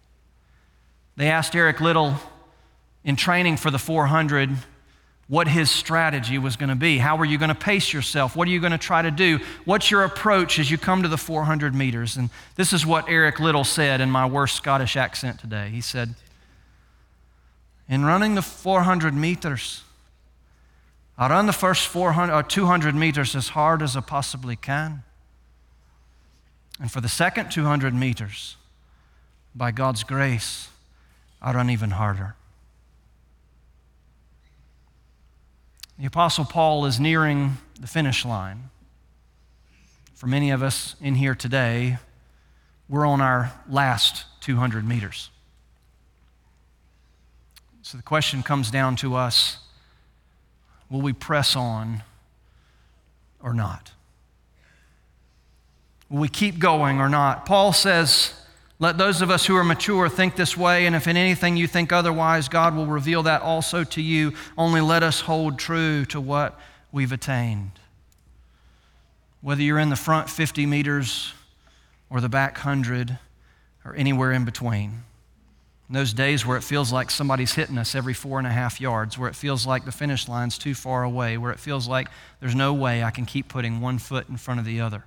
They 1.17 1.29
asked 1.29 1.57
Eric 1.57 1.81
Liddell 1.81 2.21
in 3.05 3.17
training 3.17 3.57
for 3.57 3.71
the 3.71 3.79
400 3.79 4.51
what 5.33 5.49
his 5.49 5.71
strategy 5.71 6.37
was 6.37 6.57
going 6.57 6.69
to 6.69 6.75
be. 6.75 6.99
How 6.99 7.17
are 7.17 7.25
you 7.25 7.39
going 7.39 7.49
to 7.49 7.55
pace 7.55 7.91
yourself? 7.91 8.37
What 8.37 8.47
are 8.47 8.51
you 8.51 8.61
going 8.61 8.73
to 8.73 8.77
try 8.77 9.01
to 9.01 9.11
do? 9.11 9.39
What's 9.65 9.91
your 9.91 10.05
approach 10.05 10.59
as 10.59 10.71
you 10.71 10.77
come 10.77 11.05
to 11.05 11.09
the 11.09 11.17
400 11.17 11.75
meters? 11.75 12.19
And 12.19 12.29
this 12.57 12.75
is 12.75 12.85
what 12.85 13.09
Eric 13.09 13.41
Liddell 13.41 13.65
said 13.65 14.03
in 14.03 14.11
my 14.11 14.27
worst 14.27 14.57
Scottish 14.57 14.95
accent 14.95 15.41
today. 15.41 15.71
He 15.71 15.81
said, 15.81 16.17
in 17.89 18.05
running 18.05 18.35
the 18.35 18.43
400 18.43 19.15
meters. 19.15 19.85
I 21.17 21.31
run 21.31 21.47
the 21.47 21.55
first 21.55 21.87
400 21.87 22.31
or 22.31 22.37
uh, 22.41 22.43
200 22.43 22.95
meters 22.95 23.35
as 23.35 23.49
hard 23.49 23.81
as 23.81 23.97
I 23.97 24.03
possibly 24.03 24.57
can. 24.57 25.03
And 26.79 26.93
for 26.93 27.01
the 27.01 27.09
second 27.09 27.51
200 27.51 27.95
meters, 27.95 28.57
by 29.55 29.71
God's 29.71 30.05
grace, 30.05 30.69
I 31.41 31.55
run 31.55 31.71
even 31.71 31.93
harder. 31.93 32.37
The 35.99 36.07
Apostle 36.07 36.45
Paul 36.45 36.87
is 36.87 36.99
nearing 36.99 37.59
the 37.81 37.87
finish 37.87 38.25
line. 38.25 38.71
For 40.15 40.27
many 40.27 40.51
of 40.51 40.63
us 40.63 40.97
in 41.01 41.17
here 41.17 41.35
today, 41.35 41.99
we're 42.89 43.07
on 43.07 43.21
our 43.21 43.53
last 43.69 44.25
200 44.41 44.87
meters. 44.87 45.31
So 47.83 47.97
the 47.97 48.03
question 48.03 48.43
comes 48.43 48.71
down 48.71 48.97
to 48.97 49.15
us 49.15 49.59
will 50.89 51.01
we 51.01 51.13
press 51.13 51.57
on 51.57 52.03
or 53.43 53.55
not? 53.55 53.93
Will 56.09 56.21
we 56.21 56.29
keep 56.29 56.59
going 56.59 57.01
or 57.01 57.09
not? 57.09 57.47
Paul 57.47 57.73
says, 57.73 58.35
Let 58.83 58.99
those 58.99 59.23
of 59.23 59.31
us 59.31 59.47
who 59.47 59.57
are 59.57 59.63
mature 59.63 60.09
think 60.09 60.35
this 60.35 60.57
way, 60.57 60.87
and 60.87 60.97
if 60.97 61.07
in 61.07 61.17
anything 61.17 61.57
you 61.57 61.69
think 61.69 61.93
otherwise, 61.93 62.49
God 62.49 62.75
will 62.75 62.87
reveal 62.87 63.23
that 63.23 63.41
also 63.41 63.85
to 63.85 64.03
you. 64.03 64.33
Only 64.59 64.81
let 64.81 65.05
us 65.05 65.21
hold 65.21 65.57
true 65.57 66.05
to 66.07 66.21
what 66.21 66.59
we've 66.91 67.13
attained. 67.13 67.71
Whether 69.41 69.63
you're 69.63 69.79
in 69.79 69.91
the 69.91 69.95
front 69.95 70.29
50 70.29 70.67
meters 70.67 71.33
or 72.11 72.21
the 72.21 72.29
back 72.29 72.55
100 72.55 73.21
or 73.85 73.95
anywhere 73.95 74.33
in 74.33 74.45
between. 74.45 75.05
In 75.89 75.95
those 75.95 76.13
days 76.13 76.45
where 76.45 76.57
it 76.57 76.65
feels 76.65 76.93
like 76.93 77.09
somebody's 77.13 77.55
hitting 77.55 77.79
us 77.79 77.95
every 77.95 78.15
four 78.15 78.39
and 78.39 78.49
a 78.49 78.53
half 78.53 78.81
yards, 78.81 79.17
where 79.17 79.29
it 79.29 79.37
feels 79.37 79.65
like 79.65 79.85
the 79.85 79.93
finish 79.93 80.27
line's 80.27 80.59
too 80.59 80.75
far 80.75 81.05
away, 81.05 81.39
where 81.39 81.53
it 81.53 81.61
feels 81.61 81.87
like 81.87 82.09
there's 82.41 82.57
no 82.57 82.75
way 82.75 83.05
I 83.05 83.13
can 83.13 83.27
keep 83.27 83.47
putting 83.47 83.81
one 83.81 83.99
foot 83.99 84.29
in 84.29 84.39
front 84.39 84.59
of 84.59 84.67
the 84.67 84.81
other. 84.81 85.05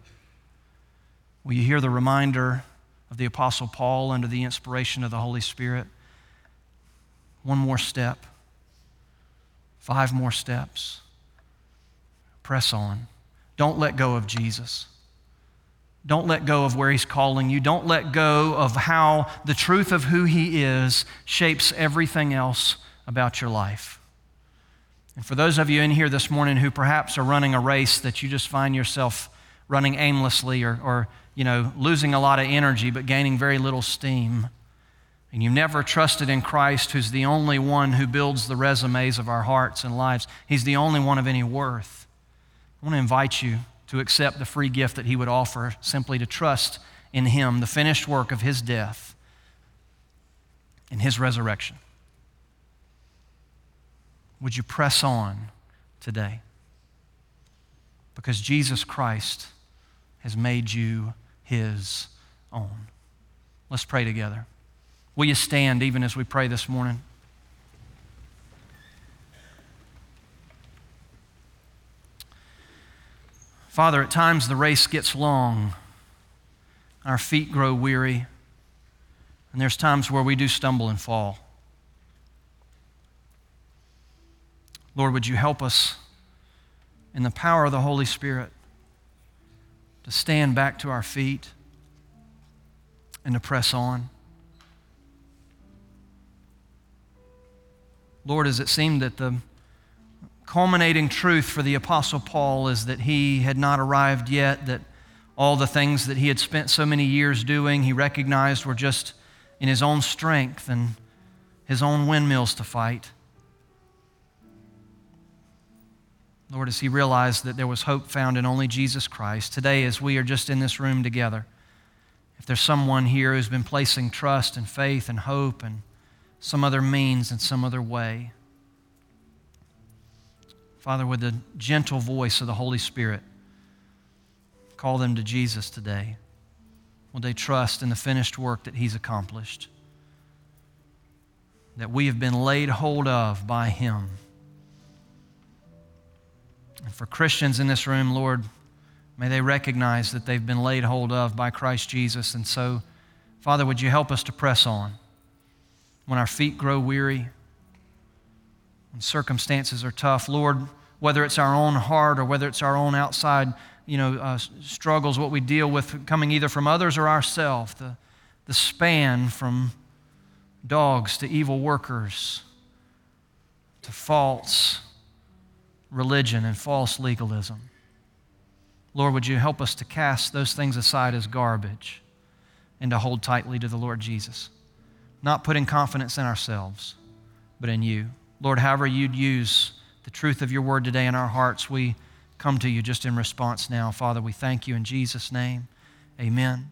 Will 1.44 1.56
you 1.56 1.64
hear 1.64 1.82
the 1.82 1.90
reminder 1.90 2.64
of 3.12 3.18
the 3.18 3.26
Apostle 3.26 3.68
Paul 3.68 4.12
under 4.12 4.28
the 4.28 4.44
inspiration 4.44 5.04
of 5.04 5.12
the 5.12 5.18
Holy 5.18 5.42
Spirit? 5.42 5.88
One 7.44 7.58
more 7.58 7.78
step, 7.78 8.26
five 9.80 10.14
more 10.14 10.32
steps. 10.32 11.02
Press 12.42 12.74
on. 12.74 13.08
Don't 13.58 13.80
let 13.80 13.96
go 13.96 14.16
of 14.16 14.28
Jesus. 14.28 14.88
Don't 16.06 16.28
let 16.28 16.46
go 16.46 16.66
of 16.66 16.76
where 16.76 16.92
He's 16.92 17.06
calling 17.06 17.50
you. 17.50 17.60
Don't 17.60 17.88
let 17.88 18.12
go 18.12 18.54
of 18.56 18.76
how 18.76 19.28
the 19.46 19.56
truth 19.56 19.92
of 19.92 20.06
who 20.06 20.26
He 20.26 20.64
is 20.64 21.06
shapes 21.26 21.74
everything 21.76 22.34
else 22.34 22.78
about 23.08 23.42
your 23.42 23.50
life. 23.50 24.00
And 25.16 25.26
for 25.26 25.36
those 25.36 25.58
of 25.58 25.70
you 25.70 25.82
in 25.82 25.92
here 25.92 26.10
this 26.10 26.30
morning 26.30 26.58
who 26.58 26.70
perhaps 26.70 27.18
are 27.18 27.24
running 27.24 27.56
a 27.56 27.60
race 27.60 28.00
that 28.00 28.22
you 28.22 28.30
just 28.30 28.48
find 28.48 28.76
yourself 28.76 29.30
running 29.68 29.96
aimlessly 29.96 30.64
or, 30.64 30.80
or 30.84 31.08
you 31.36 31.44
know, 31.44 31.72
losing 31.78 32.14
a 32.14 32.20
lot 32.20 32.40
of 32.40 32.48
energy 32.48 32.90
but 32.90 33.06
gaining 33.06 33.38
very 33.38 33.58
little 33.58 33.82
steam, 33.82 34.50
and 35.32 35.44
you've 35.44 35.54
never 35.54 35.84
trusted 35.84 36.30
in 36.30 36.42
Christ, 36.42 36.92
who's 36.92 37.12
the 37.12 37.26
only 37.26 37.60
one 37.60 37.94
who 37.94 38.08
builds 38.08 38.48
the 38.48 38.56
resumes 38.56 39.20
of 39.20 39.28
our 39.28 39.44
hearts 39.44 39.84
and 39.84 39.98
lives, 39.98 40.28
He's 40.48 40.64
the 40.64 40.78
only 40.78 41.02
one 41.02 41.18
of 41.18 41.28
any 41.28 41.44
worth. 41.44 42.08
I 42.82 42.86
want 42.86 42.94
to 42.94 43.00
invite 43.00 43.42
you 43.42 43.60
to 43.88 44.00
accept 44.00 44.40
the 44.40 44.46
free 44.46 44.70
gift 44.70 44.96
that 44.96 45.06
He 45.06 45.18
would 45.18 45.28
offer, 45.28 45.76
simply 45.82 46.18
to 46.20 46.26
trust 46.26 46.80
in 47.12 47.26
Him, 47.26 47.60
the 47.60 47.68
finished 47.68 48.08
work 48.08 48.32
of 48.32 48.42
His 48.42 48.62
death 48.62 49.14
and 50.90 51.02
His 51.02 51.20
resurrection. 51.20 51.76
Would 54.40 54.56
you 54.56 54.64
press 54.64 55.04
on 55.04 55.52
today? 56.00 56.40
Because 58.16 58.40
Jesus 58.40 58.86
Christ 58.86 59.48
has 60.20 60.38
made 60.38 60.72
you 60.72 61.14
his 61.46 62.08
own. 62.52 62.88
Let's 63.70 63.86
pray 63.86 64.04
together. 64.04 64.46
Will 65.16 65.26
you 65.26 65.36
stand 65.36 65.82
even 65.82 66.04
as 66.04 66.16
we 66.16 66.26
pray 66.26 66.48
this 66.48 66.68
morning? 66.68 67.02
Father, 73.70 74.02
at 74.02 74.10
times 74.10 74.48
the 74.48 74.56
race 74.56 74.88
gets 74.88 75.16
long, 75.16 75.74
our 77.04 77.18
feet 77.18 77.52
grow 77.52 77.74
weary, 77.74 78.26
and 79.52 79.62
there's 79.62 79.78
times 79.78 80.10
where 80.10 80.24
we 80.24 80.36
do 80.36 80.48
stumble 80.48 80.90
and 80.90 81.00
fall. 81.00 81.40
Lord, 84.96 85.14
would 85.14 85.28
you 85.28 85.36
help 85.36 85.62
us 85.62 85.96
in 87.14 87.24
the 87.24 87.32
power 87.32 87.66
of 87.66 87.74
the 87.74 87.82
Holy 87.82 88.06
Spirit 88.06 88.52
to 90.06 90.12
stand 90.12 90.54
back 90.54 90.78
to 90.78 90.90
our 90.92 91.02
feet 91.02 91.50
and 93.26 93.34
to 93.34 93.40
press 93.40 93.74
on. 93.74 94.10
Lord, 98.24 98.46
as 98.46 98.60
it 98.60 98.70
seemed 98.70 99.02
that 99.02 99.18
the 99.18 99.34
culminating 100.46 101.10
truth 101.10 101.46
for 101.46 101.64
the 101.64 101.74
Apostle 101.74 102.20
Paul 102.20 102.68
is 102.68 102.86
that 102.86 103.00
he 103.00 103.40
had 103.40 103.58
not 103.58 103.80
arrived 103.80 104.30
yet, 104.30 104.68
that 104.68 104.82
all 105.36 105.56
the 105.56 105.66
things 105.66 106.06
that 106.06 106.18
he 106.18 106.28
had 106.28 106.38
spent 106.38 106.70
so 106.70 106.86
many 106.86 107.04
years 107.04 107.44
doing, 107.44 107.82
he 107.82 107.92
recognized 107.92 108.64
were 108.64 108.76
just 108.76 109.14
in 109.60 109.68
his 109.68 109.82
own 109.82 110.04
strength 110.04 110.70
and 110.70 110.90
his 111.66 111.82
own 111.82 112.06
windmills 112.06 112.54
to 112.54 112.64
fight. 112.64 113.10
Lord, 116.52 116.68
as 116.68 116.80
he 116.80 116.88
realized 116.88 117.44
that 117.46 117.58
there 117.58 117.68
was 117.68 117.84
hope 117.84 118.08
found 118.08 118.38
in 118.38 118.46
only 118.46 118.68
Jesus 118.68 119.08
Christ, 119.08 119.54
today, 119.54 119.84
as 119.84 120.00
we 120.00 120.18
are 120.18 120.24
just 120.24 120.50
in 120.50 120.60
this 120.60 120.80
room 120.80 121.02
together, 121.02 121.46
if 122.38 122.46
there's 122.46 122.62
someone 122.62 123.06
here 123.06 123.34
who's 123.34 123.50
been 123.50 123.64
placing 123.64 124.12
trust 124.12 124.56
and 124.58 124.70
faith 124.70 125.10
and 125.10 125.20
hope 125.20 125.64
and 125.64 125.82
some 126.40 126.64
other 126.64 126.82
means 126.82 127.32
in 127.32 127.40
some 127.40 127.64
other 127.64 127.82
way, 127.82 128.32
Father, 130.78 131.08
with 131.08 131.22
the 131.22 131.34
gentle 131.58 132.00
voice 132.00 132.42
of 132.42 132.48
the 132.48 132.54
Holy 132.54 132.78
Spirit, 132.78 133.22
call 134.78 135.00
them 135.00 135.16
to 135.16 135.24
Jesus 135.24 135.72
today. 135.72 136.18
Will 137.12 137.22
they 137.22 137.34
trust 137.34 137.82
in 137.82 137.90
the 137.90 137.96
finished 137.96 138.38
work 138.38 138.66
that 138.66 138.76
He's 138.76 138.94
accomplished? 138.94 139.68
That 141.78 141.90
we 141.90 142.06
have 142.06 142.20
been 142.20 142.36
laid 142.36 142.70
hold 142.70 143.08
of 143.08 143.48
by 143.48 143.70
Him. 143.70 144.10
And 146.84 146.94
for 146.94 147.06
Christians 147.06 147.60
in 147.60 147.68
this 147.68 147.88
room, 147.88 148.14
Lord, 148.14 148.44
may 149.18 149.28
they 149.28 149.42
recognize 149.42 150.12
that 150.12 150.26
they've 150.26 150.46
been 150.46 150.62
laid 150.62 150.84
hold 150.84 151.12
of 151.12 151.36
by 151.36 151.50
Christ 151.50 151.90
Jesus. 151.90 152.34
And 152.36 152.46
so, 152.46 152.82
Father, 153.40 153.66
would 153.66 153.82
you 153.82 153.90
help 153.90 154.12
us 154.12 154.24
to 154.24 154.32
press 154.32 154.66
on 154.66 154.94
when 156.06 156.20
our 156.20 156.28
feet 156.28 156.58
grow 156.58 156.80
weary, 156.80 157.28
when 158.92 159.02
circumstances 159.02 159.84
are 159.84 159.92
tough? 159.92 160.28
Lord, 160.28 160.68
whether 161.00 161.24
it's 161.24 161.38
our 161.38 161.54
own 161.54 161.76
heart 161.76 162.20
or 162.20 162.26
whether 162.26 162.48
it's 162.48 162.62
our 162.62 162.76
own 162.76 162.96
outside 162.96 163.54
you 163.86 163.98
know, 163.98 164.16
uh, 164.16 164.38
struggles, 164.62 165.20
what 165.20 165.32
we 165.32 165.40
deal 165.40 165.70
with 165.70 166.06
coming 166.08 166.32
either 166.32 166.50
from 166.50 166.68
others 166.68 166.98
or 166.98 167.08
ourselves, 167.08 167.76
the, 167.76 167.98
the 168.46 168.54
span 168.54 169.30
from 169.30 169.72
dogs 170.66 171.18
to 171.20 171.30
evil 171.30 171.60
workers 171.60 172.42
to 173.84 173.92
faults 173.92 174.80
religion 175.96 176.44
and 176.44 176.58
false 176.58 177.00
legalism. 177.00 177.62
Lord, 178.94 179.14
would 179.14 179.26
you 179.26 179.38
help 179.38 179.62
us 179.62 179.74
to 179.76 179.86
cast 179.86 180.34
those 180.34 180.54
things 180.54 180.78
aside 180.78 181.14
as 181.16 181.26
garbage 181.26 182.02
and 182.80 182.92
to 182.92 183.00
hold 183.00 183.24
tightly 183.24 183.58
to 183.60 183.68
the 183.68 183.78
Lord 183.78 184.00
Jesus? 184.02 184.50
Not 185.24 185.44
putting 185.44 185.66
confidence 185.66 186.18
in 186.18 186.26
ourselves, 186.26 186.96
but 187.60 187.70
in 187.70 187.82
you. 187.82 188.08
Lord, 188.42 188.60
however 188.60 188.86
you'd 188.86 189.16
use 189.16 189.72
the 190.04 190.12
truth 190.12 190.42
of 190.42 190.52
your 190.52 190.62
word 190.62 190.84
today 190.84 191.08
in 191.08 191.16
our 191.16 191.28
hearts, 191.28 191.70
we 191.70 191.96
come 192.38 192.60
to 192.60 192.70
you 192.70 192.82
just 192.82 193.06
in 193.06 193.16
response 193.16 193.70
now. 193.70 193.92
Father, 193.92 194.22
we 194.22 194.34
thank 194.34 194.68
you 194.68 194.76
in 194.76 194.84
Jesus' 194.84 195.32
name. 195.32 195.68
Amen. 196.20 196.72